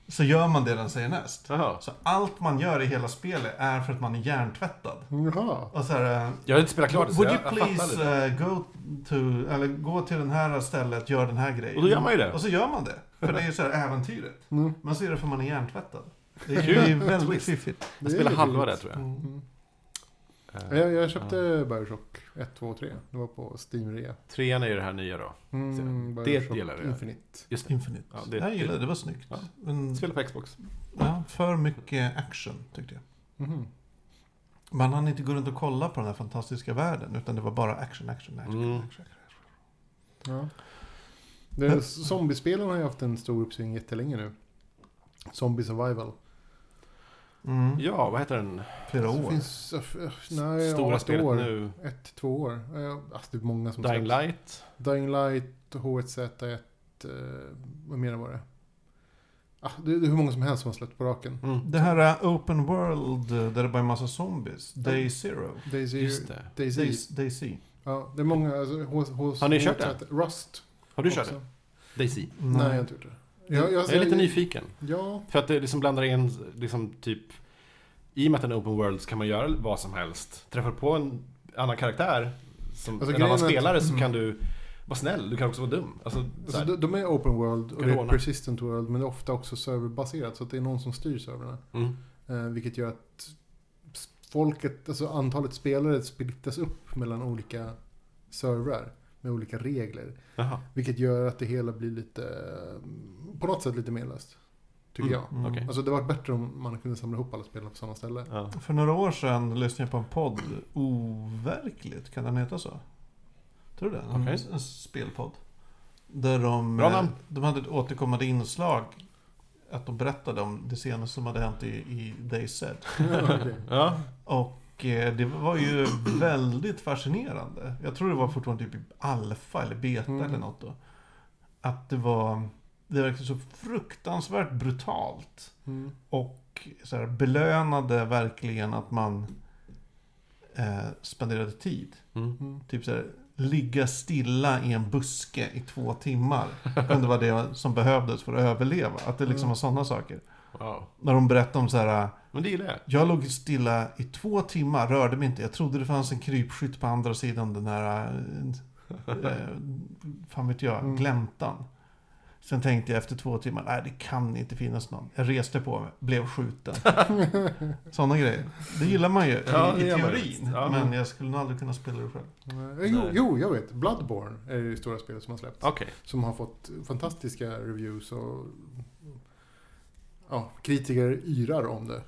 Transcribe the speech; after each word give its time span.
Så 0.08 0.24
gör 0.24 0.48
man 0.48 0.64
det 0.66 0.76
den 0.76 0.90
säger 0.90 1.10
näst. 1.10 1.46
Jaha. 1.50 1.78
Så 1.82 1.92
allt 2.04 2.40
man 2.40 2.60
gör 2.60 2.82
i 2.82 2.86
hela 2.86 3.08
spelet 3.08 3.56
är 3.58 3.82
för 3.82 3.94
att 3.94 4.02
man 4.02 4.16
är 4.16 4.20
hjärntvättad. 4.20 4.98
Jaha. 5.10 5.58
Och 5.72 5.86
så 5.86 5.94
här, 5.94 6.26
eh, 6.26 6.32
Jag 6.46 6.56
har 6.56 6.60
inte 6.60 6.72
spelat 6.72 6.90
klart 6.90 7.08
det, 7.08 7.14
så 7.14 7.18
Would 7.24 7.34
jag, 7.34 7.54
you 7.54 7.60
jag 7.60 7.68
fattar 7.68 7.76
please 7.76 7.98
lite. 7.98 8.44
eh, 8.44 8.48
go 8.50 8.64
to, 9.10 9.16
eller 9.54 9.68
gå 9.68 10.02
till 10.02 10.18
den 10.18 10.30
här 10.32 10.60
stället, 10.60 11.10
gör 11.10 11.28
den 11.28 11.38
här 11.38 11.52
grejen. 11.52 11.78
Och 11.78 11.84
då 11.84 11.90
gör 11.90 12.00
man 12.00 12.12
ju 12.12 12.18
det. 12.18 12.32
Och 12.34 12.42
så 12.42 12.48
gör 12.48 12.68
man 12.68 12.84
det. 12.84 12.96
För 13.20 13.34
det 13.34 13.40
är 13.42 13.46
ju 13.46 13.54
så 13.54 13.62
här 13.62 13.88
äventyret. 13.88 14.52
Mm. 14.52 14.74
Man 14.82 14.96
ser 14.96 15.12
det 15.12 15.18
för 15.18 15.28
man 15.28 15.42
är 15.42 15.46
hjärntvättad. 15.46 16.04
Det 16.46 16.56
är, 16.56 16.62
Kul. 16.62 16.76
det 16.76 16.92
är 16.92 16.96
väldigt 16.96 17.44
fiffigt. 17.44 17.86
Det 18.00 18.12
Jag 18.12 18.18
lite 18.24 18.36
halva 18.36 18.66
det, 18.66 18.78
tror 18.78 18.92
jag. 18.92 19.02
Mm. 19.02 19.42
Eh, 20.54 20.78
Jag, 20.78 20.94
jag 20.94 21.10
köpte 21.10 21.66
Bioshock 21.70 22.18
1, 22.36 22.56
2 22.56 22.68
och 22.68 22.78
3. 22.78 22.90
Det 23.12 23.18
var 23.18 23.28
på 23.28 23.58
Steam-rea. 23.58 24.16
Trean 24.28 24.64
är 24.64 24.68
ju 24.68 24.76
det 24.76 24.82
här 24.82 24.94
nya 24.94 25.18
då. 25.18 25.34
Mm, 25.52 26.16
Det 26.26 26.32
gillar 26.56 26.78
jag. 26.78 26.86
Infinite. 26.86 27.40
Just 27.50 27.68
det. 27.68 27.74
Infinite. 27.74 28.04
Ja, 28.14 28.20
det- 28.28 28.38
jag 28.38 28.56
gillade 28.56 28.74
det, 28.74 28.80
det 28.80 28.86
var 28.88 28.96
snyggt. 28.96 29.28
Ja. 29.30 29.38
Men, 29.56 29.96
Spela 29.96 30.14
på 30.14 30.24
Xbox. 30.24 30.58
ja, 31.00 31.24
för 31.28 31.56
mycket 31.56 32.18
action, 32.18 32.64
tyckte 32.74 32.94
jag. 32.94 33.48
Mhm. 33.48 33.68
Man 34.72 34.94
hann 34.94 35.08
inte 35.08 35.24
gå 35.24 35.34
runt 35.34 35.48
och 35.48 35.56
kolla 35.56 35.90
på 35.90 36.00
den 36.00 36.08
här 36.08 36.14
fantastiska 36.14 36.74
världen, 36.74 37.16
utan 37.16 37.36
det 37.36 37.42
var 37.42 37.52
bara 37.52 37.76
action, 37.76 38.10
action, 38.10 38.40
action. 38.40 38.64
Mm. 38.64 38.78
action, 38.80 39.06
action. 39.06 40.36
Ja. 40.36 40.50
Det, 41.50 41.82
zombiespelen 41.82 42.70
har 42.70 42.76
ju 42.76 42.84
haft 42.84 43.02
en 43.02 43.18
stor 43.18 43.42
uppsving 43.42 43.74
jättelänge 43.74 44.18
nu. 44.18 44.32
Zombie 45.32 45.64
Survival. 45.64 46.12
Mm. 47.46 47.80
Ja, 47.80 48.10
vad 48.10 48.20
heter 48.20 48.38
den? 48.38 48.62
Flera 48.92 49.04
Det 49.04 49.10
år. 49.26 49.30
finns, 49.32 49.74
nej, 50.32 50.72
Stora 50.72 50.90
ja, 50.90 50.96
ett 50.96 51.02
spelet 51.02 51.24
år. 51.26 51.36
nu. 51.36 51.72
Ett, 51.84 52.16
två 52.16 52.42
år. 52.42 52.60
Alltså 53.14 53.28
det 53.32 53.38
är 53.38 53.42
många 53.46 53.72
som 53.72 53.84
Dying 53.84 54.06
släpps. 54.06 54.22
Light. 54.26 54.64
Dying 54.78 55.12
Light, 55.12 55.54
H1Z1, 55.72 56.58
eh, 57.04 57.10
vad 57.88 58.00
mer 58.00 58.14
var 58.14 58.30
det? 58.30 58.40
Ah, 59.62 59.72
det 59.86 59.92
är 59.92 60.00
hur 60.00 60.14
många 60.16 60.32
som 60.32 60.42
helst 60.42 60.62
som 60.62 60.70
har 60.70 60.74
släppt 60.74 60.98
på 60.98 61.04
raken. 61.04 61.40
Mm. 61.44 61.72
Det 61.72 61.80
här 61.80 61.96
är 61.98 62.16
Open 62.28 62.66
World, 62.66 63.32
eh, 63.32 63.52
där 63.52 63.64
det 63.64 63.70
bara 63.70 63.78
är 63.78 63.82
en 63.82 63.86
massa 63.86 64.08
zombies. 64.08 64.74
Day 64.74 65.10
Zero. 65.10 65.52
Daisy, 65.72 66.00
Just 66.00 66.28
det. 66.28 66.46
Daisy. 66.56 66.82
Days, 66.84 67.08
Daisy. 67.08 67.58
Ja, 67.84 68.14
det 68.16 68.22
är 68.22 68.26
många. 68.26 68.56
Alltså, 68.60 68.84
hos, 68.84 69.10
hos, 69.10 69.42
Har 69.42 69.50
ni 69.50 69.60
kört 69.60 69.80
H1Z1. 69.80 70.06
Rust. 70.10 70.64
Har 70.96 71.04
du 71.04 71.12
kört 71.12 71.20
också. 71.20 71.34
det? 71.96 72.00
Daisy. 72.04 72.28
Nej, 72.38 72.62
jag 72.62 72.70
har 72.70 72.80
inte 72.80 72.94
gjort 72.94 73.04
det. 73.04 73.10
Jag, 73.52 73.74
jag, 73.74 73.94
är 73.94 74.00
lite 74.00 74.16
nyfiken. 74.16 74.64
Ja, 74.80 75.24
För 75.30 75.40
att 75.40 75.48
det 75.48 75.60
liksom 75.60 75.80
blandar 75.80 76.04
in, 76.04 76.32
liksom 76.56 76.94
typ... 77.02 77.24
I 78.14 78.28
och 78.28 78.32
med 78.32 78.38
att 78.38 78.42
den 78.42 78.52
är 78.52 78.60
open 78.60 78.78
world 78.78 79.02
så 79.02 79.10
kan 79.10 79.18
man 79.18 79.28
göra 79.28 79.56
vad 79.60 79.80
som 79.80 79.94
helst. 79.94 80.46
Träffar 80.50 80.72
på 80.72 80.92
en 80.92 81.24
annan 81.56 81.78
karaktär, 81.78 82.32
som 82.74 82.96
Alltså, 82.96 83.16
en 83.16 83.16
annan 83.16 83.30
är 83.30 83.34
att- 83.34 83.52
spelare, 83.52 83.82
så 83.82 83.88
mm. 83.88 84.00
kan 84.00 84.12
du 84.12 84.40
vara 84.86 84.98
snäll. 84.98 85.30
Du 85.30 85.38
kan 85.38 85.50
också 85.50 85.62
vara 85.62 85.72
dum. 85.72 86.00
Alltså, 86.04 86.26
så 86.48 86.58
alltså, 86.58 86.76
de, 86.76 86.82
de 86.82 86.96
är 86.96 87.06
open 87.06 87.34
world 87.34 87.72
och 87.72 87.86
det 87.86 87.92
är 87.92 88.08
persistent 88.08 88.62
world. 88.62 88.90
Men 88.90 89.02
det 89.02 89.06
är 89.06 89.10
ofta 89.10 89.34
också 89.34 89.56
serverbaserat. 89.56 90.38
Så 90.38 90.44
att 90.44 90.52
det 90.52 90.58
är 90.58 90.62
någon 90.62 90.80
som 90.80 90.94
styr 90.94 91.18
servrarna. 91.18 91.58
Mm. 91.72 91.98
Eh, 92.28 92.54
vilket 92.54 92.78
gör 92.78 92.88
att 92.88 93.30
folket, 94.30 94.90
alltså 94.90 95.08
antalet 95.08 95.54
spelare 95.54 96.02
splittas 96.02 96.58
upp 96.58 96.96
mellan 96.96 97.22
olika 97.22 97.70
servrar. 98.30 98.92
Med 99.22 99.32
olika 99.32 99.58
regler. 99.58 100.14
Jaha. 100.36 100.60
Vilket 100.74 101.00
gör 101.00 101.28
att 101.28 101.40
det 101.40 101.46
hela 101.46 101.72
blir 101.72 101.92
lite, 101.92 102.22
på 103.40 103.48
något 103.48 103.64
sätt 103.64 103.76
lite 103.76 103.92
menlöst. 103.92 104.38
Tycker 104.94 105.10
Mm, 105.10 105.14
jag. 105.32 105.40
Mm. 105.40 105.52
okej. 105.52 105.64
Alltså 105.68 105.82
det 105.82 105.92
var 105.92 106.04
bättre 106.04 106.34
om 106.34 106.62
man 106.62 106.78
kunde 106.80 106.98
samla 106.98 107.18
ihop 107.18 107.34
alla 107.34 107.44
spelarna 107.44 107.70
på 107.70 107.76
samma 107.76 107.96
ställe. 107.96 108.26
Ja. 108.32 108.50
För 108.52 108.74
några 108.74 108.94
år 108.94 109.12
sedan 109.12 109.60
lyssnade 109.60 109.84
jag 109.84 109.92
på 109.92 109.98
en 109.98 110.04
podd, 110.36 110.42
Overkligt, 110.74 112.10
kan 112.10 112.24
den 112.24 112.38
heta 112.38 112.58
så? 112.58 112.80
Tror 113.80 113.90
du 113.90 113.96
det? 113.96 114.02
En, 114.14 114.22
Okej. 114.22 114.40
en 114.52 114.60
spelpodd. 114.60 115.32
Där 116.08 116.40
de, 116.40 116.78
Bra 116.78 116.86
eh, 116.88 116.92
namn. 116.92 117.10
de 117.28 117.44
hade 117.44 117.60
ett 117.60 117.68
återkommande 117.68 118.26
inslag. 118.26 118.84
Att 119.72 119.86
de 119.86 119.98
berättade 119.98 120.42
om 120.42 120.64
det 120.68 120.76
senaste 120.76 121.14
som 121.14 121.26
hade 121.26 121.40
hänt 121.40 121.64
i, 121.64 121.68
i 121.70 122.16
Day 122.22 122.48
Said. 122.48 122.78
Ja. 123.70 124.00
Och 124.26 124.62
det 124.88 125.26
var 125.26 125.56
ju 125.58 125.86
väldigt 126.20 126.82
fascinerande. 126.82 127.76
Jag 127.84 127.96
tror 127.96 128.10
det 128.10 128.16
var 128.16 128.28
fortfarande 128.28 128.64
typ 128.64 128.76
i 128.76 128.80
alfa 129.00 129.64
eller 129.64 129.76
beta 129.76 130.12
Mm. 130.12 130.24
eller 130.26 130.38
något 130.38 130.62
då. 130.62 130.74
Att 131.62 131.90
det 131.90 131.98
var, 131.98 132.50
det 132.88 133.02
verkade 133.02 133.24
så 133.26 133.38
fruktansvärt 133.54 134.52
brutalt. 134.52 135.52
Mm. 135.68 135.92
Och 136.10 136.68
så 136.84 136.96
här, 136.98 137.08
belönade 137.08 138.06
verkligen 138.06 138.74
att 138.74 138.92
man 138.92 139.26
eh, 140.56 140.88
spenderade 141.02 141.52
tid. 141.52 141.96
Mm. 142.14 142.38
Mm. 142.40 142.60
Typ 142.68 142.86
så 142.86 142.92
här, 142.92 143.06
ligga 143.36 143.88
stilla 143.88 144.64
i 144.64 144.74
en 144.74 144.90
buske 144.90 145.48
i 145.54 145.60
två 145.62 145.94
timmar. 145.94 146.48
kunde 146.90 147.08
vara 147.08 147.18
det 147.20 147.56
som 147.56 147.74
behövdes 147.74 148.24
för 148.24 148.34
att 148.34 148.40
överleva. 148.42 149.00
Att 149.06 149.18
det 149.18 149.26
liksom 149.26 149.46
Mm. 149.46 149.50
var 149.50 149.56
sådana 149.56 149.86
saker. 149.86 150.20
Wow. 150.60 150.84
När 151.00 151.14
de 151.14 151.28
berättade 151.28 151.60
om 151.60 151.70
så 151.70 151.78
här, 151.78 152.10
Men 152.32 152.44
det 152.44 152.50
gillar 152.50 152.66
jag. 152.66 152.76
jag 152.86 153.08
låg 153.08 153.26
stilla 153.26 153.88
i 153.98 154.04
två 154.04 154.42
timmar, 154.42 154.88
rörde 154.88 155.18
mig 155.18 155.28
inte. 155.28 155.42
Jag 155.42 155.52
trodde 155.54 155.80
det 155.80 155.86
fanns 155.86 156.12
en 156.12 156.20
krypskytt 156.20 156.80
på 156.80 156.88
andra 156.88 157.14
sidan 157.14 157.54
den 157.54 157.68
här, 157.68 158.14
eh, 159.08 159.14
eh, 159.18 159.34
fan 160.30 160.48
vet 160.48 160.62
jag, 160.62 160.80
Mm. 160.80 160.96
gläntan. 160.96 161.64
Sen 162.42 162.62
tänkte 162.62 162.92
jag 162.92 162.98
efter 163.00 163.16
två 163.16 163.38
timmar, 163.38 163.64
nej 163.64 163.82
det 163.84 163.90
kan 163.90 164.36
inte 164.36 164.56
finnas 164.56 164.92
någon. 164.92 165.10
Jag 165.16 165.30
reste 165.30 165.62
på 165.62 165.80
mig, 165.80 165.90
blev 166.00 166.26
skjuten. 166.26 166.76
Sådana 167.92 168.18
grejer. 168.18 168.44
Det 168.80 168.86
gillar 168.86 169.10
man 169.10 169.28
ju 169.28 169.44
Ja, 169.48 169.78
i, 169.78 169.84
det 169.84 169.88
i 169.90 169.92
teorin. 170.02 170.52
Ja. 170.54 170.70
Men 170.72 170.94
jag 170.94 171.08
skulle 171.08 171.30
nog 171.30 171.40
aldrig 171.40 171.60
kunna 171.60 171.74
spela 171.74 172.00
det 172.00 172.10
själv. 172.10 172.80
Eh, 172.82 172.86
Jo, 172.92 173.02
jo, 173.14 173.38
jag 173.40 173.52
vet. 173.52 173.72
Bloodborne 173.72 174.38
är 174.50 174.58
det 174.62 174.78
stora 174.78 174.98
spelet 175.00 175.24
som 175.24 175.32
har 175.32 175.38
släppts. 175.38 175.64
Okej. 175.64 175.88
Som 176.04 176.24
har 176.24 176.34
fått 176.34 176.70
fantastiska 176.88 177.46
reviews 177.50 178.12
och 178.12 178.46
ja, 180.30 180.52
kritiker 180.62 181.22
yrar 181.26 181.68
om 181.68 181.88
det. 181.88 182.02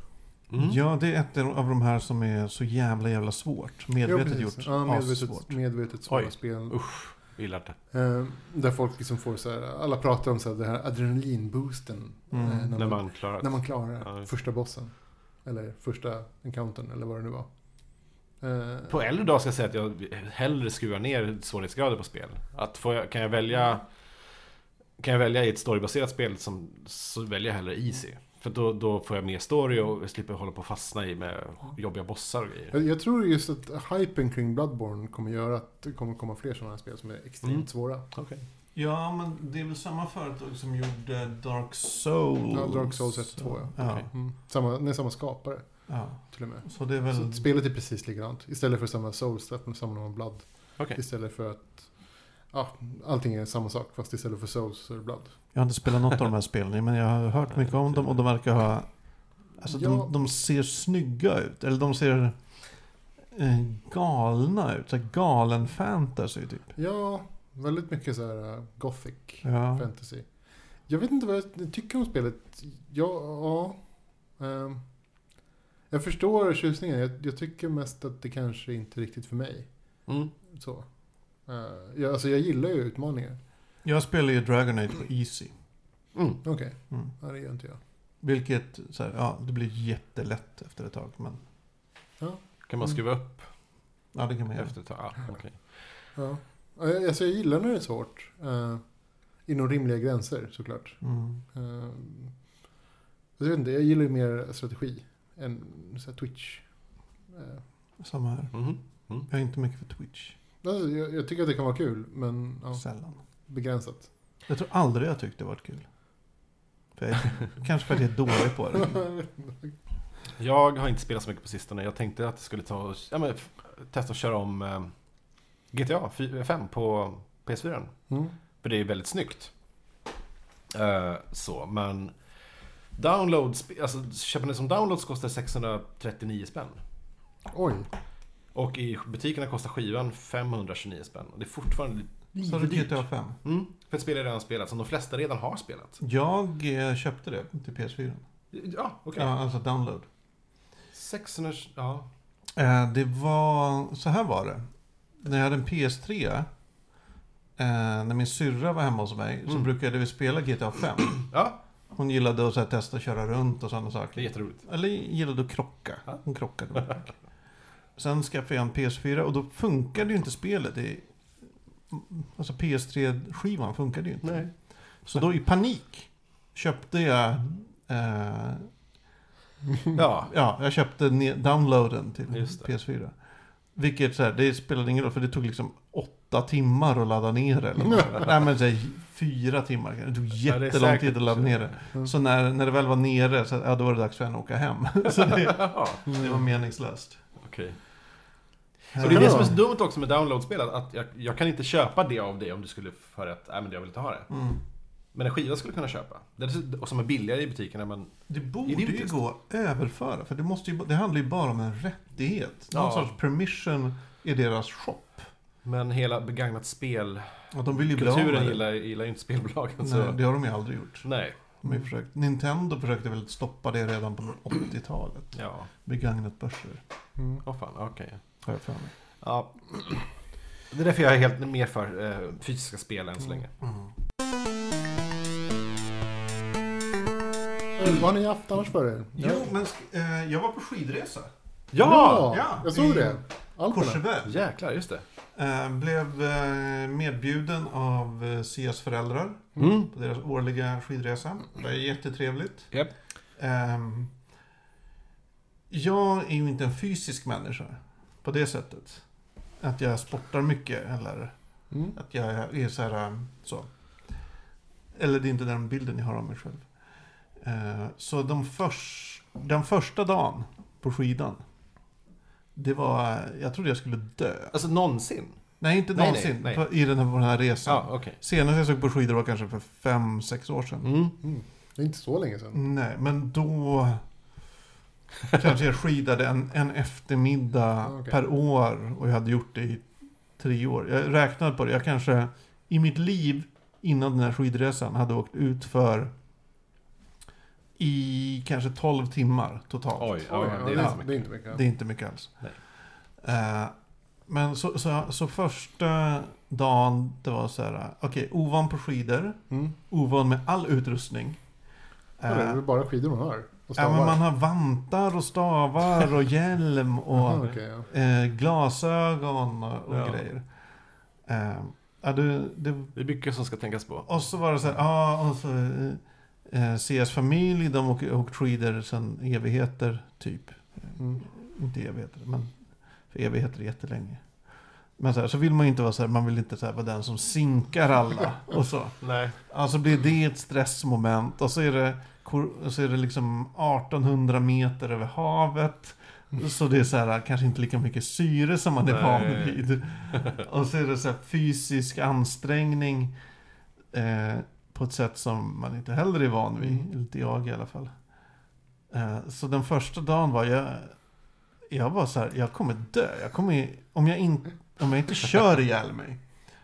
Mm. 0.54 0.70
Ja, 0.72 0.98
det 1.02 1.16
är 1.16 1.20
ett 1.20 1.38
av 1.38 1.70
de 1.70 1.82
här 1.82 2.00
som 2.00 2.24
är 2.24 2.48
så 2.48 2.64
jävla 2.64 3.10
jävla 3.10 3.32
svårt. 3.32 3.88
Medvetet 3.88 4.34
ja, 4.36 4.40
gjort. 4.40 4.66
Ja, 4.66 4.86
medvetet, 4.86 5.50
medvetet 5.50 6.04
svåra 6.04 6.26
Oj. 6.26 6.32
spel. 6.32 6.70
Usch, 6.74 7.08
gillar 7.38 7.76
det. 7.92 8.00
Eh, 8.00 8.26
där 8.54 8.72
folk 8.72 8.92
liksom 8.98 9.18
får 9.18 9.36
så 9.38 9.50
här, 9.52 9.84
alla 9.84 9.98
pratar 9.98 10.32
om 10.32 10.40
så 10.40 10.50
här, 10.50 10.56
det 10.56 10.66
här 10.66 10.88
adrenalinboosten. 10.88 12.12
Mm. 12.32 12.46
eh, 12.46 12.58
när, 12.58 12.66
När 12.68 12.78
man, 12.78 12.90
man 12.90 13.10
klarar 13.10 13.42
när 13.44 13.50
man 13.50 13.64
klarar 13.64 14.20
Ja. 14.20 14.26
första 14.26 14.52
bossen. 14.52 14.92
Eller 15.46 15.74
första 15.80 16.24
encountern 16.44 16.92
eller 16.92 17.06
vad 17.06 17.18
det 17.18 17.24
nu 17.24 17.30
var. 17.30 17.46
Eh, 18.42 18.78
På 18.90 19.02
äldre 19.02 19.26
dag 19.26 19.42
ska 19.42 19.48
jag 19.48 19.56
säga 19.56 19.68
att 19.70 19.74
jag 19.76 20.08
hellre 20.32 20.70
skruvar 20.72 21.00
ner 21.00 21.38
svårighetsgrader 21.42 21.98
på 21.98 22.04
spel. 22.04 22.30
Att 22.58 22.78
får 22.78 22.96
jag, 22.96 23.10
kan 23.10 23.22
jag 23.22 23.30
välja 23.30 23.80
Kan 25.02 25.12
jag 25.12 25.20
välja 25.20 25.46
i 25.46 25.50
ett 25.50 25.60
storybaserat 25.60 26.10
spel 26.10 26.38
som, 26.38 26.70
så 26.86 27.22
väljer 27.26 27.50
jag 27.52 27.56
hellre 27.58 27.76
easy. 27.82 28.10
För 28.42 28.50
då, 28.50 28.74
då 28.74 29.00
får 29.00 29.16
jag 29.16 29.26
mer 29.26 29.40
story 29.40 29.80
och 29.80 30.10
slipper 30.10 30.34
hålla 30.34 30.52
på 30.52 30.60
och 30.60 30.66
fastna 30.66 31.06
i 31.08 31.16
med 31.16 31.44
jobbiga 31.78 32.04
bossar 32.04 32.42
och 32.42 32.48
grejer. 32.48 32.70
Jag, 32.74 32.84
jag 32.84 33.00
tror 33.00 33.26
just 33.26 33.50
att 33.50 33.84
hypen 33.92 34.30
kring 34.32 34.56
Bloodborne 34.56 35.08
kommer 35.08 35.32
göra 35.32 35.56
att 35.56 35.82
det 35.82 35.92
kommer 35.92 36.16
komma 36.16 36.36
fler 36.36 36.54
sådana 36.54 36.70
här 36.72 36.78
spel 36.78 36.98
som 36.98 37.10
är 37.12 37.22
extremt 37.26 37.54
Mm. 37.56 37.68
svåra. 37.68 38.02
Okej. 38.16 38.46
Ja, 38.74 39.16
men 39.16 39.52
det 39.52 39.60
är 39.60 39.64
väl 39.64 39.76
samma 39.76 40.08
företag 40.08 40.56
som 40.56 40.76
gjorde 40.76 41.26
Dark 41.26 41.76
Souls? 41.76 42.56
Ja, 42.56 42.68
Dark 42.82 42.94
Souls 42.94 43.18
1 43.18 43.32
och 43.34 43.38
2, 43.38 43.60
ja. 43.60 43.84
Ja. 43.84 44.00
Mm. 44.14 44.32
Samma, 44.48 44.78
nej, 44.78 44.94
samma 44.94 45.10
skapare 45.12 45.60
ja. 45.88 46.10
till 46.34 46.44
och 46.44 46.50
med. 46.50 46.62
Så 46.70 46.86
det 46.86 46.98
är 46.98 47.02
väl... 47.02 47.16
Så 47.16 47.32
spelet 47.32 47.66
är 47.66 47.74
precis 47.74 48.08
likadant. 48.08 48.50
Istället 48.50 48.80
för 48.80 48.84
att 48.84 48.90
samla 48.90 49.12
Souls 49.12 49.48
så 49.48 49.74
samlar 49.74 50.02
man 50.02 50.16
Blood. 50.16 50.44
Okej. 50.78 50.96
Istället 51.00 51.36
för 51.36 51.52
att 51.52 51.91
ja, 52.52 52.68
allting 53.06 53.34
är 53.34 53.46
samma 53.46 53.70
sak 53.70 53.90
fast 53.96 54.14
istället 54.14 54.40
för 54.40 54.48
Souls 54.48 54.78
så 54.78 54.94
är 54.94 54.98
det 54.98 55.04
Blood. 55.04 55.30
Jag 55.54 55.62
har 55.62 55.64
inte 55.66 55.76
spelat 55.76 56.02
något 56.02 56.14
av 56.14 56.18
de 56.20 56.34
här 56.34 56.42
spelen, 56.42 56.86
men 56.86 56.96
jag 56.96 57.06
har 57.08 57.28
hört 57.30 57.56
mycket 57.56 57.74
om 57.74 57.94
dem 57.94 58.08
och 58.08 58.16
de 58.16 58.26
verkar 58.26 58.54
ha... 58.54 58.84
Alltså 59.62 59.78
Ja. 59.78 59.90
de, 59.90 60.12
de 60.12 60.28
ser 60.28 60.64
snygga 60.64 61.40
ut, 61.40 61.64
eller 61.64 61.78
de 61.78 61.94
ser 61.94 62.32
eh, 63.38 63.62
galna 63.94 64.76
ut. 64.76 64.90
Så 64.90 65.00
galen 65.14 65.68
fantasy 65.68 66.48
typ. 66.48 66.62
Ja, 66.76 67.22
väldigt 67.54 67.92
mycket 67.92 68.16
så 68.16 68.28
här 68.28 68.58
uh, 68.58 68.64
gothic 68.78 69.14
Ja. 69.42 69.78
fantasy. 69.78 70.22
Jag 70.88 71.00
vet 71.00 71.12
inte 71.12 71.26
vad 71.26 71.36
jag 71.36 71.74
tycker 71.74 71.98
om 71.98 72.06
spelet. 72.06 72.36
Ja, 72.92 73.06
ja. 74.40 74.46
ehm, 74.46 74.80
Jag 75.90 76.04
förstår 76.04 76.54
tjusningen. 76.54 77.00
Jag, 77.00 77.12
jag 77.26 77.38
tycker 77.38 77.70
mest 77.70 78.06
att 78.06 78.22
det 78.22 78.30
kanske 78.30 78.74
inte 78.74 79.00
är 79.00 79.02
riktigt 79.02 79.26
för 79.26 79.36
mig. 79.36 79.68
Mm. 80.06 80.30
Så. 80.60 80.84
Uh, 81.52 82.02
jag, 82.02 82.14
alltså 82.14 82.30
jag 82.30 82.40
gillar 82.40 82.70
ju 82.70 82.76
utmaningar. 82.76 83.38
Jag 83.84 84.04
spelar 84.04 84.34
ju 84.34 84.42
Dragon 84.42 84.80
Age 84.80 84.92
på 84.98 85.14
Easy. 85.14 85.48
Mm. 86.16 86.34
Okej, 86.46 86.76
Mm. 86.90 87.10
ja, 87.22 87.28
det 87.28 87.40
gör 87.40 87.52
inte 87.52 87.68
jag. 87.68 87.78
Vilket, 88.20 88.80
så 88.90 89.04
här, 89.04 89.14
ja, 89.18 89.38
det 89.42 89.52
blir 89.54 89.70
jättelätt 89.88 90.62
efter 90.62 90.86
ett 90.86 90.94
tag. 90.94 91.12
Men 91.18 91.38
Kan 92.68 92.80
man 92.80 92.88
skruva 92.88 93.12
upp 93.12 93.42
ja, 94.14 94.26
det 94.28 94.36
kan 94.38 94.48
man 94.48 94.56
göra. 94.56 94.66
efter 94.66 94.82
ett 94.82 94.88
tag? 94.88 94.98
Ja, 95.00 95.14
okej. 95.30 95.52
Ja. 96.16 96.38
Ja, 96.80 96.88
jag- 96.88 97.06
Alltså 97.08 97.24
jag 97.26 97.34
gillar 97.34 97.60
när 97.60 97.70
det 97.70 97.76
är 97.76 97.80
svårt. 97.80 98.32
Uh, 98.44 98.78
inom 99.46 99.70
rimliga 99.70 99.98
gränser 99.98 100.48
såklart. 100.52 100.96
Mm. 101.02 101.42
Uh, 101.58 101.90
jag 103.38 103.48
vet 103.48 103.60
inte, 103.60 103.72
jag 103.72 103.82
gillar 103.84 104.04
ju 104.04 104.10
mer 104.10 104.48
strategi 104.54 105.04
än 105.38 105.64
så 106.00 106.12
här, 106.12 106.18
Twitch. 106.18 106.60
Uh, 107.38 107.60
Samma 108.06 108.30
här. 108.30 108.48
Mhm. 108.54 108.78
Jag 109.08 109.40
är 109.40 109.44
inte 109.44 109.60
mycket 109.60 109.80
för 109.80 109.86
Twitch. 109.86 110.34
Alltså, 110.66 110.90
jag, 110.90 111.14
jag 111.14 111.28
tycker 111.28 111.44
att 111.44 111.50
det 111.50 111.56
kan 111.56 111.66
vara 111.66 111.76
kul, 111.76 112.06
men 112.14 112.62
ja, 112.64 112.74
Sällan. 112.74 113.14
begränsat. 113.46 114.10
Jag 114.48 114.58
tror 114.58 114.70
aldrig 114.72 115.10
jag 115.10 115.20
tyckte 115.20 115.38
det 115.38 115.48
varit 115.48 115.64
kul. 115.64 115.88
För 116.96 117.06
jag, 117.06 117.18
kanske 117.68 117.88
för 117.88 117.96
att 117.96 118.02
jag 118.02 118.10
är 118.10 118.16
dålig 118.16 118.56
på 118.56 118.70
det. 118.70 118.88
Jag 120.38 120.78
har 120.78 120.90
inte 120.90 121.02
spelat 121.02 121.24
så 121.24 121.30
mycket 121.30 121.44
på 121.44 121.50
sistone. 121.50 121.84
Jag 121.84 121.96
tänkte 121.96 122.28
att 122.28 122.34
jag 122.34 122.40
skulle 122.40 122.64
ta 122.64 122.78
och, 122.78 122.96
ja, 123.12 123.18
men, 123.18 123.34
testa 123.92 124.12
att 124.12 124.18
köra 124.18 124.38
om 124.38 124.62
eh, 124.62 124.86
GTA 125.72 126.10
5 126.44 126.68
på 126.68 127.14
PS4. 127.46 127.88
Mm. 128.10 128.30
För 128.62 128.70
det 128.70 128.78
är 128.78 128.84
väldigt 128.84 129.08
snyggt. 129.08 129.52
Eh, 130.76 131.14
så, 131.32 131.66
men 131.66 132.12
downloads, 132.90 133.66
alltså 133.82 134.12
köper 134.12 134.48
ni 134.48 134.54
som 134.54 134.68
downloads 134.68 135.06
kostar 135.06 135.30
639 135.30 136.46
spänn. 136.46 136.68
Oj, 137.54 137.74
Och 138.54 138.78
i 138.78 138.98
butikerna 139.08 139.48
kostar 139.48 139.70
skivan 139.70 140.12
529 140.12 141.04
spänn. 141.04 141.26
Och 141.34 141.40
det 141.40 141.46
är 141.46 141.50
fortfarande 141.50 142.02
lite 142.32 142.50
Så 142.50 142.60
du 142.60 142.68
dyrt. 142.68 142.86
GTA 142.88 143.04
5? 143.04 143.26
Mm, 143.46 143.66
för 143.90 143.98
ett 143.98 144.04
spel 144.04 144.18
jag 144.18 144.26
redan 144.26 144.42
spelat, 144.42 144.70
som 144.70 144.78
de 144.78 144.88
flesta 144.88 145.18
redan 145.18 145.38
har 145.38 145.56
spelat. 145.58 145.98
Jag 146.00 146.66
eh, 146.90 146.96
köpte 146.96 147.30
det 147.32 147.46
till 147.64 147.74
PS4. 147.74 148.12
Ja, 148.52 149.00
okej. 149.04 149.24
Ja, 149.24 149.40
alltså 149.40 149.60
download. 149.60 150.02
600, 150.94 151.54
ja. 151.76 152.10
Eh, 152.56 152.92
det 152.94 153.04
var, 153.04 153.96
så 153.96 154.10
här 154.10 154.24
var 154.24 154.46
det. 154.46 154.62
När 155.30 155.38
jag 155.38 155.44
hade 155.44 155.56
en 155.56 155.66
PS3, 155.66 156.38
eh, 156.38 156.44
när 157.58 158.14
min 158.16 158.28
syrra 158.28 158.74
var 158.74 158.82
hemma 158.84 158.98
hos 159.04 159.16
mig, 159.16 159.42
så 159.46 159.52
Mm. 159.52 159.64
brukade 159.64 159.98
vi 159.98 160.06
spela 160.08 160.42
GTA 160.42 160.72
5. 160.72 160.98
Ja, 161.34 161.58
Hon 161.94 162.10
gillade 162.10 162.48
att 162.48 162.54
så 162.54 162.60
här, 162.60 162.68
testa 162.68 162.98
att 162.98 163.04
köra 163.04 163.28
runt 163.28 163.64
och 163.64 163.70
sådana 163.70 163.90
det 163.90 163.98
är 163.98 164.02
saker. 164.02 164.22
jätteroligt. 164.22 164.64
Eller 164.72 164.88
gillade 164.88 165.42
att 165.42 165.50
krocka. 165.52 165.94
Hon 166.24 166.34
krockade 166.34 166.74
mycket. 166.82 166.98
Sen 168.02 168.24
skaffade 168.24 168.56
jag 168.56 168.62
en 168.62 168.72
PS4 168.72 169.20
och 169.20 169.34
då 169.34 169.46
funkade 169.54 170.10
ju 170.10 170.16
inte 170.18 170.32
spelet. 170.32 170.76
Det, 170.76 170.98
alltså 172.38 172.54
PS3-skivan 172.54 173.74
funkade 173.74 174.10
ju 174.10 174.14
inte. 174.16 174.28
Nej. 174.28 174.48
Så 175.06 175.20
då 175.20 175.34
i 175.34 175.40
panik 175.40 176.10
köpte 176.54 177.00
jag 177.00 177.30
eh, 177.88 178.52
Ja, 179.98 180.28
Ja, 180.34 180.60
jag 180.62 180.74
köpte 180.74 181.10
downloaden 181.36 182.12
till 182.12 182.36
Just 182.36 182.66
det. 182.66 182.74
PS4. 182.74 183.10
Vilket 183.74 184.16
så 184.16 184.24
här, 184.24 184.32
det 184.32 184.54
spelade 184.54 184.92
ingen 184.92 185.04
roll 185.04 185.14
för 185.14 185.20
det 185.20 185.28
tog 185.28 185.46
liksom 185.46 185.72
åtta 185.92 186.42
timmar 186.42 187.02
att 187.02 187.08
ladda 187.08 187.32
ner 187.32 187.62
det. 187.62 187.70
Eller 187.70 187.86
något. 187.86 188.06
Nej 188.28 188.40
men 188.42 188.58
så 188.58 188.66
här, 188.66 188.78
fyra 189.14 189.62
timmar. 189.62 190.04
Det 190.08 190.16
tog 190.16 190.26
jättelång 190.28 190.98
tid 191.00 191.18
att 191.18 191.24
ladda 191.24 191.42
ner 191.42 191.60
det. 191.60 191.70
Mm. 191.94 192.08
Så 192.08 192.20
när, 192.20 192.54
när 192.54 192.66
det 192.66 192.72
väl 192.72 192.88
var 192.88 192.96
nere, 192.96 193.46
så, 193.46 193.56
ja, 193.56 193.76
då 193.76 193.84
var 193.84 193.94
det 193.94 194.00
dags 194.00 194.18
för 194.18 194.26
henne 194.26 194.38
att 194.38 194.44
åka 194.44 194.58
hem. 194.58 194.88
så 195.12 195.26
det, 195.26 195.56
det 196.06 196.30
var 196.30 196.40
meningslöst. 196.40 197.18
okej. 197.46 197.66
Eh, 197.68 197.72
Och 198.96 199.10
det 199.10 199.16
är 199.16 199.20
det 199.20 199.30
som 199.30 199.40
är 199.40 199.44
så 199.44 199.54
dumt 199.54 199.76
också 199.80 200.00
med 200.00 200.10
downloadspel, 200.10 200.62
att 200.62 200.94
jag, 200.94 201.06
jag 201.18 201.38
kan 201.38 201.48
inte 201.48 201.64
köpa 201.64 202.04
det 202.08 202.20
av 202.20 202.40
dig 202.40 202.52
om 202.54 202.62
du 202.62 202.68
skulle 202.68 202.92
för 202.92 203.28
att, 203.28 203.46
nej 203.50 203.62
men 203.62 203.72
jag 203.72 203.80
vill 203.80 203.90
inte 203.90 204.00
ha 204.00 204.12
det. 204.12 204.34
Mm. 204.34 204.56
Men 205.14 205.28
en 205.28 205.34
skiva 205.34 205.56
skulle 205.56 205.74
kunna 205.74 205.88
köpa. 205.88 206.18
Och 206.82 206.90
som 206.90 207.00
är 207.00 207.04
billigare 207.04 207.42
i 207.42 207.48
butikerna, 207.48 207.86
men 207.86 208.06
Det 208.28 208.40
borde 208.40 208.74
ju 208.74 209.08
gå 209.08 209.28
att 209.30 209.56
överföra, 209.56 210.26
för 210.26 210.36
det, 210.36 210.44
måste 210.44 210.72
ju, 210.72 210.78
det 210.78 210.96
handlar 210.96 211.22
ju 211.22 211.28
bara 211.28 211.52
om 211.52 211.60
en 211.60 211.74
rättighet. 211.76 212.70
Någon 212.74 212.84
Ja. 212.84 212.92
sorts 212.92 213.12
permission 213.18 213.94
i 214.24 214.34
deras 214.34 214.72
shop. 214.72 214.96
Men 215.64 215.92
hela 215.92 216.22
begagnat 216.22 216.66
spel 216.66 217.22
Och 217.56 217.64
de 217.64 217.78
vill 217.78 217.90
ju 217.92 217.98
Kulturen 217.98 218.46
gillar, 218.46 218.72
gillar 218.72 219.04
ju 219.06 219.10
inte 219.10 219.22
spelbolagen 219.22 219.76
Nej, 219.78 219.88
så... 219.88 220.12
det 220.12 220.24
har 220.24 220.34
de 220.34 220.44
ju 220.44 220.50
aldrig 220.50 220.78
gjort. 220.78 221.02
Nej. 221.06 221.34
De 221.62 221.72
har 221.72 221.80
försökt. 221.80 222.16
Nintendo 222.16 222.80
försökte 222.80 223.10
väl 223.10 223.28
stoppa 223.28 223.72
det 223.72 223.88
redan 223.88 224.16
på 224.16 224.24
80-talet. 224.44 225.24
Ja. 225.40 225.66
Begagnat 225.84 226.40
börser, 226.40 226.82
Mm. 227.18 227.42
Åh 227.46 227.58
fan, 227.60 227.74
okej. 227.78 228.14
Har 228.46 228.54
jag 228.54 228.62
för 228.62 228.74
mig. 228.74 228.82
Ja. 229.26 229.52
Det 230.72 230.82
är 230.82 230.86
därför 230.86 231.04
jag 231.04 231.14
är 231.14 231.18
helt 231.18 231.40
mer 231.40 231.66
för 231.66 232.12
eh, 232.12 232.30
fysiska 232.42 232.78
spel 232.78 233.10
än 233.10 233.22
så 233.22 233.30
länge. 233.30 233.50
Eh, 237.84 237.94
Vad 238.02 238.14
har 238.14 238.20
ni 238.20 238.26
haft 238.26 238.52
annars 238.52 238.68
för 238.70 238.88
er? 238.88 239.04
Jo, 239.16 239.46
men 239.52 239.66
sk- 239.66 239.76
eh, 240.24 240.32
jag 240.32 240.40
var 240.42 240.52
på 240.52 240.60
skidresa. 240.60 241.20
Ja, 241.72 242.34
Ja, 242.38 242.62
jag 242.64 242.74
såg 242.74 242.86
i- 242.86 242.94
det. 242.94 243.16
Alperna. 243.58 243.86
Courchevel. 243.86 244.36
Jäklar, 244.36 244.72
just 244.72 244.90
det. 244.90 245.00
Eh, 245.46 245.70
blev 245.70 246.22
eh, 246.24 246.88
medbjuden 246.88 247.68
av 247.68 248.24
eh, 248.26 248.42
Sias 248.44 248.82
föräldrar 248.82 249.34
Mm. 249.56 249.90
på 249.90 250.00
deras 250.00 250.18
årliga 250.18 250.82
skidresa. 250.82 251.38
Det 251.56 251.64
var 251.64 251.70
jättetrevligt. 251.72 252.66
Japp. 252.72 252.88
Ehm, 253.40 254.08
jag 255.70 256.18
är 256.32 256.36
ju 256.36 256.50
inte 256.50 256.64
en 256.64 256.76
fysisk 256.76 257.26
människa 257.26 257.66
på 258.24 258.32
det 258.32 258.48
sättet. 258.48 259.02
Att 259.62 259.82
jag 259.82 260.00
sportar 260.00 260.42
mycket 260.42 260.86
eller 260.86 261.34
Mm. 261.76 261.92
att 261.98 262.14
jag 262.14 262.58
är 262.58 262.68
så 262.70 262.82
här 262.82 263.08
um, 263.08 263.28
så. 263.44 263.66
Eller 265.00 265.20
det 265.20 265.28
är 265.28 265.30
inte 265.30 265.44
den 265.44 265.70
bilden 265.70 265.98
jag 265.98 266.06
har 266.06 266.14
av 266.16 266.24
mig 266.24 266.38
själv. 266.38 266.58
Eh, 267.44 267.88
så 267.98 268.24
de 268.24 268.46
förs, 268.46 269.22
den 269.34 269.64
första 269.64 270.04
dagen 270.06 270.44
på 270.82 270.92
skidan. 270.92 271.36
Det 272.54 272.74
var, 272.74 273.20
jag 273.42 273.54
trodde 273.54 273.70
jag 273.70 273.78
skulle 273.78 273.96
dö. 273.96 274.34
Alltså 274.54 274.68
någonsin? 274.68 275.26
Nej, 275.60 275.78
inte 275.78 275.94
Nej, 275.94 276.06
någonsin. 276.08 276.38
nej, 276.42 276.58
nej. 276.58 276.68
På, 276.68 276.74
I 276.74 276.86
den 276.86 276.98
här, 277.00 277.06
på 277.06 277.18
den 277.18 277.24
här 277.28 277.38
resan. 277.38 277.74
Ja, 277.90 277.96
okej. 277.96 278.18
Senast 278.20 278.58
jag 278.58 278.68
såg 278.68 278.82
på 278.82 278.90
skidor 278.90 279.14
var 279.16 279.24
kanske 279.24 279.48
för 279.48 279.60
fem 279.60 280.22
sex 280.22 280.50
år 280.50 280.62
sedan. 280.64 280.86
Mm. 280.86 281.10
Mm. 281.24 281.44
Det 281.76 281.82
är 281.82 281.86
inte 281.86 281.98
så 281.98 282.20
länge 282.20 282.40
sedan. 282.40 282.76
Nej, 282.76 282.96
men 283.00 283.32
då 283.32 283.88
kanske 285.42 285.66
jag 285.66 285.76
skidade 285.76 286.28
en, 286.28 286.52
en 286.54 286.72
eftermiddag 286.72 287.86
Ah, 287.86 288.00
okej. 288.00 288.12
per 288.12 288.28
år 288.28 288.96
och 289.00 289.08
jag 289.10 289.14
hade 289.14 289.32
gjort 289.32 289.56
det 289.56 289.62
i 289.62 289.82
tre 290.38 290.66
år. 290.68 290.90
Jag 290.90 291.14
räknade 291.14 291.58
på 291.58 291.66
det. 291.66 291.72
Jag 291.72 291.84
kanske 291.84 292.28
i 292.68 292.80
mitt 292.80 292.98
liv 292.98 293.44
innan 293.82 294.12
den 294.12 294.20
här 294.20 294.32
skidresan 294.34 294.96
hade 294.96 295.14
åkt 295.14 295.36
ut 295.36 295.66
för 295.66 296.10
i 297.78 298.44
kanske 298.48 298.70
12 298.70 299.06
timmar 299.08 299.62
totalt. 299.70 300.02
Oj, 300.02 300.22
ja, 300.30 300.40
Oj, 300.42 300.50
det 300.66 300.72
är 300.82 300.84
ja, 300.84 300.92
inte 300.92 301.06
det 301.06 301.14
är 301.14 301.18
mycket. 301.20 301.26
inte 301.26 301.30
mycket. 301.30 301.58
Det 301.58 301.64
är 301.64 301.68
inte 301.68 301.86
mycket 301.86 302.10
alls. 302.10 302.30
Eh, 303.24 303.66
men 304.26 304.56
så, 304.56 304.80
så, 304.80 305.04
så 305.10 305.28
första 305.28 306.20
dagen, 306.50 307.14
det 307.24 307.30
var 307.30 307.48
så 307.48 307.64
här, 307.64 307.88
okej, 308.00 308.30
ovan 308.32 308.70
på 308.70 308.78
skidor, 308.78 309.34
Mm. 309.50 309.74
ovan 309.90 310.30
med 310.30 310.40
all 310.46 310.68
utrustning. 310.68 311.40
Ja, 312.20 312.28
det 312.28 312.34
är 312.34 312.48
Eh, 312.48 312.54
väl 312.56 312.62
bara 312.64 312.84
skidor 312.86 313.10
man 313.10 313.20
har? 313.20 313.44
Och 313.72 313.78
Ja, 313.84 313.90
men 313.90 314.06
man 314.06 314.18
har 314.18 314.32
vantar 314.32 315.16
och 315.16 315.24
stavar 315.24 316.14
och 316.14 316.24
hjälm 316.36 317.00
och 317.00 317.18
Aha, 317.30 317.46
okej, 317.52 317.72
ja. 317.94 318.00
eh, 318.02 318.26
glasögon 318.26 319.64
och, 319.64 319.86
och 319.86 319.96
Ja. 319.96 320.08
grejer. 320.08 320.42
Eh, 321.28 321.54
ja, 322.02 322.12
det, 322.14 322.40
det, 322.56 322.72
Det 322.96 323.02
är 323.02 323.06
mycket 323.06 323.36
som 323.36 323.46
ska 323.46 323.58
tänkas 323.58 323.86
på. 323.86 323.96
och 323.96 324.22
så 324.22 324.38
var 324.38 324.54
det 324.54 324.60
så 324.60 324.68
här, 324.68 324.76
ja, 324.78 325.30
och 325.30 325.36
så 325.36 325.50
eh, 326.52 326.76
CS 327.06 327.12
familj, 327.12 327.70
de 327.70 327.86
har 327.86 328.14
åkt- 328.14 328.36
skidor 328.36 328.82
sedan 328.82 329.20
evigheter, 329.24 330.06
typ. 330.20 330.52
Mm. 331.00 331.22
Inte 331.62 331.82
evigheter, 331.82 332.20
men 332.26 332.48
för 333.10 333.20
evigheter 333.20 333.60
är 333.60 333.64
jättelänge. 333.64 334.18
Men 334.98 335.14
så, 335.14 335.20
här, 335.20 335.28
så 335.28 335.38
vill 335.38 335.54
man 335.54 335.66
ju 335.66 335.70
inte 335.70 335.82
vara 335.82 335.92
så 335.94 336.04
här, 336.04 336.08
man 336.08 336.26
vill 336.26 336.38
inte 336.38 336.58
så 336.58 336.66
här, 336.66 336.74
vara 336.74 336.86
den 336.86 337.04
som 337.04 337.18
sinkar 337.18 337.90
alla 337.90 338.32
och 338.46 338.66
så. 338.66 338.82
Nej. 339.00 339.30
Alltså 339.54 339.78
blir 339.78 339.98
det 339.98 340.24
ett 340.24 340.38
stressmoment 340.40 341.42
och 341.42 341.52
så 341.52 341.62
är 341.62 341.72
det, 341.72 341.98
så 342.70 342.82
är 342.82 342.88
det 342.88 342.98
liksom 342.98 343.42
1800 343.42 344.40
meter 344.40 344.90
över 344.90 345.06
havet. 345.06 345.96
Så 346.50 346.68
det 346.68 346.78
är 346.78 346.84
så 346.84 346.98
här, 346.98 347.22
kanske 347.26 347.46
inte 347.46 347.62
lika 347.62 347.80
mycket 347.80 348.04
syre 348.04 348.58
som 348.58 348.74
man 348.74 348.88
är 348.88 349.02
van 349.02 349.22
vid. 349.46 349.82
Och 350.50 350.68
så 350.68 350.78
är 350.78 350.84
det 350.84 350.98
så 350.98 351.08
här 351.08 351.18
fysisk 351.24 351.98
ansträngning 351.98 353.16
eh, 353.92 354.40
på 354.74 354.84
ett 354.84 354.94
sätt 354.94 355.18
som 355.18 355.60
man 355.60 355.76
inte 355.76 355.94
heller 355.94 356.20
är 356.20 356.28
van 356.28 356.60
vid. 356.60 356.72
Mm. 356.72 356.94
Inte 356.94 357.20
jag 357.20 357.48
i 357.48 357.52
alla 357.52 357.66
fall. 357.66 357.90
Eh, 358.94 359.18
så 359.28 359.48
den 359.48 359.64
första 359.64 360.02
dagen 360.02 360.32
var 360.32 360.46
jag, 360.46 360.68
jag 361.70 361.90
var 361.90 362.06
så 362.06 362.20
här, 362.20 362.32
jag 362.36 362.54
kommer 362.54 362.76
dö. 362.92 363.08
Jag 363.22 363.32
kommer, 363.32 363.70
om, 363.94 364.08
jag 364.08 364.18
in, 364.18 364.52
om 364.80 364.92
jag 364.92 365.00
inte 365.00 365.16
kör 365.16 365.60
ihjäl 365.60 365.94
mig 365.94 366.20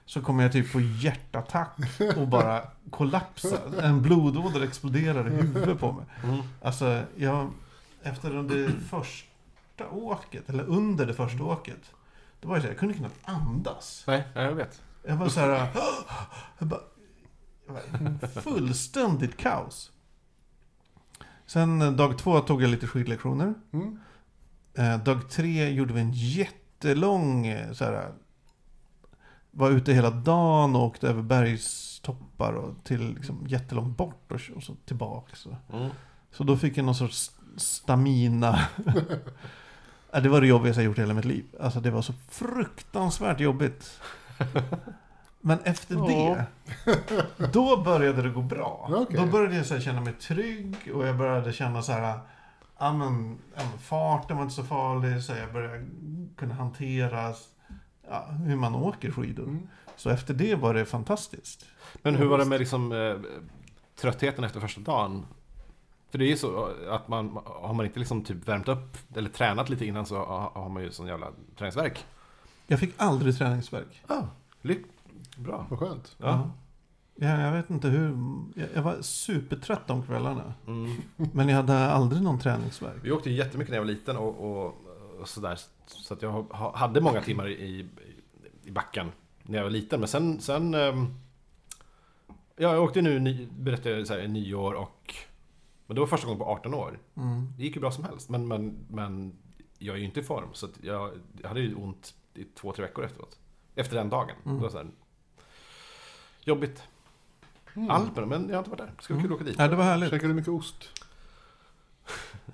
så 0.08 0.22
kommer 0.22 0.44
jag 0.44 0.52
typ 0.52 0.68
få 0.68 0.80
hjärtattack 0.80 1.78
och 2.18 2.28
bara 2.28 2.62
kollapsa. 2.90 3.60
En 3.82 4.02
blodåder 4.02 4.64
exploderar 4.64 5.28
i 5.28 5.32
huvudet 5.36 5.80
på 5.80 5.92
mig. 5.92 6.06
Mm. 6.24 6.40
Alltså, 6.62 7.04
jag... 7.16 7.52
efter 8.04 8.30
det 8.44 8.72
första 8.90 9.90
åket, 9.92 10.50
eller 10.50 10.64
under 10.64 11.06
det 11.06 11.14
första 11.14 11.44
åket. 11.44 11.92
Då 12.42 12.48
var 12.48 12.56
jag 12.56 12.62
så 12.62 12.68
här, 12.68 12.74
jag 12.74 12.80
kunde 12.80 12.94
knappt 12.94 13.20
andas. 13.24 14.04
Nej, 14.08 14.24
ja, 14.34 14.42
jag 14.42 14.56
vet. 14.56 14.82
Jag 15.08 15.16
var 15.16 15.30
så 15.30 15.40
här... 15.40 15.68
Jag 16.60 16.68
bara, 16.68 16.82
jag 17.68 17.74
var 17.74 18.42
fullständigt 18.42 19.38
kaos. 19.38 19.92
Sen 21.46 21.82
eh, 21.82 21.92
dag 21.92 22.18
två 22.18 22.40
tog 22.40 22.64
jag 22.64 22.70
lite 22.70 22.88
skidlektioner. 22.88 23.54
Mm. 23.74 24.00
Eh, 24.74 25.04
dag 25.04 25.30
tre 25.30 25.70
gjorde 25.70 25.94
vi 25.94 26.00
en 26.00 26.12
jättelång 26.14 27.48
eh, 27.48 27.72
så 27.72 27.86
här, 27.86 28.12
Var 29.58 29.70
ute 29.70 29.94
hela 29.94 30.10
dagen 30.10 30.76
och 30.76 30.84
åkte 30.84 31.08
över 31.10 31.22
bergstoppar 31.22 32.54
och 32.54 32.84
till 32.84 33.14
liksom, 33.14 33.46
jättelångt 33.48 33.98
bort 33.98 34.32
och, 34.32 34.42
och 34.56 34.64
så 34.64 34.76
tillbaka. 34.86 35.36
Så. 35.36 35.56
Mm. 35.74 35.90
så 36.32 36.44
då 36.44 36.58
fick 36.58 36.78
jag 36.78 36.86
någon 36.86 36.96
sorts 36.96 37.32
stamina. 37.58 38.60
Ja, 40.12 40.20
det 40.20 40.30
var 40.30 40.42
det 40.42 40.48
jobbigaste 40.48 40.82
jag 40.82 40.86
gjort 40.86 40.98
i 40.98 41.02
hela 41.02 41.14
mitt 41.14 41.26
liv. 41.26 41.46
Alltså 41.60 41.80
det 41.80 41.92
var 41.92 42.02
så 42.02 42.14
fruktansvärt 42.30 43.40
jobbigt. 43.40 44.00
Men 45.42 45.60
efter 45.64 45.96
Ja. 45.96 46.08
det, 46.08 46.46
då 47.54 47.78
började 47.78 48.22
det 48.22 48.30
gå 48.30 48.42
bra. 48.42 48.90
Okej. 48.92 49.18
Då 49.20 49.26
började 49.26 49.56
jag 49.56 49.66
så 49.66 49.80
känna 49.80 50.02
mig 50.02 50.14
trygg 50.14 50.76
och 50.94 51.08
jag 51.08 51.18
började 51.18 51.54
känna 51.54 51.82
så 51.82 51.92
här, 51.92 52.20
ja 52.80 52.94
men, 52.94 53.38
ja, 53.56 53.62
men 53.70 53.80
farten 53.80 54.38
var 54.38 54.44
inte 54.44 54.56
så 54.56 54.64
farlig, 54.64 55.24
så 55.24 55.34
jag 55.34 55.54
började 55.54 55.86
kunna 56.38 56.54
hantera 56.54 57.34
ja, 58.10 58.26
hur 58.46 58.56
man 58.56 58.76
åker 58.76 59.12
skidor. 59.12 59.44
Mm. 59.44 59.68
Så 59.96 60.10
efter 60.10 60.34
det 60.34 60.56
var 60.56 60.74
det 60.74 60.86
fantastiskt. 60.86 61.66
Men 62.02 62.16
hur 62.16 62.26
var 62.26 62.38
det 62.38 62.46
med 62.46 62.60
liksom, 62.60 62.92
eh, 62.92 63.16
tröttheten 63.96 64.44
efter 64.44 64.60
första 64.60 64.82
dagen? 64.82 65.26
För 66.12 66.18
det 66.18 66.26
är 66.26 66.30
ju 66.30 66.38
så 66.38 66.70
att 66.90 67.08
man, 67.08 67.40
har 67.46 67.74
man 67.74 67.86
inte 67.86 68.00
liksom 68.00 68.24
typ 68.24 68.48
värmt 68.48 68.68
upp 68.68 68.98
eller 69.16 69.30
tränat 69.30 69.70
lite 69.70 69.86
innan 69.86 70.06
så 70.06 70.26
har 70.54 70.70
man 70.70 70.84
ju 70.84 70.92
sån 70.92 71.08
jävla 71.08 71.28
träningsvärk. 71.58 72.06
Jag 72.68 72.80
fick 72.80 72.94
aldrig 72.98 73.38
träningsvärk. 73.38 74.04
Ah, 74.08 74.24
lyck, 74.62 74.86
bra. 75.38 75.66
Vad 75.70 75.80
skönt. 75.80 76.16
Ja. 76.18 76.52
Ja, 77.20 77.42
jag 77.42 77.52
vet 77.52 77.70
inte 77.70 77.88
hur. 77.88 78.18
Jag, 78.56 78.68
jag 78.74 78.82
var 78.82 79.02
supertrött 79.02 79.88
de 79.88 80.04
kvällarna. 80.04 80.54
Mm. 80.68 80.96
Men 81.16 81.50
jag 81.50 81.56
hade 81.56 81.92
aldrig 81.92 82.22
någon 82.22 82.40
träningsvärk. 82.40 83.00
Vi 83.02 83.12
åkte 83.12 83.30
jättemycket 83.30 83.70
när 83.70 83.78
jag 83.78 83.84
var 83.84 83.92
liten 83.92 84.18
och, 84.18 84.52
och, 84.52 84.66
och 85.20 85.30
sådär. 85.30 85.60
Så 85.86 86.14
att 86.14 86.22
jag 86.22 86.32
ha- 86.32 86.76
hade 86.76 87.02
många 87.02 87.22
timmar 87.22 87.48
i, 87.50 87.90
i 88.64 88.72
backen 88.72 89.12
när 89.44 89.58
jag 89.58 89.64
var 89.64 89.72
liten. 89.72 90.00
Men 90.00 90.10
sen... 90.10 90.42
sen 90.42 90.74
ehm, 90.74 91.14
ja, 92.56 92.74
jag 92.74 92.84
åkte 92.84 93.02
nu, 93.02 93.48
berättade 93.52 93.98
jag, 93.98 94.08
så 94.08 94.14
här, 94.14 94.22
i 94.22 94.28
nyår 94.28 94.74
och... 94.74 95.16
Men 95.86 95.96
det 95.96 96.00
var 96.00 96.08
första 96.08 96.28
gången 96.28 96.40
på 96.40 96.46
18 96.46 96.74
år. 96.74 97.00
Mm. 97.16 97.54
Det 97.58 97.64
gick 97.64 97.76
ju 97.76 97.82
bra 97.82 97.92
som 97.92 98.04
helst. 98.04 98.30
Men, 98.30 98.48
men, 98.48 98.86
men 98.90 99.38
jag 99.78 99.96
är 99.96 100.00
ju 100.00 100.06
inte 100.06 100.20
i 100.20 100.24
form. 100.24 100.50
Så 100.54 100.66
att 100.66 100.84
jag, 100.84 101.12
jag 101.42 101.48
hade 101.48 101.60
ju 101.60 101.76
ont 101.76 102.16
i 102.34 102.44
två, 102.44 102.72
tre 102.72 102.86
veckor 102.86 103.06
efteråt. 103.06 103.40
Efter 103.76 103.96
den 103.96 104.10
dagen. 104.10 104.36
Mm. 104.46 104.58
Det 104.58 104.64
var 104.64 104.70
så 104.70 104.78
här, 104.78 104.88
jobbigt. 106.44 106.84
Mm. 107.74 107.92
Alperna, 107.92 108.28
men 108.28 108.50
jag 108.50 108.56
har 108.56 108.60
inte 108.60 108.70
varit 108.70 108.80
där. 108.80 108.94
Ska 109.00 109.14
vara 109.14 109.24
kul 109.24 109.32
att 109.32 109.36
åka 109.36 109.44
dit. 109.44 109.56
Ja, 109.60 109.68
det 109.68 109.76
var 109.76 109.84
härligt. 109.84 110.10
Käkade 110.10 110.28
du 110.28 110.34
mycket 110.34 110.50
ost? 110.50 111.04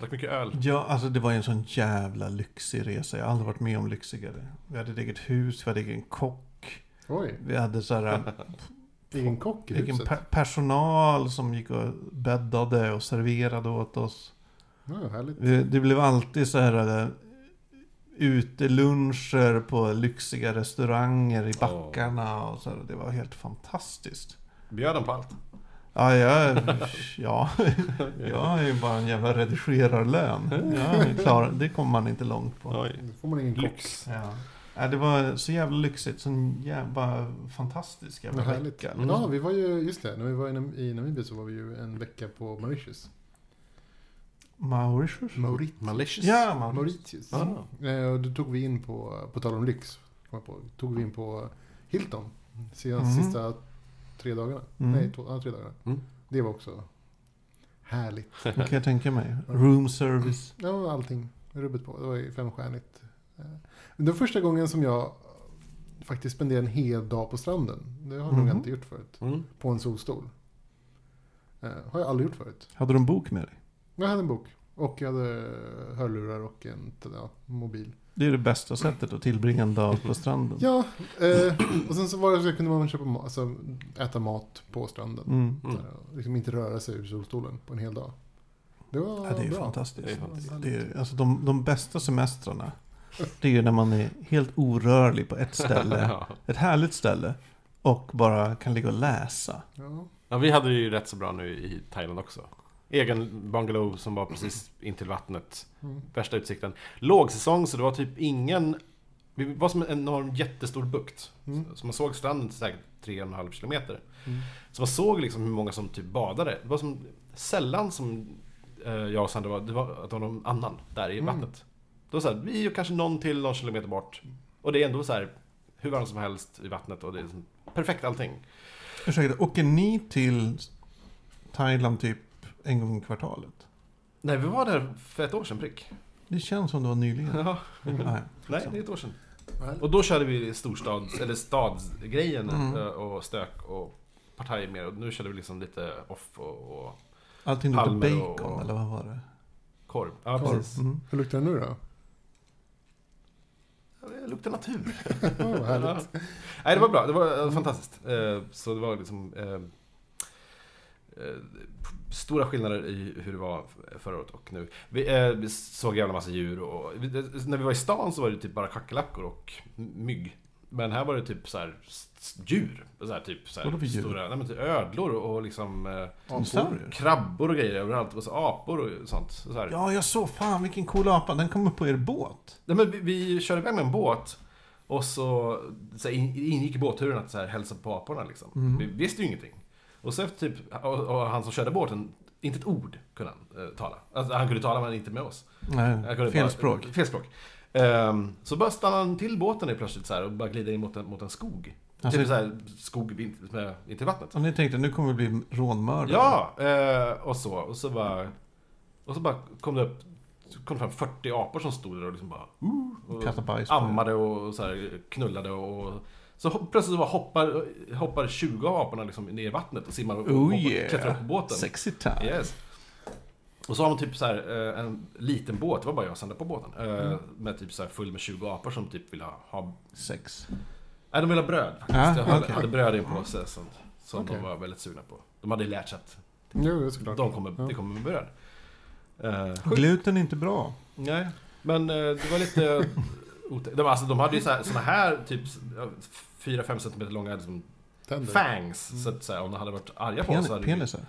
Drack 0.00 0.10
mycket 0.12 0.30
öl. 0.30 0.52
Ja, 0.62 0.86
alltså 0.88 1.08
det 1.08 1.20
var 1.20 1.32
en 1.32 1.42
sån 1.42 1.62
jävla 1.68 2.28
lyxig 2.28 2.86
resa. 2.86 3.18
Jag 3.18 3.24
har 3.24 3.30
aldrig 3.30 3.46
varit 3.46 3.60
med 3.60 3.78
om 3.78 3.86
lyxigare. 3.88 4.46
Vi 4.66 4.78
hade 4.78 4.92
ett 4.92 4.98
eget 4.98 5.18
hus, 5.18 5.66
vi 5.66 5.70
hade 5.70 5.80
egen 5.80 6.02
kock. 6.02 6.82
Oj, 7.08 7.34
Vi 7.46 7.56
hade 7.56 7.82
så 7.82 7.94
här, 7.94 8.32
egen 9.12 9.36
kock 9.36 9.70
i 9.70 9.74
egen 9.74 9.86
huset. 9.86 10.08
per- 10.08 10.16
personal 10.30 11.30
som 11.30 11.54
gick 11.54 11.70
och 11.70 11.94
bäddade 12.12 12.92
och 12.92 13.02
serverade 13.02 13.68
åt 13.68 13.96
oss. 13.96 14.32
Ja, 14.84 15.08
härligt. 15.12 15.36
Vi- 15.38 15.62
Det 15.62 15.80
blev 15.80 16.00
alltid 16.00 16.48
så 16.48 16.58
här 16.58 17.02
eh, 17.02 17.08
uteluncher 18.16 19.60
på 19.60 19.92
lyxiga 19.92 20.54
restauranger 20.54 21.46
i 21.48 21.52
backarna. 21.60 22.42
Och 22.42 22.58
så 22.62 22.70
här. 22.70 22.78
Det 22.88 22.94
var 22.94 23.10
helt 23.10 23.34
fantastiskt. 23.34 24.36
Bjöd 24.68 24.94
de 24.94 25.04
på 25.04 25.12
allt? 25.12 25.28
Ja, 25.92 26.16
jag, 26.16 26.58
ja, 27.18 27.50
jag 28.28 28.58
är 28.58 28.66
ju 28.66 28.80
bara 28.80 28.96
en 28.98 29.06
jävla 29.06 29.36
redigerarlön. 29.36 30.72
Jag 30.74 31.18
klar, 31.18 31.50
det 31.52 31.68
kommer 31.68 31.90
man 31.90 32.08
inte 32.08 32.24
långt 32.24 32.60
på. 32.62 32.68
Oj. 32.68 32.98
Då 33.02 33.12
får 33.20 33.28
man 33.28 33.40
ingen. 33.40 33.54
Lyx. 33.54 34.06
Ja. 34.08 34.34
Ja, 34.74 34.88
det 34.88 34.96
var 34.96 35.36
så 35.36 35.52
jävla 35.52 35.76
lyxigt. 35.76 36.20
Så 36.20 36.52
jävla 36.62 37.32
fantastisk 37.56 38.24
jävla 38.24 38.42
härligt. 38.42 38.66
vecka. 38.72 38.90
Mm. 38.92 39.08
Ja, 39.08 39.26
vi 39.26 39.38
var 39.38 39.50
ju, 39.50 39.66
just 39.80 40.02
det, 40.02 40.16
när 40.16 40.24
vi 40.24 40.32
var 40.32 40.48
i 40.48 40.52
Nam- 40.52 40.76
i 40.76 40.94
Namibia 40.94 41.24
så 41.24 41.34
var 41.34 41.44
vi 41.44 41.52
ju 41.52 41.76
en 41.76 41.98
vecka 41.98 42.28
på 42.38 42.58
Mauritius. 42.58 43.10
Mauritius? 44.56 45.36
Mauritius. 45.36 45.80
Malicious? 45.80 46.26
Ja, 46.26 46.54
Mauritius. 46.72 47.32
Mauritius. 47.32 47.32
Ah. 47.82 47.86
Eh, 47.86 48.06
och 48.12 48.20
då 48.20 48.34
tog 48.34 48.50
vi 48.52 48.62
in 48.64 48.82
på, 48.82 49.28
på 49.32 49.40
tal 49.40 49.54
om 49.54 49.64
lyx, 49.64 49.98
på, 50.30 50.56
tog 50.76 50.96
vi 50.96 51.02
in 51.02 51.10
på 51.10 51.48
Hilton. 51.88 52.24
Sista, 52.72 52.98
Mhm. 53.00 53.22
sista 53.22 53.52
tre 54.20 54.34
dagarna. 54.34 54.60
Mm. 54.78 54.92
Nej, 54.92 55.12
två, 55.14 55.24
ja, 55.28 55.42
tre 55.42 55.50
dagarna. 55.50 55.70
Mm. 55.84 56.00
Det 56.28 56.42
var 56.42 56.50
också 56.50 56.84
härligt. 57.82 58.32
Det 58.42 58.52
kan 58.54 58.66
jag 58.70 58.84
tänka 58.84 59.10
mig. 59.10 59.36
Room 59.48 59.88
service. 59.88 60.54
Ja, 60.56 60.92
allting. 60.92 61.28
Rubbet 61.52 61.84
på. 61.84 61.98
Det 61.98 62.06
var 62.06 62.14
ju 62.16 62.32
femstjärnigt. 62.32 63.02
Eh, 63.38 63.44
det 63.96 64.04
var 64.12 64.18
första 64.18 64.40
gången 64.40 64.68
som 64.68 64.82
jag 64.82 65.12
faktiskt 66.04 66.36
spenderade 66.36 66.66
en 66.66 66.72
hel 66.72 67.08
dag 67.08 67.30
på 67.30 67.36
stranden. 67.36 67.78
Det 68.02 68.14
har 68.16 68.24
jag 68.24 68.32
nog 68.36 68.46
Mhm. 68.46 68.56
inte 68.56 68.70
gjort 68.70 68.84
förut. 68.84 69.16
Mm. 69.20 69.44
På 69.58 69.68
en 69.70 69.78
solstol. 69.78 70.28
Eh, 71.60 71.70
har 71.90 72.00
jag 72.00 72.08
aldrig 72.08 72.28
gjort 72.28 72.36
förut. 72.36 72.68
Hade 72.74 72.92
du 72.92 72.96
en 72.98 73.06
bok 73.06 73.30
med 73.30 73.42
dig? 73.42 73.54
Jag 73.96 74.08
hade 74.08 74.20
en 74.20 74.28
bok. 74.28 74.46
Och 74.74 75.02
jag 75.02 75.12
hade 75.12 75.24
hörlurar 75.94 76.40
och 76.40 76.66
en 76.66 76.92
ja, 77.14 77.30
mobil. 77.46 77.92
Det 78.20 78.26
är 78.26 78.30
det 78.32 78.38
bästa 78.38 78.76
sättet 78.76 79.12
att 79.12 79.22
tillbringa 79.22 79.62
en 79.62 79.74
dag 79.74 80.02
på 80.02 80.14
stranden. 80.14 80.58
Ja, 80.60 80.84
eh, 81.20 81.54
och 81.88 81.94
sen 81.94 82.08
så 82.08 82.16
var 82.16 82.36
det 82.36 82.42
så 82.42 82.52
kunde 82.56 82.70
man 82.70 82.88
köpa 82.88 83.04
mat, 83.04 83.22
alltså 83.22 83.54
äta 83.98 84.18
mat 84.18 84.62
på 84.72 84.86
stranden. 84.86 85.24
Mm. 85.26 85.60
Där, 85.62 85.90
och 86.10 86.16
liksom 86.16 86.36
inte 86.36 86.50
röra 86.50 86.80
sig 86.80 86.94
ur 86.94 87.06
solstolen 87.06 87.58
på 87.66 87.72
en 87.72 87.78
hel 87.78 87.94
dag. 87.94 88.12
Det 88.90 88.98
var 88.98 89.26
Ja, 89.26 89.32
det 89.36 89.42
är 89.46 89.50
bra. 89.50 89.58
fantastiskt. 89.58 90.06
Det 90.08 90.12
är 90.12 90.16
fantastiskt. 90.16 90.62
Det 90.62 90.68
är, 90.74 90.98
alltså 90.98 91.16
de, 91.16 91.44
de 91.44 91.62
bästa 91.64 92.00
semestrarna, 92.00 92.72
det 93.40 93.48
är 93.48 93.52
ju 93.52 93.62
när 93.62 93.72
man 93.72 93.92
är 93.92 94.10
helt 94.28 94.50
orörlig 94.54 95.28
på 95.28 95.36
ett 95.36 95.54
ställe. 95.54 96.08
Ja. 96.08 96.26
Ett 96.46 96.56
härligt 96.56 96.94
ställe. 96.94 97.34
Och 97.82 98.10
bara 98.12 98.54
kan 98.54 98.74
ligga 98.74 98.88
och 98.88 98.94
läsa. 98.98 99.62
Ja. 99.74 100.04
ja, 100.28 100.38
vi 100.38 100.50
hade 100.50 100.68
det 100.68 100.74
ju 100.74 100.90
rätt 100.90 101.08
så 101.08 101.16
bra 101.16 101.32
nu 101.32 101.48
i 101.50 101.80
Thailand 101.92 102.18
också. 102.18 102.40
Egen 102.90 103.50
bungalow 103.50 103.96
som 103.96 104.14
var 104.14 104.26
precis 104.26 104.70
intill 104.80 105.08
vattnet. 105.08 105.66
Mm. 105.80 106.00
Värsta 106.14 106.36
utsikten. 106.36 106.72
Lågsäsong 106.98 107.66
så 107.66 107.76
det 107.76 107.82
var 107.82 107.92
typ 107.92 108.18
ingen... 108.18 108.76
Vi 109.34 109.54
var 109.54 109.68
som 109.68 109.82
en 109.82 109.88
enorm 109.90 110.34
jättestor 110.34 110.82
bukt. 110.82 111.32
Mm. 111.46 111.64
Så 111.74 111.86
man 111.86 111.92
såg 111.92 112.16
stranden 112.16 112.50
säkert 112.50 112.80
3,5 113.04 113.50
kilometer. 113.50 114.00
Mm. 114.26 114.40
Så 114.72 114.82
man 114.82 114.86
såg 114.88 115.20
liksom 115.20 115.42
hur 115.42 115.50
många 115.50 115.72
som 115.72 115.88
typ 115.88 116.04
badade. 116.04 116.58
Det 116.62 116.68
var 116.68 116.78
som 116.78 116.98
sällan 117.34 117.92
som 117.92 118.28
eh, 118.84 118.92
jag 118.92 119.22
och 119.24 119.30
Sandra 119.30 119.50
var, 119.50 119.60
det 119.60 119.72
var 119.72 120.04
att 120.04 120.10
det 120.10 120.16
var 120.18 120.20
någon 120.28 120.46
annan 120.46 120.76
där 120.94 121.10
i 121.10 121.18
Mm. 121.18 121.26
vattnet. 121.26 121.64
Det 122.10 122.16
var 122.16 122.20
så 122.20 122.28
här, 122.28 122.36
vi 122.44 122.66
är 122.66 122.70
kanske 122.70 122.94
någon 122.94 123.20
till 123.20 123.40
någon 123.40 123.54
kilometer 123.54 123.88
bort. 123.88 124.22
Och 124.62 124.72
det 124.72 124.82
är 124.82 124.86
ändå 124.86 125.04
så 125.04 125.12
här 125.12 125.32
hur 125.76 125.90
varmt 125.90 126.08
som 126.08 126.18
helst 126.18 126.60
i 126.64 126.68
vattnet 126.68 127.04
och 127.04 127.12
det 127.12 127.18
är 127.18 127.22
liksom 127.22 127.44
perfekt 127.74 128.04
allting. 128.04 128.32
Ursäkta, 129.06 129.44
åker 129.44 129.62
ni 129.62 130.00
till 130.10 130.58
Thailand 131.52 132.00
typ 132.00 132.18
en 132.64 132.80
gång 132.80 132.96
i 132.96 133.00
kvartalet? 133.00 133.66
Nej, 134.20 134.36
vi 134.36 134.46
var 134.46 134.64
där 134.66 134.94
för 134.98 135.24
ett 135.24 135.34
år 135.34 135.44
sedan 135.44 135.58
prick. 135.58 135.86
Det 136.28 136.40
känns 136.40 136.70
som 136.70 136.82
det 136.82 136.88
var 136.88 136.94
nyligen. 136.96 137.36
Ja. 137.38 137.58
Nej. 137.82 137.94
Nej, 138.46 138.68
det 138.72 138.78
är 138.78 138.82
ett 138.82 138.88
år 138.88 138.96
sedan. 138.96 139.12
Och 139.80 139.90
då 139.90 140.02
körde 140.02 140.24
vi 140.24 140.54
storstads, 140.54 141.20
eller 141.20 141.34
stadsgrejen 141.34 142.50
Mm. 142.50 142.76
eh, 142.76 142.82
och 142.86 143.24
stök 143.24 143.62
och 143.68 144.00
partaj 144.36 144.66
mer. 144.70 144.86
Och 144.86 144.94
nu 144.94 145.12
körde 145.12 145.28
vi 145.30 145.36
liksom 145.36 145.60
lite 145.60 145.92
off 146.08 146.28
och, 146.38 146.78
och 146.86 146.98
Allting 147.44 147.70
luktar 147.72 147.84
Palmer 147.86 148.10
bacon, 148.10 148.52
och- 148.52 148.60
eller 148.60 148.74
vad 148.74 148.86
var 148.86 149.02
det? 149.04 149.18
korv. 149.86 150.10
Ja, 150.24 150.38
Korv. 150.38 150.48
precis. 150.56 150.78
Mm. 150.78 151.00
Hur 151.10 151.18
luktar 151.18 151.38
det 151.40 151.44
nu 151.44 151.58
då? 151.60 151.76
Det 154.00 154.26
luktar 154.26 154.50
natur. 154.50 154.94
Vad 155.38 155.66
härligt. 155.66 156.08
Ja. 156.12 156.20
Nej, 156.64 156.74
det 156.74 156.80
var 156.80 156.88
bra. 156.88 157.06
Det 157.06 157.12
var 157.12 157.46
eh, 157.46 157.50
fantastiskt. 157.52 158.00
Eh, 158.06 158.42
Så 158.52 158.74
det 158.74 158.80
var 158.80 158.96
liksom... 158.96 159.32
eh, 161.28 161.34
Stora 162.12 162.46
skillnader 162.46 162.86
i 162.86 163.14
hur 163.22 163.32
det 163.32 163.38
var 163.38 163.64
förra 163.98 164.16
året 164.18 164.30
och 164.30 164.52
nu. 164.52 164.68
Vi, 164.88 165.08
eh, 165.14 165.28
vi 165.28 165.48
såg 165.48 165.96
jävla 165.96 166.12
massa 166.12 166.30
djur 166.30 166.60
och... 166.60 166.92
vi- 166.96 167.08
När 167.46 167.56
vi 167.58 167.64
var 167.64 167.72
i 167.72 167.74
stan 167.74 168.12
så 168.12 168.22
var 168.22 168.30
det 168.30 168.36
typ 168.36 168.54
bara 168.54 168.66
kackerlackor 168.66 169.24
och 169.24 169.52
mygg. 169.76 170.36
Men 170.68 170.92
här 170.92 171.04
var 171.04 171.14
det 171.14 171.26
typ 171.26 171.48
så 171.48 171.58
här 171.58 171.78
djur. 172.46 172.86
Så 173.00 173.12
här, 173.12 173.20
typ 173.20 173.48
så 173.48 173.60
här 173.60 173.70
stora... 174.02 174.28
Nej, 174.28 174.38
men 174.38 174.46
typ 174.48 174.58
ödlor 174.58 175.10
och 175.10 175.42
liksom... 175.42 175.86
eh? 175.86 176.08
Krabbor 176.90 177.48
och 177.48 177.54
grejer 177.54 177.74
överallt. 177.74 178.14
Och 178.14 178.22
så 178.22 178.30
apor 178.30 178.78
och 178.78 179.08
sånt. 179.08 179.32
Så 179.32 179.52
här. 179.52 179.68
Ja, 179.72 179.92
jag 179.92 180.04
såg 180.04 180.30
fan 180.30 180.62
vilken 180.62 180.86
cool 180.86 181.08
apa. 181.08 181.34
Den 181.34 181.48
kom 181.48 181.66
upp 181.66 181.76
på 181.76 181.88
er 181.88 181.96
båt. 181.96 182.60
Nej, 182.64 182.76
men 182.76 182.90
vi, 182.90 183.00
vi 183.00 183.40
körde 183.40 183.60
iväg 183.60 183.74
med 183.74 183.84
en 183.84 183.92
båt 183.92 184.38
och 184.86 185.04
så, 185.04 185.58
så 185.96 186.08
här, 186.08 186.14
in- 186.14 186.36
ingick 186.52 186.76
i 186.76 186.78
båtturen 186.78 187.18
att 187.18 187.30
så 187.30 187.38
här, 187.38 187.46
hälsa 187.46 187.74
på 187.82 187.94
aporna 187.94 188.24
liksom. 188.24 188.48
Mm. 188.56 188.78
Vi 188.78 188.86
visste 188.86 189.22
ju 189.22 189.28
ingenting. 189.28 189.52
Och 190.00 190.14
så 190.14 190.22
efter 190.22 190.48
typ, 190.48 190.74
och, 190.84 190.98
och 190.98 191.26
han 191.26 191.42
som 191.42 191.52
körde 191.52 191.70
båten 191.70 192.12
inte 192.40 192.58
ett 192.58 192.66
ord 192.66 192.98
kunde 193.14 193.32
han 193.32 193.64
eh, 193.64 193.74
tala. 193.74 193.96
Alltså, 194.12 194.34
han 194.34 194.46
kunde 194.46 194.62
tala 194.62 194.80
men 194.80 194.94
inte 194.94 195.10
med 195.10 195.22
oss. 195.22 195.44
Nej, 195.60 196.30
fel 196.30 196.50
språk. 196.50 196.84
Fel 196.84 197.06
språk. 197.06 197.28
Ehm, 197.72 198.32
så 198.42 198.56
bara 198.56 198.70
stannade 198.70 199.02
han 199.02 199.16
till 199.16 199.38
båten 199.38 199.68
helt 199.68 199.78
plötsligt 199.78 200.06
så 200.06 200.14
här, 200.14 200.24
och 200.24 200.32
bara 200.32 200.48
glider 200.48 200.72
in 200.72 200.80
mot 200.80 200.96
en, 200.96 201.06
mot 201.06 201.22
en 201.22 201.30
skog. 201.30 201.76
Alltså- 202.02 202.18
typ 202.18 202.28
så 202.28 202.34
här, 202.34 202.58
skog 202.76 203.20
in, 203.20 203.36
med, 203.50 203.74
in 203.86 203.96
till 203.96 204.06
vattnet. 204.06 204.34
Och 204.34 204.40
ni 204.40 204.52
tänkte, 204.52 204.78
nu 204.78 204.90
kommer 204.90 205.12
vi 205.12 205.28
bli 205.28 205.40
rånmördare. 205.50 206.12
Ja, 206.12 206.54
eh, 206.58 207.12
och 207.28 207.36
så. 207.36 207.54
Och 207.54 207.76
så 207.76 207.90
bara, 207.90 208.28
och 209.04 209.14
så 209.14 209.20
bara 209.20 209.34
kom 209.60 209.74
det 209.74 209.82
upp 209.82 210.02
kom 210.64 210.78
fram 210.78 210.90
40 210.90 211.30
apor 211.30 211.60
som 211.60 211.72
stod 211.72 211.96
där 211.96 212.06
och 212.06 212.12
liksom 212.12 212.28
bara... 212.28 212.46
Uh, 212.62 213.38
och 213.38 213.70
ammade 213.70 214.14
och 214.14 214.54
så 214.54 214.62
här, 214.62 215.00
knullade 215.08 215.50
och... 215.50 215.92
Så 216.42 216.50
plötsligt 216.50 216.92
så 216.94 216.96
bara 216.98 217.08
hoppar, 217.08 217.66
hoppar 217.94 218.28
20 218.28 218.68
av 218.68 218.76
aporna 218.86 219.04
liksom 219.04 219.24
ner 219.24 219.42
i 219.42 219.48
vattnet 219.50 219.86
och 219.86 219.94
simmar 219.94 220.14
och 220.16 220.28
Oh 220.28 220.42
hoppar, 220.42 220.56
yeah. 220.56 220.88
klättrar 220.88 221.10
upp 221.10 221.18
på 221.18 221.24
båten. 221.24 221.56
Sexy 221.56 221.90
time. 221.90 222.24
Yes. 222.24 222.54
Och 223.68 223.76
så 223.76 223.82
har 223.82 223.90
man 223.90 223.98
typ 223.98 224.16
så 224.16 224.26
här, 224.26 224.68
eh, 224.74 224.80
en 224.80 225.06
liten 225.18 225.58
båt, 225.58 225.82
det 225.82 225.86
var 225.86 225.94
bara 225.94 226.06
jag 226.06 226.16
Sandra 226.16 226.36
på 226.36 226.44
båten. 226.44 226.72
eh, 226.78 227.06
Mm. 227.06 227.18
Med 227.38 227.58
typ 227.58 227.72
så 227.72 227.82
här 227.82 227.90
full 227.90 228.12
med 228.12 228.20
20 228.20 228.48
apor 228.48 228.70
som 228.70 228.86
typ 228.86 229.12
ville 229.12 229.24
ha... 229.24 229.40
ha 229.48 229.72
Sex. 229.92 230.46
nej, 231.12 231.20
de 231.22 231.28
ville 231.28 231.40
ha 231.40 231.46
bröd 231.48 231.74
faktiskt. 231.78 231.98
Ja, 231.98 232.14
de 232.24 232.30
hade, 232.30 232.52
hade 232.52 232.68
bröd 232.68 232.94
i 232.94 232.98
en 232.98 233.04
påse 233.04 233.46
som, 233.46 233.64
som 234.04 234.20
Okej. 234.24 234.36
de 234.36 234.42
var 234.42 234.56
väldigt 234.56 234.80
sugna 234.80 235.00
på. 235.08 235.16
De 235.40 235.50
hade 235.50 235.64
lärt 235.64 235.88
sig 235.88 235.96
att 235.96 236.16
Jo, 236.52 236.90
det 237.04 237.14
de 237.14 237.32
kommer, 237.32 237.54
Ja. 237.58 237.64
det 237.64 237.74
kommer 237.74 237.94
med 237.94 238.02
bröd. 238.02 238.26
Eh, 239.18 239.54
Gluten 239.74 240.16
är 240.16 240.20
inte 240.20 240.36
bra. 240.36 240.72
nej, 240.94 241.26
men 241.62 241.86
det 241.86 242.30
var 242.30 242.38
lite... 242.38 242.86
de, 243.74 243.86
alltså, 243.86 244.06
de 244.06 244.18
hade 244.18 244.36
ju 244.36 244.42
så 244.42 244.50
här, 244.50 244.62
såna 244.62 244.80
här 244.80 245.18
typ 245.26 245.40
4-5 246.40 246.78
cm 246.78 247.08
långa 247.08 247.34
liksom, 247.34 247.62
Tänder. 248.08 248.32
fangs. 248.32 249.02
Så 249.02 249.08
att 249.08 249.22
säga, 249.24 249.42
om 249.42 249.50
de 249.50 249.58
hade 249.58 249.70
varit 249.70 249.90
arga 249.96 250.24
på 250.24 250.32
oss 250.32 250.36
Pen 250.36 250.44
så 250.44 250.52
hade 250.52 250.64
penisar. 250.64 251.00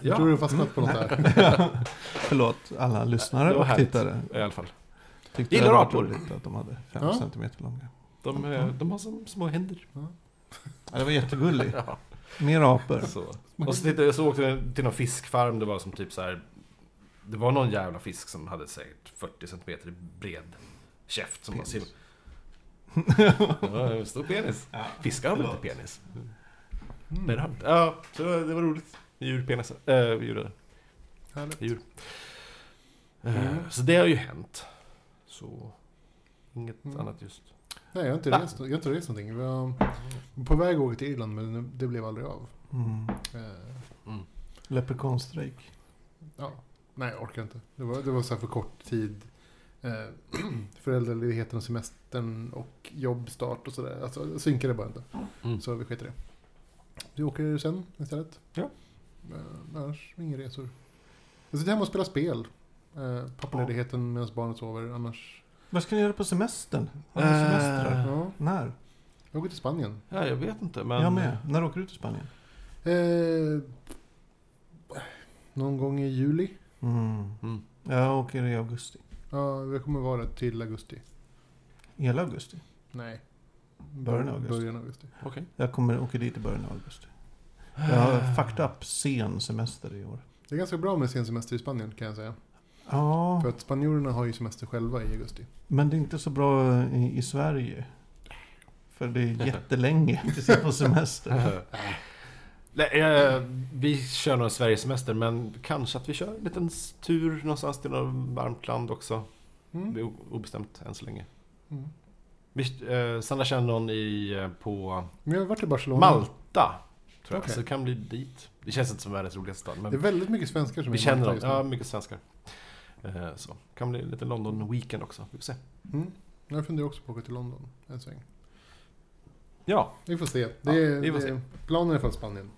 Jag 0.00 0.16
tror 0.16 0.26
du 0.26 0.32
har 0.32 0.38
fastnat 0.38 0.74
på 0.74 0.80
något 0.80 0.90
där. 0.92 1.70
Förlåt 2.04 2.56
alla 2.78 3.04
lyssnare 3.04 3.54
och 3.54 3.76
tittare. 3.76 4.20
I 4.34 4.38
alla 4.40 4.50
fall. 4.50 4.66
Tyckte 5.34 5.54
Gillar 5.54 5.68
det 5.68 5.74
var 5.74 5.90
roligt 5.90 6.30
att 6.36 6.44
de 6.44 6.54
hade 6.54 6.76
fem 6.92 7.02
Ja. 7.04 7.14
centimeter 7.14 7.62
långa. 7.62 7.88
De, 8.22 8.72
de 8.78 8.90
har 8.90 8.98
som 8.98 9.26
små 9.26 9.46
händer. 9.46 9.86
Ja, 9.92 10.98
det 10.98 11.04
var 11.04 11.10
jättegulligt. 11.10 11.74
Ja. 11.86 11.98
Mer 12.40 12.60
apor. 12.60 13.00
Så. 13.00 13.24
Och 13.56 13.74
så, 13.74 13.82
tittade, 13.82 14.12
så 14.12 14.28
åkte 14.28 14.54
vi 14.54 14.74
till 14.74 14.84
någon 14.84 14.92
fiskfarm, 14.92 15.58
det 15.58 15.66
var 15.66 15.78
som 15.78 15.92
typ 15.92 16.12
så 16.12 16.22
här. 16.22 16.42
Det 17.26 17.36
var 17.36 17.52
någon 17.52 17.70
jävla 17.70 17.98
fisk 17.98 18.28
som 18.28 18.48
hade 18.48 18.68
säkert 18.68 19.12
40 19.16 19.46
cm 19.46 19.94
bred 20.20 20.52
käft 21.06 21.44
som 21.44 21.56
var. 21.56 21.64
Ja, 23.62 24.04
stor 24.04 24.22
penis. 24.24 24.68
Ja. 24.70 24.84
Fiskar 25.00 25.30
har 25.30 25.36
väl 25.36 25.46
inte 25.46 25.58
penis? 25.68 26.00
Mm. 26.14 26.28
Nej, 27.08 27.36
det 27.36 27.42
har 27.42 27.48
de 27.48 27.54
inte. 27.54 27.66
Ja, 27.66 28.02
så 28.12 28.22
det 28.22 28.54
var 28.54 28.62
roligt. 28.62 28.96
Djurpenisar. 29.18 29.76
Äh, 29.86 29.94
djur. 30.22 30.50
Härligt. 31.32 31.60
djur. 31.62 31.78
Eh, 33.22 33.48
Mm. 33.52 33.70
Så 33.70 33.82
det 33.82 33.96
har 33.96 34.06
ju 34.06 34.14
hänt. 34.14 34.66
Så 35.26 35.70
inget 36.52 36.84
Mm. 36.84 37.00
annat 37.00 37.22
just. 37.22 37.42
Nej, 37.92 38.04
jag 38.04 38.10
har 38.10 38.16
inte 38.16 38.30
Va? 38.30 38.40
rest, 38.42 38.58
jag 38.58 38.66
har 38.68 38.74
inte 38.74 38.90
rest 38.90 39.08
någonting. 39.08 39.36
Vi 39.38 39.42
var 39.44 39.72
på 40.46 40.56
väg 40.56 40.74
att 40.76 40.80
åka 40.82 40.96
till 40.96 41.08
Irland, 41.12 41.34
men 41.34 41.70
det 41.78 41.86
blev 41.86 42.04
aldrig 42.04 42.26
av. 42.26 42.46
Mm. 42.72 43.08
Eh, 43.34 44.18
Leprechaunstrejk. 44.68 45.72
ja. 46.36 46.52
Nej, 46.94 47.10
jag 47.12 47.22
orkar 47.22 47.42
inte. 47.42 47.60
Det 47.76 47.84
var, 47.84 48.02
det 48.02 48.10
var 48.10 48.22
så 48.22 48.34
här 48.34 48.40
för 48.40 48.46
kort 48.46 48.84
tid. 48.84 49.22
Eh, 49.84 50.40
föräldraledigheten 50.80 51.56
och 51.56 51.62
semestern 51.62 52.50
och 52.52 52.92
jobbstart 52.94 53.66
och 53.66 53.72
sådär. 53.72 54.00
Alltså, 54.02 54.24
det 54.24 54.40
synkade 54.40 54.74
bara 54.74 54.86
inte. 54.86 55.02
Mm. 55.42 55.60
Så 55.60 55.74
vi 55.74 55.84
sket 55.84 56.02
i 56.02 56.04
det. 56.04 56.12
Vi 57.14 57.22
åker 57.22 57.58
sen 57.58 57.86
istället. 57.96 58.40
Ja. 58.52 58.70
Eh, 59.32 59.76
annars 59.76 60.14
inga 60.16 60.38
resor. 60.38 60.68
Jag 61.50 61.58
sitter 61.60 61.72
hemma 61.72 61.82
och 61.82 61.88
spelar 61.88 62.04
spel. 62.04 62.46
Eh, 62.96 63.26
pappaledigheten 63.40 64.12
medan 64.12 64.28
barnet 64.34 64.56
sover. 64.56 64.94
Annars... 64.94 65.42
Vad 65.70 65.82
ska 65.82 65.96
ni 65.96 66.02
göra 66.02 66.12
på 66.12 66.24
semestern? 66.24 66.90
Har 67.12 67.22
ni 67.22 67.28
semestrar? 67.28 68.06
Ja, 68.06 68.30
När? 68.36 68.72
jag 69.30 69.40
åker 69.40 69.48
till 69.48 69.58
Spanien. 69.58 70.00
Ja, 70.08 70.26
jag 70.26 70.36
vet 70.36 70.62
inte 70.62 70.84
men... 70.84 71.02
Jag 71.02 71.12
med. 71.12 71.36
När 71.48 71.64
åker 71.64 71.80
du 71.80 71.86
till 71.86 71.96
Spanien? 71.96 72.26
Eh, 72.84 73.62
någon 75.52 75.78
gång 75.78 76.00
i 76.00 76.08
juli. 76.08 76.50
Mm. 76.80 77.32
Mm. 77.42 77.62
Jag 77.82 78.18
åker 78.18 78.44
i 78.44 78.56
augusti. 78.56 78.98
Ja, 79.34 79.64
jag 79.72 79.84
kommer 79.84 80.00
vara 80.00 80.26
till 80.26 80.62
augusti. 80.62 80.98
Hela 81.96 82.22
augusti. 82.22 82.56
Nej. 82.92 83.20
Början 83.92 84.28
av 84.28 84.34
augusti. 84.34 84.50
Början 84.58 84.76
av 84.76 84.82
augusti. 84.82 85.06
Okej. 85.22 85.44
Jag 85.56 85.72
kommer 85.72 86.00
åka 86.00 86.18
dit 86.18 86.36
i 86.36 86.40
början 86.40 86.64
av 86.64 86.72
augusti. 86.72 87.06
Jag 87.76 88.00
har 88.00 88.34
fucked 88.34 88.64
up 88.64 88.84
sen 88.84 89.40
semester 89.40 89.94
i 89.94 90.04
år. 90.04 90.18
Det 90.48 90.54
är 90.54 90.58
ganska 90.58 90.78
bra 90.78 90.96
med 90.96 91.10
sen 91.10 91.26
semester 91.26 91.56
i 91.56 91.58
Spanien 91.58 91.92
kan 91.98 92.06
jag 92.06 92.16
säga. 92.16 92.34
Ja, 92.90 93.40
För 93.42 93.48
att 93.48 93.60
spanjorerna 93.60 94.12
har 94.12 94.24
ju 94.24 94.32
semester 94.32 94.66
själva 94.66 95.02
i 95.02 95.06
augusti. 95.12 95.46
men 95.66 95.90
det 95.90 95.96
är 95.96 95.98
inte 95.98 96.18
så 96.18 96.30
bra 96.30 96.82
i, 96.84 97.18
i 97.18 97.22
Sverige. 97.22 97.84
För 98.90 99.08
det 99.08 99.20
är 99.20 99.26
jättelänge 99.46 100.22
tills 100.34 100.48
jag 100.48 100.62
får 100.62 100.70
semester. 100.70 101.62
Nej, 102.74 103.00
eh, 103.00 103.42
vi 103.72 104.02
kör 104.08 104.44
en 104.44 104.50
Sverigesemester, 104.50 105.14
men 105.14 105.54
kanske 105.62 105.98
att 105.98 106.08
vi 106.08 106.12
kör 106.14 106.34
en 106.38 106.44
liten 106.44 106.70
tur 107.00 107.40
någonstans 107.42 107.80
till 107.80 107.90
något 107.90 108.28
varmt 108.36 108.66
land 108.66 108.90
också. 108.90 109.22
Det 109.70 109.78
Mm. 109.78 109.96
är 109.96 110.02
o- 110.02 110.12
obestämt 110.30 110.82
än 110.86 110.94
så 110.94 111.04
länge. 111.04 111.24
Mm. 111.70 111.84
Vi, 112.52 112.62
eh, 112.88 113.20
Sandra 113.20 113.44
känner 113.44 113.66
någon 113.66 113.90
i, 113.90 114.32
eh, 114.38 114.48
på 114.62 115.04
Men 115.22 115.34
jag 115.34 115.40
har 115.40 115.46
varit 115.46 115.62
i 115.62 115.66
Barcelona. 115.66 116.00
Malta. 116.00 116.74
Tror 117.26 117.36
jag. 117.36 117.38
Okej. 117.38 117.52
Så 117.54 117.60
det 117.60 117.66
kan 117.66 117.84
bli 117.84 117.94
dit. 117.94 118.48
Det 118.64 118.72
känns 118.72 118.90
inte 118.90 119.02
som 119.02 119.12
världens 119.12 119.36
roligaste 119.36 119.60
stad, 119.60 119.74
Det 119.76 119.80
är 119.88 119.90
men 119.90 120.00
väldigt 120.00 120.28
mycket 120.28 120.48
svenskar 120.48 120.82
som 120.82 120.92
vi 120.92 120.98
är 120.98 121.02
känner 121.02 121.26
dem. 121.26 121.38
Ja, 121.42 121.62
mycket 121.62 121.86
svenskar. 121.86 122.18
Eh, 123.02 123.28
så. 123.36 123.56
Kan 123.74 123.90
bli 123.90 124.02
lite 124.02 124.24
London-weekend 124.24 125.02
också. 125.02 125.26
Vi 125.30 125.38
får 125.38 125.42
se. 125.42 125.54
Mm. 125.92 126.10
Jag 126.48 126.66
funderar 126.66 126.86
också 126.86 127.02
på 127.02 127.12
att 127.12 127.18
åka 127.18 127.24
till 127.24 127.34
London 127.34 127.60
en 127.86 128.00
sväng. 128.00 128.22
Ja, 129.64 129.92
Vi 130.04 130.16
får 130.18 130.26
se. 130.26 130.46
Det 130.62 130.74
Ja, 130.74 131.00
vi 131.00 131.12
får 131.12 131.18
det 131.18 131.28
är, 131.28 131.40
planen 131.66 131.94
är 131.96 131.98
från 132.00 132.12
Spanien. 132.12 132.50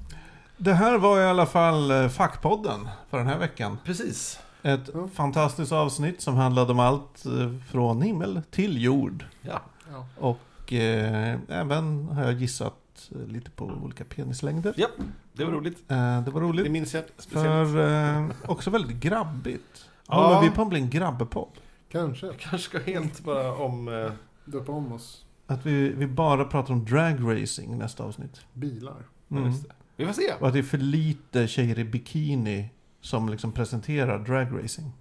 Det 0.57 0.73
här 0.75 0.99
var 0.99 1.21
i 1.21 1.25
alla 1.25 1.47
fall 1.47 1.91
eh, 1.91 2.09
Fackpodden 2.09 2.89
för 3.11 3.19
den 3.19 3.27
här 3.27 3.39
veckan. 3.39 3.79
precis. 3.85 4.41
Ett 4.63 4.91
Ja. 4.95 5.09
fantastiskt 5.15 5.73
avsnitt 5.73 6.21
som 6.21 6.35
handlade 6.35 6.73
om 6.73 6.81
allt 6.81 7.27
eh, 7.27 7.33
från 7.71 8.03
himmel 8.03 8.43
till 8.51 8.83
jord. 8.83 9.25
Ja. 9.43 9.61
Ja. 9.93 10.07
Och 10.17 10.73
eh, 10.73 11.39
även 11.49 12.09
har 12.09 12.25
jag 12.25 12.33
gissat 12.33 13.11
eh, 13.15 13.27
lite 13.33 13.51
på 13.51 13.65
olika 13.65 14.05
penislängder. 14.05 14.75
ja, 14.77 14.87
det 15.33 15.45
var 15.45 15.53
roligt. 15.53 15.79
Eh, 15.91 16.21
det 16.23 16.31
var 16.31 16.41
Det 16.41 16.47
roligt. 16.47 16.71
minns 16.71 16.95
jag 16.95 17.05
speciellt. 17.19 17.73
För 17.73 18.17
eh, 18.19 18.29
också 18.47 18.71
väldigt 18.71 18.97
grabbigt. 18.97 19.89
Ja. 20.09 20.15
Håller 20.27 20.49
vi 20.51 20.55
på 20.57 20.63
att 20.63 20.69
bli 20.69 20.81
en 20.81 20.91
grabbepodd? 20.91 21.49
Kanske. 21.93 22.27
Jag 22.27 22.39
kanske 22.39 22.69
ska 22.69 22.93
helt 22.93 23.21
bara 23.25 23.55
om... 23.55 23.89
Eh, 23.89 24.11
Döpa 24.45 24.73
om 24.73 24.93
oss. 24.93 25.25
Att 25.47 25.67
vi, 25.67 25.89
vi 25.89 26.07
bara 26.07 26.45
pratar 26.45 26.75
om 26.75 26.85
dragracing 26.85 27.79
nästa 27.79 28.05
avsnitt. 28.05 28.41
Bilar. 28.53 28.97
ja, 29.29 29.37
Mm. 29.37 29.51
just 29.51 29.63
det. 29.69 29.75
Vi 29.97 30.07
får 30.07 30.13
se. 30.13 30.33
Och 30.41 30.47
att 30.47 30.53
det 30.53 30.59
är 30.59 30.63
för 30.63 30.79
lite 30.79 31.49
tjejer 31.49 31.79
i 31.79 31.85
bikini 31.85 32.71
som 33.01 33.29
liksom 33.29 33.53
presenterar 33.53 34.19
dragracing. 34.19 34.93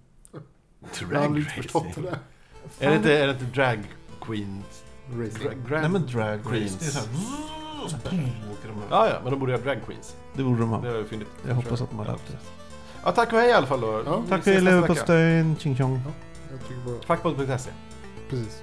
Jag 1.10 1.18
har 1.18 1.24
aldrig 1.26 1.46
förstått 1.50 1.86
det 1.94 2.00
där. 2.00 2.18
Är 2.80 2.90
det 2.90 2.96
inte, 2.96 3.18
är 3.18 3.26
det 3.26 3.32
inte 3.32 3.44
drag 3.44 3.78
queen? 4.20 4.62
Racing. 5.10 5.42
Dra, 5.42 5.68
drag, 5.68 5.80
Nej 5.80 5.90
men 5.90 6.06
drag 6.06 6.44
Queens. 6.44 6.76
Det 6.78 6.86
är 6.86 6.90
så 6.90 6.98
här, 6.98 7.08
och 7.84 7.90
så 7.90 7.96
boom, 8.10 8.20
åker 8.52 8.68
de 8.68 8.74
över. 8.82 8.86
Ja, 8.90 9.08
ja, 9.08 9.20
men 9.22 9.30
de 9.32 9.40
borde 9.40 9.52
göra 9.52 9.62
drag 9.62 9.78
queens. 9.86 10.16
Det 10.36 10.42
borde 10.42 10.60
de 10.60 10.70
Det 10.70 10.76
ha. 10.76 10.86
är 10.98 11.04
fyndigt. 11.04 11.28
Jag 11.48 11.54
hoppas 11.54 11.80
att 11.80 11.90
de 11.90 11.98
har 11.98 12.06
Ja, 12.06 12.12
lärt 12.12 12.26
det. 12.28 12.38
Ja, 13.04 13.12
tack 13.12 13.32
och 13.32 13.38
hej 13.38 13.48
i 13.48 13.52
alla 13.52 13.66
fall 13.66 13.80
då. 13.80 14.02
Ja, 14.06 14.22
Tack 14.28 14.38
nästa 14.38 14.50
vecka. 14.50 14.62
leverpastejen, 14.64 15.56
tjing 15.56 15.76
tjong. 15.76 16.00
På... 16.84 17.06
Fackpodd.se 17.06 17.70
Precis. 18.30 18.62